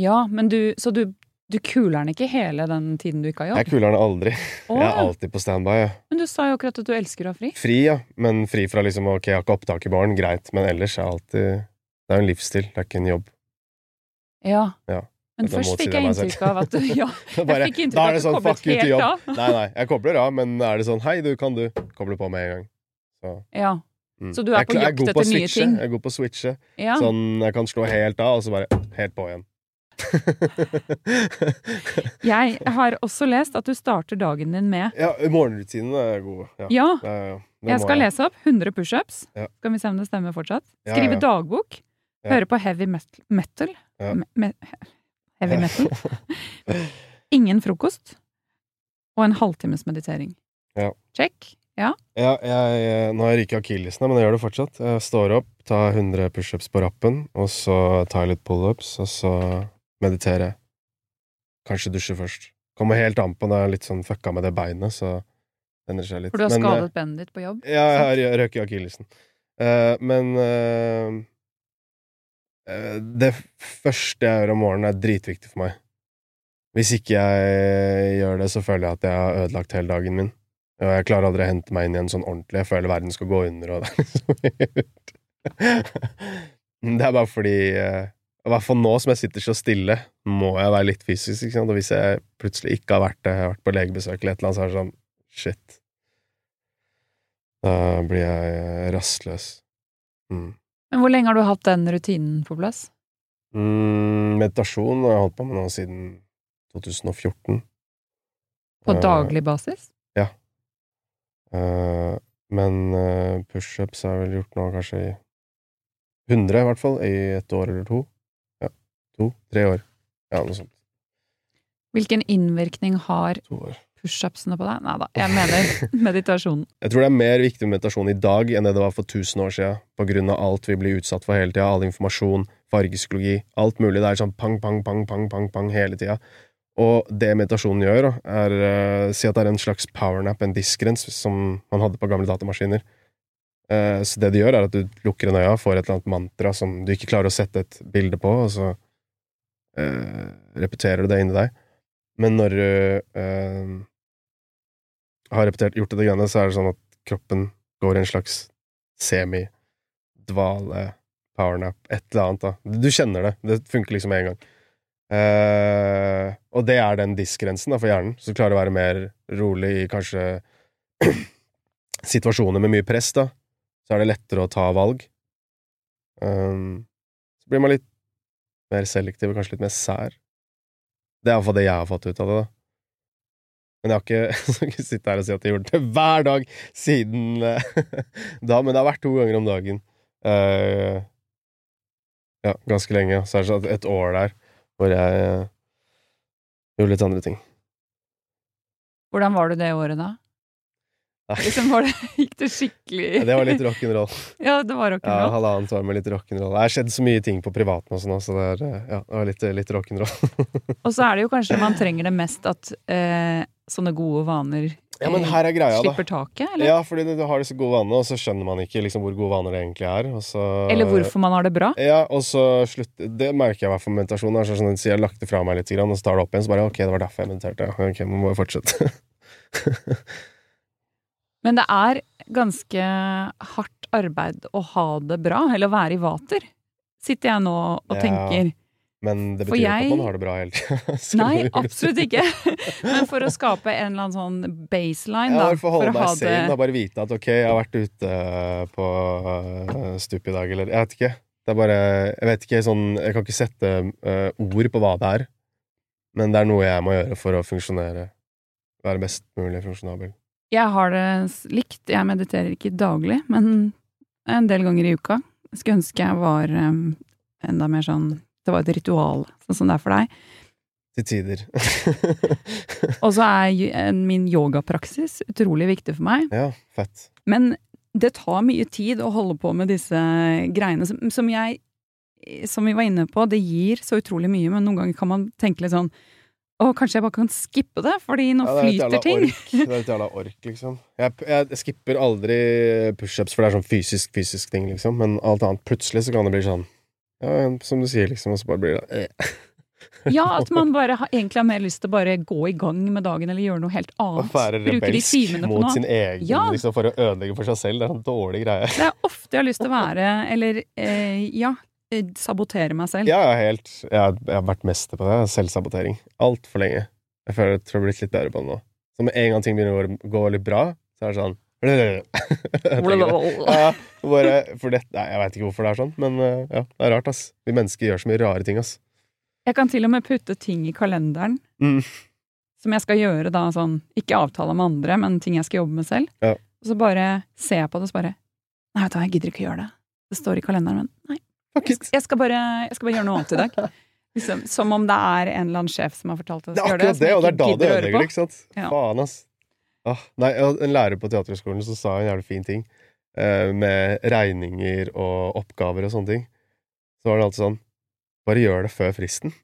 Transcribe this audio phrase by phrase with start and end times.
[0.00, 1.04] Ja, men du Så du,
[1.48, 3.70] du kuler den ikke hele den tiden du ikke har Jeg jobb?
[3.74, 4.32] kuler den aldri.
[4.68, 4.80] Åh.
[4.80, 5.76] Jeg er alltid på standby.
[5.84, 5.88] Ja.
[6.10, 7.52] Men du sa jo akkurat at du elsker å ha fri.
[7.56, 7.98] Fri, ja.
[8.16, 10.50] Men fri fra liksom Ok, jeg har ikke opptak i barn, greit.
[10.52, 13.30] Men ellers er jeg alltid Det er jo en livsstil, det er ikke en jobb.
[14.44, 14.64] Ja.
[14.90, 15.00] Ja.
[15.38, 18.10] Men Dette først fikk jeg jeg inntrykk av at du Ja, jeg fikk inntrykk av
[18.10, 19.24] at du sånn koblet helt av.
[19.34, 21.64] Nei, nei, jeg kobler av, men er det sånn hei, du, kan du?
[21.98, 22.68] koble på med en gang.
[23.24, 23.72] Så, Ja.
[24.20, 24.34] Mm.
[24.34, 25.60] Så du er Jeg på jakt etter nye switche.
[25.60, 25.76] ting?
[25.78, 26.56] Jeg er god på å switche.
[26.78, 26.94] ja.
[27.00, 29.44] Sånn jeg kan slå helt av, og så bare helt på igjen.
[32.24, 36.48] Jeg har også lest at du starter dagen din med ja, morgenrutinene er gode.
[36.58, 36.66] Ja.
[36.70, 37.38] Ja, Ja,
[37.70, 39.22] jeg skal lese opp 100 pushups.
[39.38, 39.46] Ja.
[39.60, 40.64] Skal vi se om det stemmer fortsatt?
[40.84, 41.78] Skrive dagbok.
[42.26, 43.70] Høre på heavy met- metal.
[44.00, 44.12] Ja.
[44.34, 44.50] Me
[45.40, 45.88] heavy metal.
[47.38, 48.16] Ingen frokost.
[49.16, 50.34] Og en halvtimes meditering.
[50.76, 50.90] Ja.
[51.16, 51.54] Check.
[51.80, 51.90] Ja.
[52.14, 54.80] Ja, jeg, jeg, nå har jeg ryket akillesen, men jeg gjør det fortsatt.
[54.86, 57.76] Jeg står opp, tar 100 pushups på rappen, og så
[58.10, 59.32] tar jeg litt pullups, og så
[60.04, 60.56] mediterer jeg.
[61.66, 62.50] Kanskje dusje først.
[62.78, 65.16] Kommer helt an på når jeg er litt sånn fucka med det beinet, så
[65.90, 66.34] endrer seg litt.
[66.34, 67.62] For du har Men, eh, skadet benet ditt på jobb?
[67.66, 69.08] Ja, jeg har røket akillesen.
[69.54, 71.18] Uh, men uh,
[72.66, 73.30] uh, Det
[73.62, 75.76] første jeg gjør om morgenen, er dritviktig for meg.
[76.74, 80.32] Hvis ikke jeg gjør det, så føler jeg at jeg har ødelagt hele dagen min.
[80.82, 82.62] Og jeg klarer aldri å hente meg inn igjen sånn ordentlig.
[82.62, 85.14] Jeg føler verden skal gå under, og det er liksom helt
[86.84, 88.10] Det er bare fordi eh,
[88.44, 89.96] I hvert fall nå som jeg sitter så stille,
[90.28, 91.70] må jeg være litt fysisk, ikke sant.
[91.70, 94.50] Og hvis jeg plutselig ikke har vært det, har vært på legebesøk eller et eller
[94.50, 94.94] annet, så er det sånn
[95.34, 95.80] Shit.
[97.64, 97.72] Da
[98.06, 99.46] blir jeg rastløs.
[100.30, 100.52] Mm.
[100.92, 102.84] Men hvor lenge har du hatt den rutinen på plass?
[103.54, 106.04] Mm, meditasjon har jeg holdt på med nå siden
[106.74, 107.62] 2014.
[108.84, 109.88] På Eh, daglig basis?
[111.54, 112.14] Eh,
[112.54, 115.08] men uh, pushups har jeg vel gjort nå kanskje i
[116.30, 117.00] 100, i hvert fall.
[117.04, 118.04] I et år eller to.
[118.62, 118.70] Ja.
[119.18, 119.82] To-tre år.
[120.32, 120.70] Ja, noe sånt.
[121.94, 123.38] Hvilken innvirkning har
[124.04, 124.80] pushupsene på deg?
[124.82, 125.68] Nei da, jeg mener
[126.08, 126.64] meditasjonen.
[126.82, 129.06] Jeg tror det er mer viktig med meditasjon i dag enn det det var for
[129.06, 132.48] 1000 år siden, på grunn av alt vi blir utsatt for hele tida, all informasjon,
[132.74, 134.02] fargepsykologi, alt mulig.
[134.02, 136.18] Det er sånn pang, pang, pang, pang, pang, pang hele tida.
[136.80, 141.06] Og det meditasjonen gjør, er uh, Si at det er en slags powernap, en diskrens,
[141.14, 142.82] som man hadde på gamle datamaskiner.
[143.70, 146.14] Uh, så det du gjør, er at du lukker en øya, får et eller annet
[146.16, 150.26] mantra som du ikke klarer å sette et bilde på, og så uh,
[150.58, 151.54] repeterer du det inni deg.
[152.18, 152.66] Men når du
[155.34, 156.78] har repetert, gjort det greiene, så er det sånn at
[157.10, 157.48] kroppen
[157.82, 158.36] går i en slags
[159.02, 160.84] semi-dvale,
[161.34, 162.78] powernap, et eller annet, da.
[162.84, 163.34] Du kjenner det.
[163.42, 164.38] Det funker liksom med en gang.
[165.12, 169.00] Eh, og det er den diskgrensen for hjernen, så du klarer å være mer
[169.36, 170.40] rolig i kanskje
[172.14, 173.28] situasjoner med mye press, da.
[173.84, 175.04] Så er det lettere å ta valg.
[176.24, 176.86] Um,
[177.42, 177.84] så blir man litt
[178.72, 180.14] mer selektiv og kanskje litt mer sær.
[181.24, 182.46] Det er iallfall det jeg har fått ut av det, da.
[183.84, 184.20] Men jeg har ikke,
[184.64, 187.66] jeg ikke sitte her og si at jeg gjort det hver dag siden eh,
[188.48, 189.82] da, men det har vært to ganger om dagen.
[190.24, 191.04] Uh,
[192.44, 193.20] ja, ganske lenge.
[193.28, 194.32] Så er det sånn et år der
[194.78, 195.48] hvor jeg
[196.78, 197.38] gjorde litt andre ting.
[199.14, 200.14] Hvordan var du det året da?
[201.32, 204.10] Liksom var det, gikk det skikkelig Ja, Det var litt rock'n'roll.
[204.44, 205.22] Ja, det var rock'n'roll.
[205.22, 206.52] Ja, halvannet år med litt rock'n'roll.
[206.52, 209.16] Det har skjedd så mye ting på privaten også nå, så det, er, ja, det
[209.16, 210.34] var litt, litt rock'n'roll.
[210.84, 213.40] Og så er det jo kanskje man trenger det mest at eh,
[213.72, 214.68] sånne gode vaner
[215.04, 215.82] Ja, men her er greia, da.
[215.84, 216.64] slipper taket, eller?
[216.66, 219.14] Ja, fordi du, du har disse gode vanene, og så skjønner man ikke liksom hvor
[219.18, 220.08] gode vaner det egentlig er.
[220.24, 221.70] Så, Eller hvorfor man har det bra?
[221.80, 224.38] Ja, og så slutt Det merker jeg i hvert fall med meditasjon.
[224.40, 226.46] er Sånn jeg har lagt det fra meg litt, og så tar det opp igjen,
[226.48, 227.70] så bare ok, det var derfor jeg mediterte.
[227.74, 228.90] Ok, man må jo fortsette.
[231.44, 232.00] Men det er
[232.32, 232.84] ganske
[233.54, 236.46] hardt arbeid å ha det bra, eller å være i vater.
[237.04, 238.00] Sitter jeg nå og Ja.
[238.00, 238.54] tenker.
[239.04, 240.96] Men det betyr jo ikke at man har det bra hele tida.
[241.20, 242.22] Nei, absolutt ikke.
[242.86, 245.60] Men for å skape en eller annen sånn baseline, Ja, da.
[245.60, 248.14] for å holde meg ha sane, det Bare vite at ok, jeg har vært ute
[248.14, 248.88] eh, på
[249.28, 251.12] uh, stup i dag, eller Jeg vet ikke.
[251.44, 251.78] Det er bare
[252.14, 255.26] Jeg vet ikke sånn Jeg kan ikke sette eh, ord på hva det er,
[256.16, 258.08] men det er noe jeg må gjøre for å funksjonere.
[258.86, 260.14] Være best mulig funksjonabel.
[260.54, 261.06] Jeg har det
[261.50, 261.80] likt.
[261.90, 263.72] Jeg mediterer ikke daglig, men
[264.30, 265.18] en del ganger i uka.
[265.50, 268.06] Jeg skulle ønske jeg var enda mer sånn
[268.44, 270.16] Det var et ritual, sånn som det er for deg.
[270.94, 271.44] Til tider.
[273.04, 276.28] Og så er min yogapraksis utrolig viktig for meg.
[276.32, 277.08] ja, fett.
[277.26, 277.54] Men
[277.94, 279.98] det tar mye tid å holde på med disse
[280.54, 281.60] greiene som, som jeg
[282.48, 285.26] Som vi var inne på, det gir så utrolig mye, men noen ganger kan man
[285.40, 285.90] tenke litt sånn
[286.62, 289.24] Å, kanskje jeg bare kan skippe det, fordi nå Ja, er flyter ting.
[289.26, 289.50] Ork.
[289.50, 290.78] Det er et jævla ork, liksom.
[291.02, 292.36] Jeg, jeg skipper aldri
[292.98, 294.96] pushups, for det er sånn fysisk, fysisk ting, liksom.
[295.02, 296.62] Men alt annet, plutselig så kan det bli sånn
[297.24, 299.32] Ja, som du sier, liksom, og så bare blir det eh.
[300.12, 302.80] Ja, at man bare har, egentlig har mer lyst til å bare gå i gang
[302.92, 304.26] med dagen eller gjøre noe helt annet.
[304.28, 306.42] Å være rebelsk mot sin egen, Ja.
[306.52, 307.80] liksom, for å ødelegge for seg selv.
[307.80, 308.68] Det er en dårlig greie.
[308.68, 311.54] Det er ofte jeg har lyst til å være, eller eh, ja,
[311.92, 313.08] eh, sabotere meg selv.
[313.08, 315.18] Ja, helt Jeg har, jeg har vært mester på det.
[315.32, 315.96] Selvsabotering.
[316.20, 316.84] Altfor lenge.
[317.24, 318.60] Jeg føler jeg tror jeg har blitt litt bedre på det nå.
[318.98, 320.66] Så med en gang ting begynner å gå- litt bra,
[321.00, 321.36] så er det sånn.
[323.54, 326.62] Ja, bare, for det, nei, jeg veit ikke hvorfor det er sånn, men eh, ja,
[326.64, 327.22] det er rart, ass.
[327.46, 328.74] Vi mennesker gjør så mye rare ting, ass.
[329.44, 331.78] Jeg kan til og med putte ting i kalenderen Mm.
[332.60, 335.78] som jeg skal gjøre da sånn, ikke avtale med andre, men ting jeg skal jobbe
[335.78, 336.08] med selv.
[336.24, 336.32] Ja.
[336.34, 337.06] Og så bare
[337.36, 338.14] ser jeg på det og så bare
[338.74, 339.70] Nei, vet du hva, jeg gidder ikke å gjøre det.
[340.10, 341.18] Det står i kalenderen, men nei.
[341.62, 343.58] Jeg skal, bare, jeg skal bare gjøre noe annet i dag.
[344.18, 346.62] Liksom, som om det er en eller annen sjef som har fortalt at Det Det
[346.64, 348.34] er gjøre akkurat det, og det er da det å ødelegger, ikke sant?
[348.58, 348.68] Ja.
[348.70, 349.14] Faen, ass.
[349.84, 352.62] Ah, nei, en lærer på Teaterhøgskolen som sa en jævlig fin ting,
[353.20, 356.22] eh, med regninger og oppgaver og sånne ting.
[357.02, 357.58] Så var det alltid sånn
[358.24, 359.34] Bare gjør det før fristen.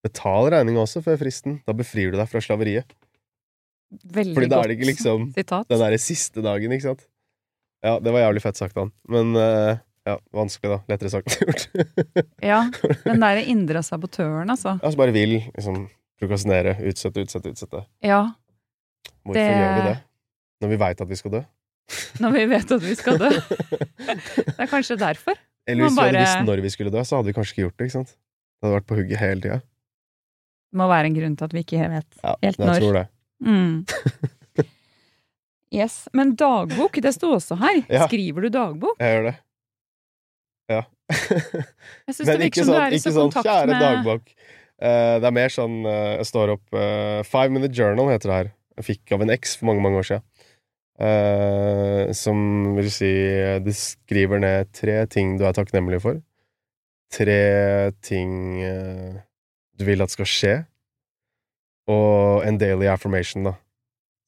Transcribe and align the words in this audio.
Betal 0.00 0.46
regninga 0.54 0.80
også 0.80 1.02
før 1.04 1.18
fristen. 1.20 1.58
Da 1.68 1.74
befrir 1.76 2.08
du 2.08 2.16
deg 2.16 2.24
fra 2.32 2.40
slaveriet. 2.40 2.88
Veldig 4.14 4.32
Fordi 4.38 4.48
da 4.48 4.62
er 4.62 4.70
det 4.70 4.76
ikke 4.78 4.88
liksom 4.94 5.26
sitat. 5.36 5.68
den 5.68 5.82
derre 5.82 5.98
siste 6.00 6.40
dagen, 6.46 6.72
ikke 6.72 6.86
sant? 6.86 7.02
Ja, 7.84 7.98
det 8.00 8.12
var 8.14 8.22
jævlig 8.24 8.40
fett 8.46 8.56
sagt, 8.56 8.78
han. 8.80 8.92
Men 9.12 9.36
eh, 9.36 9.76
Ja, 10.08 10.14
vanskelig, 10.32 10.70
da. 10.72 10.78
Lettere 10.88 11.10
sagt 11.12 11.28
enn 11.36 11.50
gjort. 11.50 11.66
Ja, 12.50 12.62
den 13.04 13.20
derre 13.20 13.44
indre 13.44 13.82
sabotøren, 13.84 14.48
altså. 14.48 14.78
Ja, 14.80 14.88
som 14.94 15.02
bare 15.02 15.12
vil 15.12 15.36
liksom 15.42 15.82
prokrastinere, 16.20 16.78
utsette, 16.88 17.26
utsette, 17.26 17.52
utsette. 17.52 17.82
Ja, 18.04 18.22
Hvorfor 19.24 19.40
Det- 19.40 19.56
gjør 19.56 19.74
vi 19.76 19.86
det? 19.88 19.96
Når 20.60 20.68
vi 20.68 20.76
veit 20.76 21.00
at 21.00 21.08
vi 21.08 21.16
skal 21.16 21.30
dø? 21.38 21.42
når 22.22 22.30
vi 22.36 22.42
vet 22.46 22.72
at 22.76 22.82
vi 22.82 22.94
skal 22.94 23.16
dø. 23.18 23.28
Det 24.06 24.58
er 24.62 24.68
kanskje 24.70 24.96
derfor. 25.00 25.34
Eller 25.66 25.84
hvis 25.84 25.92
hvis 25.92 25.98
vi 25.98 26.04
hadde 26.06 26.20
visst 26.20 26.46
når 26.46 26.60
vi 26.62 26.70
skulle 26.70 26.92
dø, 26.94 27.00
så 27.02 27.16
hadde 27.18 27.26
vi 27.26 27.34
kanskje 27.34 27.52
ikke 27.54 27.62
gjort 27.64 27.76
det, 27.78 27.86
ikke 27.88 27.96
sant? 27.98 28.12
Det 28.14 28.66
hadde 28.68 28.76
vært 28.76 28.86
på 28.90 28.98
hugget 29.00 29.18
hele 29.18 29.40
tida. 29.40 29.58
Det 30.70 30.78
må 30.78 30.86
være 30.86 31.10
en 31.10 31.16
grunn 31.16 31.34
til 31.36 31.44
at 31.48 31.52
vi 31.56 31.62
ikke 31.64 31.88
vet. 31.90 32.06
Ja, 32.22 32.34
Helt 32.44 32.58
jeg 32.60 32.66
når. 32.68 32.78
tror 32.84 32.92
det. 33.00 33.06
Mm. 33.40 33.74
Yes. 35.70 36.08
Men 36.12 36.34
dagbok, 36.34 36.98
det 37.02 37.12
sto 37.14 37.28
også 37.36 37.54
her. 37.60 37.76
Ja. 37.86 38.06
Skriver 38.08 38.42
du 38.46 38.48
dagbok? 38.54 38.96
Jeg 38.98 39.14
gjør 39.14 39.28
det. 39.28 39.34
Ja. 40.70 40.80
Jeg 42.06 42.14
syns 42.16 42.26
det 42.26 42.38
virker 42.40 42.64
som 42.66 42.72
du 42.72 42.74
sånn, 42.74 42.86
er 42.86 42.94
i 42.94 42.98
så 43.02 43.12
sånn 43.14 43.28
kontakt 43.30 43.46
kjære 43.46 43.68
med 43.70 43.82
dagbok. 43.84 44.32
Uh, 44.80 45.14
det 45.22 45.28
er 45.28 45.34
mer 45.36 45.52
sånn 45.52 45.76
uh, 45.84 46.16
Jeg 46.16 46.26
står 46.30 46.52
opp 46.56 46.74
uh, 46.74 47.20
Five 47.28 47.52
Minute 47.54 47.74
Journal 47.76 48.10
heter 48.10 48.30
det 48.32 48.38
her. 48.40 48.50
Jeg 48.80 48.88
fikk 48.88 49.14
av 49.16 49.24
en 49.24 49.32
eks 49.36 49.58
for 49.60 49.70
mange, 49.70 49.84
mange 49.84 50.00
år 50.00 50.08
siden. 50.10 50.26
Uh, 51.00 52.10
som 52.12 52.36
vil 52.76 52.90
si 52.92 53.08
Du 53.64 53.70
skriver 53.72 54.42
ned 54.42 54.68
tre 54.76 54.98
ting 55.08 55.38
du 55.40 55.46
er 55.48 55.56
takknemlig 55.56 56.02
for. 56.04 56.18
Tre 57.12 57.40
ting 58.04 58.34
uh, 58.60 59.16
du 59.80 59.86
vil 59.88 60.04
at 60.04 60.12
skal 60.12 60.28
skje. 60.28 60.54
Og 61.90 62.44
en 62.46 62.58
daily 62.60 62.88
affirmation, 62.92 63.48
da. 63.48 63.54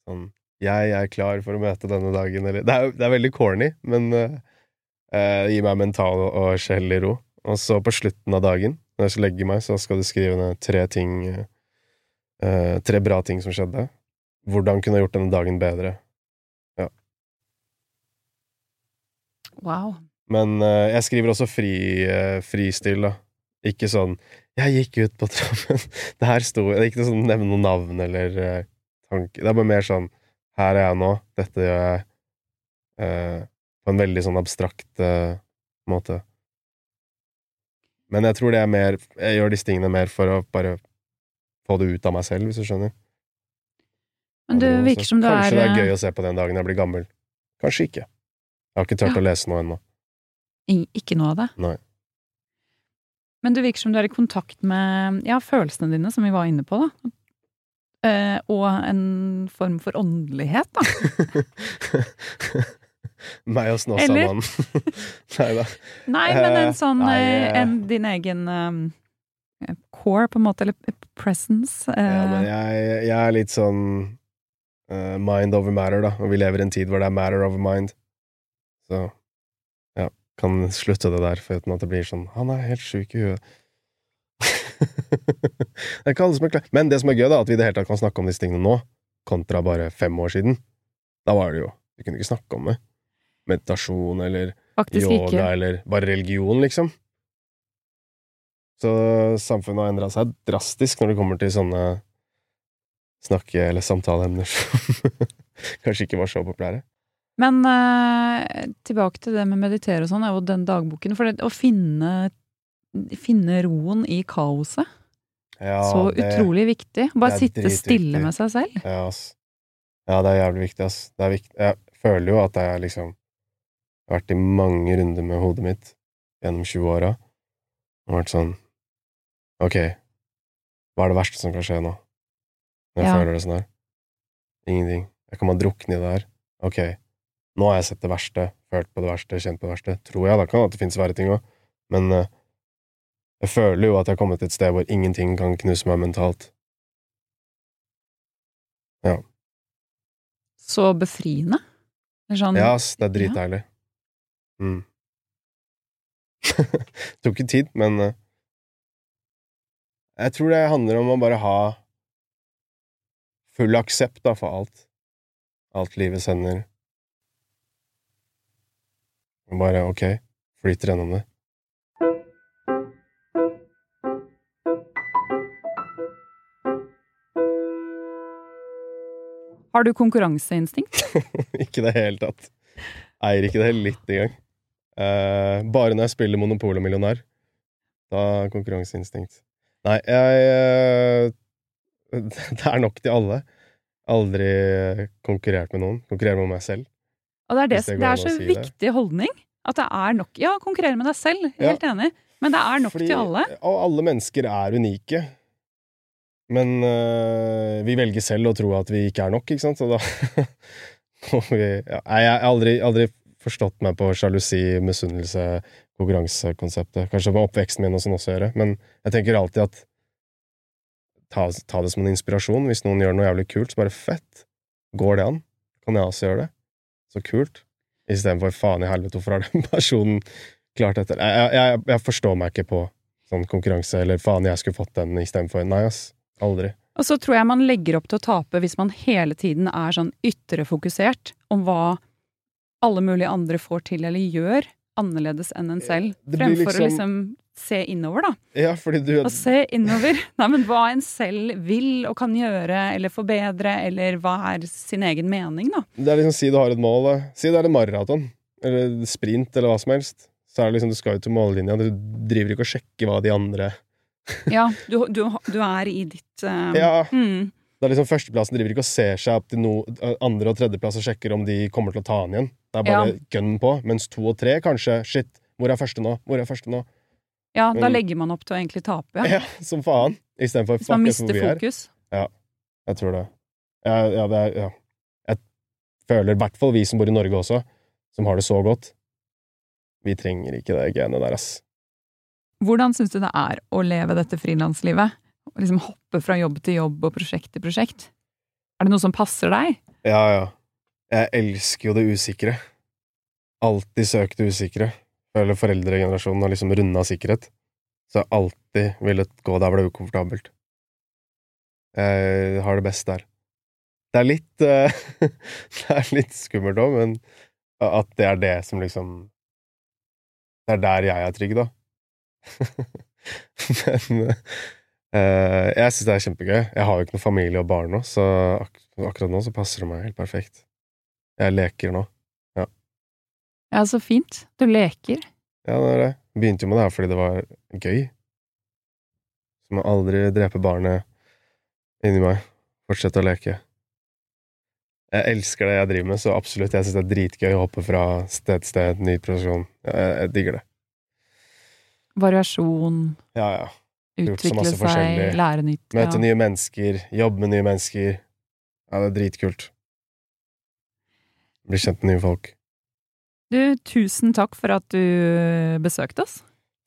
Sånn 0.09 0.31
Jeg 0.63 0.95
er 0.97 1.11
klar 1.13 1.43
for 1.45 1.59
å 1.59 1.63
møte 1.63 1.91
denne 1.91 2.13
dagen, 2.15 2.47
eller 2.49 2.65
Det 2.67 2.75
er, 2.75 2.93
det 2.97 3.07
er 3.07 3.15
veldig 3.17 3.31
corny, 3.35 3.73
men 3.83 4.13
eh, 4.15 4.37
eh, 5.13 5.41
det 5.47 5.57
gir 5.57 5.67
meg 5.67 5.81
mental 5.81 6.23
og 6.29 6.55
sjelelig 6.63 7.01
ro. 7.05 7.17
Og 7.51 7.59
så 7.59 7.81
på 7.83 7.95
slutten 7.95 8.39
av 8.39 8.45
dagen, 8.45 8.77
når 8.97 9.09
jeg 9.09 9.15
skal 9.15 9.27
legge 9.27 9.49
meg, 9.51 9.65
så 9.67 9.79
skal 9.83 9.99
du 9.99 10.07
skrive 10.07 10.39
ned 10.39 10.63
tre 10.63 10.87
ting 10.91 11.19
Tre 12.43 12.99
bra 12.99 13.21
ting 13.23 13.39
som 13.39 13.55
skjedde. 13.55 13.85
Hvordan 14.49 14.81
kunne 14.83 14.99
jeg 14.99 15.07
gjort 15.07 15.17
denne 15.17 15.33
dagen 15.33 15.59
bedre? 15.63 15.97
Ja. 16.81 16.89
Wow. 19.63 19.95
Men 20.33 20.57
uh, 20.63 20.89
jeg 20.91 21.07
skriver 21.07 21.33
også 21.33 21.47
fri, 21.51 21.75
uh, 22.07 22.39
fristil, 22.47 23.07
da. 23.09 23.15
Ikke 23.63 23.87
sånn 23.87 24.17
'Jeg 24.59 24.73
gikk 24.75 24.97
ut 25.05 25.13
på 25.23 25.29
trammen'. 25.31 25.85
Det 26.19 26.27
her 26.29 26.45
sto 26.45 26.65
Det 26.73 26.81
er 26.81 26.89
ikke 26.91 27.07
sånn 27.07 27.23
nevne 27.29 27.47
noe 27.47 27.63
navn 27.63 28.03
eller 28.03 28.35
uh, 28.35 28.65
tanke. 29.09 29.39
Det 29.39 29.47
er 29.47 29.55
bare 29.55 29.71
mer 29.71 29.87
sånn 29.87 30.11
'Her 30.59 30.75
er 30.75 30.89
jeg 30.89 30.99
nå. 31.05 31.13
Dette 31.39 31.69
gjør 31.69 31.85
jeg'. 31.87 32.09
på 33.83 33.91
en 33.91 33.99
veldig 33.99 34.23
sånn 34.23 34.37
abstrakt 34.39 35.01
måte. 35.91 36.21
Men 38.13 38.29
jeg 38.29 38.37
tror 38.39 38.53
det 38.53 38.61
er 38.61 38.69
mer 38.71 38.99
Jeg 39.17 39.39
gjør 39.39 39.51
disse 39.51 39.67
tingene 39.67 39.89
mer 39.91 40.13
for 40.13 40.29
å 40.29 40.43
bare 40.53 40.77
få 41.67 41.79
det 41.81 41.89
ut 41.95 42.07
av 42.07 42.15
meg 42.15 42.27
selv, 42.29 42.47
hvis 42.47 42.61
du 42.61 42.67
skjønner. 42.69 42.93
Men 44.53 44.61
det 44.61 44.71
virker 44.85 45.09
som 45.09 45.21
du 45.23 45.27
Kanskje 45.29 45.57
det 45.57 45.63
er 45.65 45.71
er 45.73 45.79
gøy 45.81 45.93
å 45.95 46.01
se 46.03 46.11
på 46.13 46.25
den 46.27 46.37
dagen 46.37 46.59
jeg 46.61 46.67
blir 46.69 46.77
gammel. 46.77 47.07
Kanskje 47.63 47.87
ikke. 47.89 48.05
Jeg 48.05 48.77
har 48.81 48.85
ikke 48.89 48.99
turt 49.01 49.15
Ja. 49.17 49.21
å 49.21 49.25
lese 49.25 49.49
noe 49.49 49.63
ennå. 49.65 49.79
eh, 50.69 50.85
Ikke 50.95 51.17
noe 51.17 51.31
av 51.33 51.37
det. 51.41 51.49
Nei. 51.65 51.77
Men 53.43 53.55
det 53.57 53.65
virker 53.65 53.81
som 53.83 53.93
du 53.93 53.99
er 53.99 54.05
i 54.07 54.13
kontakt 54.13 54.61
med 54.63 55.25
ja, 55.27 55.41
følelsene 55.43 55.91
dine, 55.91 56.13
som 56.15 56.23
vi 56.25 56.31
var 56.31 56.45
inne 56.47 56.63
på, 56.63 56.79
da. 56.85 57.11
Eh, 58.05 58.39
og 58.51 58.67
en 58.87 59.49
form 59.51 59.79
for 59.83 59.93
åndelighet, 59.99 60.69
da. 60.75 60.83
Meg 63.47 63.71
og? 63.73 63.79
Snåsamannen. 63.83 64.43
Nei 65.39 65.51
da. 65.59 65.65
Nei, 66.11 66.29
men 66.35 66.57
en 66.65 66.75
sånn 66.75 67.03
nei, 67.03 67.19
eh, 67.21 67.45
eh. 67.47 67.61
en, 67.63 67.77
Din 67.91 68.07
egen 68.11 68.43
eh, 68.51 69.75
core, 69.95 70.27
på 70.33 70.41
en 70.41 70.47
måte, 70.49 70.67
eller 70.67 70.75
presence. 71.19 71.87
eh, 71.95 72.03
Ja, 72.03 72.25
men 72.33 72.47
jeg, 72.49 72.89
jeg 73.07 73.19
er 73.19 73.37
litt 73.37 73.53
sånn 73.55 73.83
eh, 74.91 75.19
mind 75.23 75.55
over 75.55 75.75
matter, 75.75 76.03
da. 76.05 76.15
Og 76.19 76.33
vi 76.33 76.41
lever 76.41 76.63
i 76.63 76.67
en 76.67 76.75
tid 76.75 76.91
hvor 76.91 77.03
det 77.03 77.09
er 77.09 77.15
matter 77.15 77.45
over 77.47 77.61
mind. 77.63 77.93
Så 78.91 79.05
ja, 79.99 80.09
kan 80.41 80.63
slutte 80.75 81.13
det 81.13 81.23
der 81.23 81.43
for 81.43 81.61
uten 81.61 81.75
at 81.75 81.85
det 81.85 81.91
blir 81.93 82.07
sånn 82.07 82.27
Han 82.35 82.51
er 82.51 82.65
helt 82.67 82.83
sjuk 82.83 83.15
i 83.15 83.27
huet. 83.27 83.53
det 84.43 86.07
er 86.07 86.15
ikke 86.15 86.27
alle 86.27 86.39
som 86.39 86.49
er 86.49 86.55
klar. 86.57 86.71
Men 86.75 86.91
det 86.91 87.03
som 87.03 87.13
er 87.13 87.19
gøy, 87.19 87.29
da, 87.29 87.43
at 87.43 87.51
vi 87.51 87.57
i 87.57 87.61
det 87.61 87.69
hele 87.69 87.79
tatt 87.79 87.91
kan 87.91 88.01
snakke 88.01 88.23
om 88.23 88.31
disse 88.31 88.43
tingene 88.43 88.63
nå, 88.65 88.79
kontra 89.29 89.63
bare 89.65 89.91
fem 89.95 90.17
år 90.19 90.35
siden. 90.35 90.59
Da 91.27 91.37
var 91.39 91.55
det 91.55 91.63
jo 91.63 91.71
Vi 92.01 92.07
kunne 92.07 92.19
ikke 92.19 92.33
snakke 92.33 92.57
om 92.57 92.73
det. 92.73 92.79
Meditasjon 93.47 94.23
eller 94.25 94.55
Faktisk 94.79 95.07
yoga 95.07 95.29
ikke. 95.29 95.47
eller 95.53 95.77
bare 95.87 96.09
religion, 96.09 96.63
liksom. 96.63 96.89
Så 98.83 98.91
samfunnet 99.39 99.85
har 99.85 99.93
endra 99.93 100.09
seg 100.11 100.33
drastisk 100.49 101.03
når 101.03 101.13
det 101.13 101.19
kommer 101.19 101.39
til 101.39 101.53
sånne 101.55 101.83
snakke- 103.27 103.69
eller 103.69 103.85
samtaleemner 103.85 104.45
som 104.49 105.01
kanskje 105.85 106.07
ikke 106.09 106.19
var 106.21 106.31
så 106.31 106.43
populære. 106.47 106.83
Men 107.41 107.63
eh, 107.67 108.67
tilbake 108.85 109.23
til 109.25 109.35
det 109.39 109.47
med 109.49 109.59
meditere 109.63 110.05
og 110.05 110.11
sånn, 110.11 110.27
jo 110.29 110.41
den 110.45 110.67
dagboken. 110.69 111.15
For 111.17 111.31
det, 111.31 111.39
å 111.43 111.49
finne, 111.53 112.31
finne 113.19 113.63
roen 113.67 114.05
i 114.11 114.21
kaoset, 114.29 114.87
Ja, 115.63 115.79
så 115.87 116.11
det- 116.13 116.27
utrolig 116.29 116.67
viktig. 116.75 117.09
Bare 117.15 117.31
det 117.31 117.39
er 117.39 117.43
sitte 117.47 117.71
stille 117.71 118.19
dritviktig. 118.19 118.23
med 118.27 118.35
seg 118.35 118.51
selv. 118.51 118.83
Ja, 118.85 119.07
ass. 119.09 119.23
Ja, 120.11 120.19
det 120.27 120.31
er 120.35 120.41
jævlig 120.43 120.65
viktig, 120.69 120.85
ass. 120.85 120.99
Det 121.17 121.25
er 121.29 121.31
viktig. 121.37 121.57
Jeg 121.63 121.77
føler 122.03 122.33
jo 122.33 122.39
at 122.43 122.57
jeg 122.59 122.81
liksom 122.83 123.13
har 124.11 124.19
vært 124.19 124.33
i 124.35 124.39
mange 124.39 124.97
runder 124.99 125.23
med 125.23 125.39
hodet 125.41 125.63
mitt 125.65 125.93
gjennom 126.43 126.65
20 126.67 126.89
åra. 126.91 127.13
Og 128.11 128.17
vært 128.19 128.33
sånn 128.35 128.57
Ok, 129.63 129.77
hva 129.79 131.05
er 131.07 131.13
det 131.13 131.17
verste 131.21 131.39
som 131.39 131.53
kan 131.55 131.63
skje 131.63 131.79
nå? 131.85 131.93
Når 132.95 133.03
jeg 133.03 133.09
Ja. 133.09 133.15
føler 133.19 133.33
det 133.33 133.43
sånn 133.43 133.57
her? 133.57 133.67
Ingenting. 134.69 135.09
Jeg 135.33 135.39
kan 135.39 135.49
bare 135.49 135.59
drukne 135.59 135.97
i 135.97 136.01
det 136.01 136.13
her. 136.13 136.27
Ok, 136.63 136.79
nå 137.57 137.67
har 137.71 137.77
jeg 137.81 137.85
sett 137.85 138.01
det 138.01 138.11
verste, 138.11 138.53
følt 138.71 138.89
på 138.95 139.01
det 139.03 139.11
verste, 139.11 139.41
kjent 139.41 139.59
på 139.61 139.67
det 139.67 139.75
verste. 139.77 139.97
Tror 140.05 140.29
jeg. 140.29 140.39
Da 140.39 140.47
kan 140.47 140.65
at 140.65 140.71
det 140.73 140.79
finnes 140.81 140.97
verre 141.01 141.15
ting 141.17 141.29
òg. 141.33 141.41
Men 141.91 142.13
uh, 142.13 142.27
jeg 143.43 143.51
føler 143.51 143.89
jo 143.89 143.97
at 143.99 144.07
jeg 144.07 144.15
har 144.17 144.21
kommet 144.21 144.39
til 144.39 144.47
et 144.47 144.53
sted 144.53 144.71
hvor 144.73 144.85
ingenting 144.89 145.37
kan 145.37 145.57
knuse 145.57 145.87
meg 145.89 145.99
mentalt. 145.99 146.53
Ja. 149.05 149.19
Så 150.63 150.93
befriende. 150.97 151.59
Sånn, 152.33 152.57
Ja, 152.57 152.75
ass, 152.75 152.95
det 152.97 153.09
er 153.11 153.13
dritdeilig. 153.19 153.65
Mm. 154.63 154.85
Tok 157.23 157.35
ikke 157.35 157.49
tid, 157.49 157.69
men 157.75 157.99
uh, 158.01 158.13
Jeg 160.19 160.33
tror 160.37 160.51
det 160.53 160.69
handler 160.71 161.01
om 161.01 161.11
å 161.15 161.19
bare 161.21 161.39
ha 161.43 161.57
full 163.57 163.77
aksept 163.77 164.23
da, 164.25 164.35
for 164.39 164.63
alt. 164.63 164.87
Alt 165.75 165.97
livet 166.01 166.23
sender. 166.25 166.65
Og 169.53 169.61
bare 169.61 169.85
ok, 169.89 170.07
flyter 170.65 170.93
gjennom 170.93 171.13
det. 171.17 171.23
Har 179.73 179.85
du 179.89 179.95
konkurranseinstinkt? 179.97 181.01
ikke 181.65 181.81
i 181.81 181.85
det 181.87 181.93
hele 181.97 182.21
tatt. 182.21 182.51
Eier 183.25 183.47
ikke 183.49 183.63
det 183.63 183.73
litt 183.77 184.11
engang. 184.11 184.35
Uh, 184.93 185.65
bare 185.73 185.97
når 185.97 186.11
jeg 186.11 186.15
spiller 186.19 186.41
Monopol 186.41 186.77
og 186.77 186.85
Millionær. 186.85 187.23
Da 188.13 188.25
har 188.29 188.53
konkurranseinstinkt. 188.53 189.41
Nei, 189.89 189.97
jeg 190.07 190.43
eh, 190.47 191.31
Det 192.59 192.65
er 192.69 192.81
nok 192.83 193.01
til 193.01 193.13
alle. 193.15 193.43
Aldri 194.13 194.49
konkurrert 195.25 195.73
med 195.75 195.83
noen. 195.85 196.01
Konkurrere 196.11 196.41
med 196.41 196.51
meg 196.57 196.65
selv. 196.65 196.87
Og 197.51 197.59
det 197.59 197.63
er, 197.65 197.71
det, 197.73 197.81
det 197.87 197.99
det, 198.01 198.09
er 198.09 198.21
så 198.21 198.33
si 198.35 198.49
viktig 198.49 198.93
holdning. 198.97 199.31
At 199.69 199.79
det 199.79 199.87
er 199.87 200.17
nok 200.19 200.41
Ja, 200.43 200.57
konkurrere 200.63 200.99
med 200.99 201.07
deg 201.07 201.17
selv. 201.19 201.47
Helt 201.61 201.85
enig. 201.87 202.11
Men 202.43 202.55
det 202.55 202.61
er 202.61 202.83
nok 202.83 202.95
Fordi- 202.97 203.07
til 203.07 203.21
alle. 203.23 203.45
Og 203.63 203.77
alle 203.87 204.05
mennesker 204.11 204.49
er 204.51 204.75
unike. 204.79 205.21
Men 206.53 206.83
øh, 206.85 207.79
vi 207.87 207.95
velger 207.97 208.25
selv 208.25 208.51
å 208.51 208.55
tro 208.57 208.73
at 208.77 208.91
vi 208.93 209.07
ikke 209.09 209.25
er 209.25 209.33
nok, 209.33 209.47
ikke 209.47 209.63
sant? 209.63 209.79
Så 209.81 209.87
da 209.89 210.01
ja, 211.55 212.01
Jeg 212.03 212.29
har 212.29 212.45
aldri, 212.49 212.75
aldri 212.85 213.07
forstått 213.43 213.79
meg 213.87 213.97
på 213.99 214.11
sjalusi, 214.19 214.81
misunnelse, 214.85 215.63
konkurransekonseptet. 215.99 217.09
Kanskje 217.13 217.33
med 217.35 217.47
oppveksten 217.47 217.87
min 217.87 217.97
og 217.97 218.03
sånn 218.05 218.19
også 218.19 218.35
gjøre. 218.35 218.51
Men 218.59 218.77
jeg 219.07 219.15
tenker 219.17 219.39
alltid 219.39 219.65
at 219.65 219.81
ta, 221.33 221.49
ta 221.69 221.83
det 221.83 221.93
som 221.95 222.05
en 222.05 222.13
inspirasjon. 222.13 222.69
Hvis 222.71 222.85
noen 222.87 223.03
gjør 223.03 223.17
noe 223.17 223.29
jævlig 223.29 223.49
kult, 223.51 223.73
så 223.73 223.83
bare 223.83 223.95
fett. 223.95 224.47
Går 224.99 225.19
det 225.19 225.29
an? 225.31 225.39
Kan 225.87 225.99
jeg 225.99 226.11
også 226.11 226.27
gjøre 226.29 226.41
det? 226.45 226.49
Så 227.13 227.23
kult. 227.27 227.63
Istedenfor 228.13 228.53
faen 228.55 228.85
i 228.85 228.91
helvete, 228.91 229.19
hvorfor 229.19 229.39
har 229.39 229.47
den 229.49 229.65
personen 229.73 230.21
klart 230.79 231.01
dette? 231.01 231.17
Jeg, 231.19 231.49
jeg, 231.57 231.83
jeg 231.95 232.05
forstår 232.05 232.39
meg 232.39 232.53
ikke 232.53 232.69
på 232.73 232.85
sånn 233.33 233.49
konkurranse, 233.49 234.03
eller 234.05 234.21
faen, 234.21 234.49
jeg 234.49 234.61
skulle 234.61 234.77
fått 234.77 234.95
den 234.99 235.17
istedenfor. 235.23 235.65
Nei, 235.69 235.87
ass. 235.89 236.11
Aldri. 236.43 236.73
Og 236.99 237.07
så 237.09 237.17
tror 237.21 237.39
jeg 237.39 237.49
man 237.49 237.65
legger 237.65 237.97
opp 237.97 238.09
til 238.11 238.19
å 238.19 238.25
tape 238.25 238.61
hvis 238.61 238.77
man 238.81 238.91
hele 238.93 239.37
tiden 239.39 239.71
er 239.71 239.95
sånn 239.97 240.11
ytre 240.27 240.67
fokusert 240.69 241.33
om 241.53 241.63
hva 241.65 241.97
alle 242.85 243.05
mulige 243.05 243.31
andre 243.31 243.61
får 243.63 243.87
til 243.93 244.05
eller 244.09 244.21
gjør. 244.21 244.67
Annerledes 245.01 245.53
enn 245.57 245.71
en 245.73 245.85
selv. 245.85 246.19
fremfor 246.27 246.73
liksom... 246.73 246.83
Å 246.83 246.89
liksom- 246.89 247.23
se 247.63 247.85
innover, 247.85 248.25
da. 248.25 248.31
Ja, 248.57 248.73
du 248.75 249.13
Å 249.21 249.31
se 249.31 249.67
innover. 249.77 250.17
Nei, 250.41 250.49
men 250.55 250.65
hva 250.65 250.87
en 250.93 251.03
selv 251.05 251.61
vil 251.67 252.07
og 252.09 252.17
kan 252.19 252.33
gjøre 252.37 252.95
eller 252.95 253.13
forbedre, 253.13 253.75
eller 253.89 254.17
hva 254.23 254.39
er 254.55 254.67
sin 254.71 255.05
egen 255.07 255.29
mening, 255.31 255.69
da. 255.75 255.85
Det 255.97 256.09
er 256.15 256.23
liksom 256.23 256.37
Si 256.37 256.51
du 256.51 256.57
har 256.57 256.73
et 256.73 256.81
mål, 256.81 257.09
da. 257.11 257.15
Si 257.37 257.53
det 257.53 257.61
er 257.61 257.69
en 257.69 257.77
maraton, 257.77 258.27
eller 258.65 259.07
sprint, 259.09 259.53
eller 259.57 259.73
hva 259.73 259.79
som 259.83 259.95
helst. 259.95 260.29
Så 260.53 260.63
er 260.63 260.69
det 260.71 260.79
liksom, 260.79 260.93
du 260.93 260.99
skal 260.99 261.17
jo 261.17 261.25
til 261.27 261.37
mållinja. 261.37 261.77
Du 261.81 261.89
driver 262.29 262.55
ikke 262.55 262.67
og 262.67 262.73
sjekker 262.75 263.09
hva 263.09 263.23
de 263.25 263.33
andre 263.33 263.73
Ja, 264.53 264.69
du, 264.89 265.03
du, 265.09 265.25
du 265.49 265.59
er 265.65 265.89
i 265.91 266.05
ditt 266.09 266.45
uh... 266.45 266.73
Ja. 266.77 266.93
mm, 267.13 267.51
Det 267.83 267.89
er 267.89 267.95
liksom 267.97 268.07
Førsteplassen 268.07 268.55
driver 268.55 268.71
ikke 268.77 268.85
og 268.85 268.87
ser 268.87 269.17
seg 269.19 269.41
opp 269.41 269.49
til 269.51 269.59
no, 269.59 269.73
andre- 270.23 270.53
og 270.53 270.59
tredjeplass 270.61 271.01
og 271.01 271.03
sjekker 271.03 271.33
om 271.35 271.43
de 271.49 271.57
kommer 271.75 271.91
til 271.91 271.99
å 271.99 272.07
ta 272.07 272.21
han 272.21 272.31
igjen. 272.37 272.51
Det 272.71 272.79
er 272.79 272.85
bare 272.87 273.09
Ja. 273.09 273.17
gun 273.35 273.57
på. 273.59 273.73
Mens 273.85 274.07
to 274.07 274.23
og 274.31 274.37
tre, 274.39 274.61
kanskje 274.63 275.01
Shit, 275.05 275.27
hvor 275.59 275.69
er 275.73 275.77
første 275.81 275.99
nå? 276.01 276.13
Hvor 276.25 276.39
er 276.39 276.47
første 276.47 276.71
nå? 276.71 276.85
Ja, 277.59 277.73
da 277.75 277.89
legger 277.91 278.15
man 278.17 278.31
opp 278.31 278.45
til 278.47 278.55
å 278.55 278.61
egentlig 278.61 278.85
tape. 278.87 279.19
Ja, 279.19 279.25
Ja. 279.41 279.41
som 279.61 279.83
faen. 279.83 280.15
Istedenfor 280.41 280.79
Hvis 280.79 280.89
man 280.95 281.03
mister 281.03 281.35
fokus. 281.35 281.89
fokus. 282.13 282.29
Jeg 282.87 282.97
tror 282.97 283.13
det. 283.13 283.27
Ja, 283.85 283.99
ja, 284.15 284.27
det 284.29 284.39
er, 284.39 284.61
ja. 284.63 284.71
Jeg 285.29 285.39
føler 286.09 286.33
i 286.33 286.39
hvert 286.39 286.57
fall 286.57 286.73
vi 286.73 286.85
som 286.85 286.99
bor 286.99 287.07
i 287.11 287.13
Norge 287.15 287.35
også, 287.35 287.65
som 288.15 288.27
har 288.27 288.37
det 288.37 288.45
så 288.45 288.63
godt. 288.63 288.93
Vi 290.05 290.15
trenger 290.15 290.55
ikke 290.55 290.75
det 290.79 290.95
genet 290.95 291.21
der, 291.21 291.33
ass. 291.35 291.61
Hvordan 292.63 292.95
syns 292.95 293.11
du 293.11 293.19
det 293.21 293.31
er 293.35 293.59
å 293.73 293.83
leve 293.83 294.15
dette 294.15 294.39
frilanslivet? 294.39 295.13
Å 295.51 295.55
Liksom 295.59 295.81
hoppe 295.83 296.21
fra 296.25 296.39
jobb 296.39 296.61
til 296.65 296.79
jobb 296.79 297.09
og 297.09 297.15
prosjekt 297.17 297.51
til 297.53 297.65
prosjekt? 297.65 298.11
Er 298.79 298.87
det 298.87 298.93
noe 298.95 299.03
som 299.03 299.15
passer 299.15 299.53
deg? 299.53 299.77
Ja, 300.07 300.23
ja. 300.33 300.45
Jeg 301.13 301.29
elsker 301.39 301.91
jo 301.91 301.97
det 301.99 302.07
usikre. 302.09 302.57
Alltid 303.63 304.09
søkt 304.09 304.41
det 304.41 304.49
usikre. 304.51 304.89
Føler 305.37 305.59
foreldregenerasjonen 305.59 306.45
har 306.45 306.53
liksom 306.53 306.73
runda 306.77 307.05
sikkerhet. 307.07 307.51
Så 308.11 308.21
jeg 308.21 308.27
har 308.27 308.39
alltid 308.39 309.05
villet 309.05 309.45
gå 309.45 309.59
der 309.59 309.71
hvor 309.71 309.79
det 309.79 309.85
er 309.85 309.93
ukomfortabelt. 309.93 310.51
Jeg 311.97 312.65
har 312.65 312.79
det 312.79 312.87
best 312.87 313.07
der. 313.09 313.27
Det 314.13 314.21
er 314.21 314.29
litt 314.29 314.65
uh, 314.65 315.03
Det 315.77 315.95
er 315.97 316.11
litt 316.17 316.35
skummelt 316.37 316.81
òg, 316.81 316.99
men 316.99 317.15
at 317.83 318.11
det 318.19 318.27
er 318.29 318.41
det 318.41 318.57
som 318.69 318.83
liksom 318.83 319.15
Det 320.69 320.77
er 320.77 320.83
der 320.83 321.09
jeg 321.09 321.27
er 321.27 321.37
trygg, 321.37 321.55
da. 321.59 321.65
men 324.17 324.35
jeg 325.13 325.93
syns 325.93 326.07
det 326.09 326.15
er 326.15 326.25
kjempegøy. 326.27 326.61
Jeg 326.73 326.87
har 326.89 326.97
jo 326.99 327.05
ikke 327.07 327.17
noe 327.19 327.23
familie 327.27 327.61
og 327.61 327.69
barn 327.69 327.93
nå, 327.93 328.01
så 328.07 328.25
ak 328.63 328.81
akkurat 329.11 329.33
nå 329.33 329.41
så 329.45 329.53
passer 329.55 329.85
det 329.85 329.89
meg 329.91 330.07
helt 330.07 330.17
perfekt. 330.19 330.65
Jeg 331.41 331.55
leker 331.57 331.93
nå. 331.95 332.07
Ja, 333.73 333.87
så 333.89 333.97
fint. 334.05 334.43
Du 334.61 334.67
leker. 334.69 335.23
Ja, 335.65 335.79
det 335.81 335.93
er 335.95 336.01
det. 336.03 336.11
Begynte 336.37 336.67
jo 336.67 336.69
med 336.69 336.77
det 336.77 336.83
her 336.85 336.93
fordi 336.93 337.09
det 337.09 337.17
var 337.17 337.39
gøy. 337.81 338.01
Så 339.65 339.77
må 339.79 339.85
aldri 339.89 340.27
drepe 340.37 340.61
barnet 340.61 341.07
inni 342.05 342.21
meg. 342.21 342.43
Fortsette 342.91 343.23
å 343.23 343.25
leke. 343.25 343.55
Jeg 345.13 345.29
elsker 345.33 345.69
det 345.69 345.79
jeg 345.79 345.89
driver 345.89 346.11
med, 346.11 346.21
så 346.21 346.35
absolutt. 346.37 346.77
Jeg 346.77 346.85
syns 346.85 346.99
det 346.99 347.03
er 347.05 347.11
dritgøy 347.15 347.57
å 347.57 347.63
hoppe 347.65 347.85
fra 347.85 348.03
sted 348.33 348.61
til 348.65 348.71
sted, 348.75 349.01
ny 349.05 349.17
profesjon. 349.25 349.65
Jeg, 349.89 350.13
jeg 350.21 350.33
digger 350.37 350.59
det. 350.59 350.63
Variasjon, 352.21 353.01
Ja, 353.37 353.49
ja. 353.57 353.69
Utvikle 354.21 354.65
seg, 354.69 355.33
lære 355.39 355.63
nytt. 355.65 355.87
Møte 355.97 356.19
Ja. 356.19 356.21
nye 356.21 356.35
mennesker, 356.37 356.99
jobbe 357.17 357.41
med 357.41 357.51
nye 357.55 357.63
mennesker. 357.65 358.19
Ja, 358.93 358.99
det 359.01 359.07
er 359.09 359.15
dritkult. 359.17 359.71
Bli 361.69 361.79
kjent 361.81 362.03
med 362.03 362.15
nye 362.17 362.23
folk. 362.23 362.51
Du, 363.53 363.61
tusen 363.89 364.33
takk 364.37 364.57
for 364.59 364.73
at 364.75 364.85
du 364.93 365.79
besøkte 365.85 366.25
oss, 366.27 366.41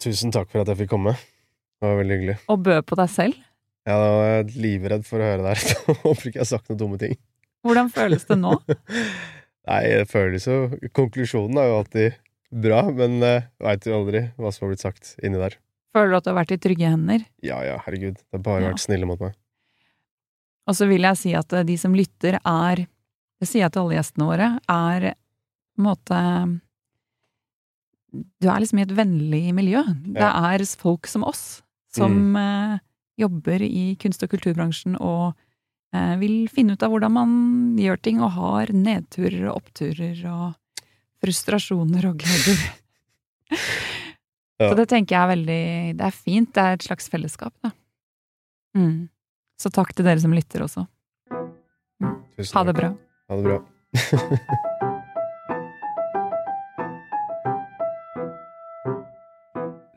Tusen 0.03 0.29
takk 0.35 0.49
for 0.51 0.59
at 0.61 0.67
jeg 0.67 0.81
fikk 0.83 0.89
komme. 0.91 1.13
Det 1.15 1.87
var 1.87 1.95
veldig 2.01 2.15
hyggelig. 2.17 2.33
og 2.51 2.63
bød 2.65 2.81
på 2.85 2.97
deg 2.99 3.09
selv. 3.09 3.37
Ja, 3.87 3.95
da 4.01 4.09
var 4.11 4.25
jeg 4.27 4.55
livredd 4.59 5.05
for 5.07 5.21
å 5.23 5.29
høre 5.29 5.45
det 5.45 5.53
her. 5.55 5.77
Håper 6.03 6.27
ikke 6.27 6.35
jeg 6.35 6.43
har 6.43 6.49
sagt 6.49 6.69
noen 6.69 6.79
dumme 6.81 6.99
ting. 6.99 7.15
Hvordan 7.65 7.89
føles 7.93 8.25
det 8.27 8.37
nå? 8.41 8.51
Nei, 9.69 9.81
det 9.87 10.05
føles 10.11 10.45
jo 10.45 10.57
Konklusjonen 10.93 11.57
er 11.57 11.69
jo 11.71 11.77
alltid 11.79 12.17
bra, 12.65 12.81
men 12.93 13.17
uh, 13.23 13.47
veit 13.63 13.87
jo 13.87 13.95
aldri 13.97 14.25
hva 14.37 14.51
som 14.53 14.65
har 14.67 14.73
blitt 14.75 14.83
sagt 14.83 15.15
inni 15.23 15.39
der. 15.41 15.55
Føler 15.95 16.11
du 16.11 16.17
at 16.19 16.25
du 16.27 16.29
har 16.33 16.37
vært 16.41 16.51
i 16.51 16.59
trygge 16.59 16.89
hender? 16.91 17.23
Ja 17.45 17.61
ja, 17.63 17.77
herregud. 17.85 18.17
Det 18.19 18.35
har 18.35 18.43
bare 18.43 18.61
Ja. 18.65 18.71
vært 18.73 18.83
snille 18.83 19.07
mot 19.07 19.21
meg. 19.23 19.33
Og 20.67 20.75
så 20.75 20.87
vil 20.89 21.01
jeg 21.05 21.17
si 21.21 21.31
at 21.37 21.53
de 21.65 21.77
som 21.79 21.93
lytter, 21.95 22.39
er 22.43 22.85
Det 23.41 23.47
sier 23.49 23.65
jeg 23.65 23.71
til 23.75 23.81
alle 23.83 23.95
gjestene 23.97 24.25
våre, 24.29 24.47
er 24.71 25.15
på 25.75 25.81
en 25.81 25.85
måte 25.85 26.19
Du 28.39 28.47
er 28.47 28.59
liksom 28.63 28.79
i 28.79 28.85
et 28.85 28.93
vennlig 28.95 29.53
miljø. 29.53 29.81
Det 30.15 30.23
er 30.23 30.63
folk 30.79 31.07
som 31.07 31.23
oss, 31.27 31.61
som 31.91 32.35
eh, 32.39 32.77
jobber 33.19 33.61
i 33.61 33.95
kunst- 33.99 34.23
og 34.23 34.29
kulturbransjen 34.31 34.95
og 35.01 35.33
eh, 35.93 36.15
vil 36.21 36.47
finne 36.47 36.73
ut 36.77 36.83
av 36.83 36.91
hvordan 36.93 37.11
man 37.11 37.35
gjør 37.79 38.01
ting, 38.01 38.21
og 38.23 38.31
har 38.37 38.71
nedturer 38.71 39.49
og 39.49 39.57
oppturer 39.63 40.15
og 40.31 40.81
frustrasjoner 41.23 42.07
og 42.11 42.17
gleder. 42.23 42.65
Ja. 44.59 44.69
Så 44.69 44.75
det 44.79 44.87
tenker 44.87 45.15
jeg 45.15 45.21
er 45.21 45.31
veldig 45.33 45.63
Det 45.99 46.05
er 46.07 46.15
fint. 46.15 46.53
Det 46.55 46.63
er 46.63 46.77
et 46.77 46.85
slags 46.85 47.09
fellesskap, 47.11 47.53
da. 47.63 47.71
Mm. 48.75 49.09
Så 49.59 49.71
takk 49.71 49.93
til 49.95 50.05
dere 50.07 50.19
som 50.19 50.35
lytter 50.35 50.63
også. 50.65 50.85
Mm. 52.03 52.15
Ha 52.39 52.63
det 52.67 52.75
bra. 52.75 52.89
Ha 53.31 53.35
det 53.39 53.45
bra. 53.49 53.59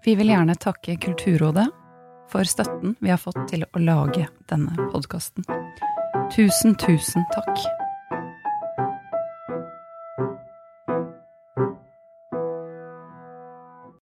Vi 0.09 0.15
vil 0.17 0.31
gjerne 0.31 0.55
takke 0.57 0.95
Kulturrådet 1.03 1.67
for 2.33 2.45
støtten 2.49 2.95
vi 3.01 3.11
har 3.11 3.21
fått 3.21 3.41
til 3.51 3.65
å 3.65 3.81
lage 3.83 4.29
denne 4.49 4.89
podkasten. 4.93 5.45
Tusen, 6.33 6.77
tusen 6.81 7.25
takk. 7.35 7.88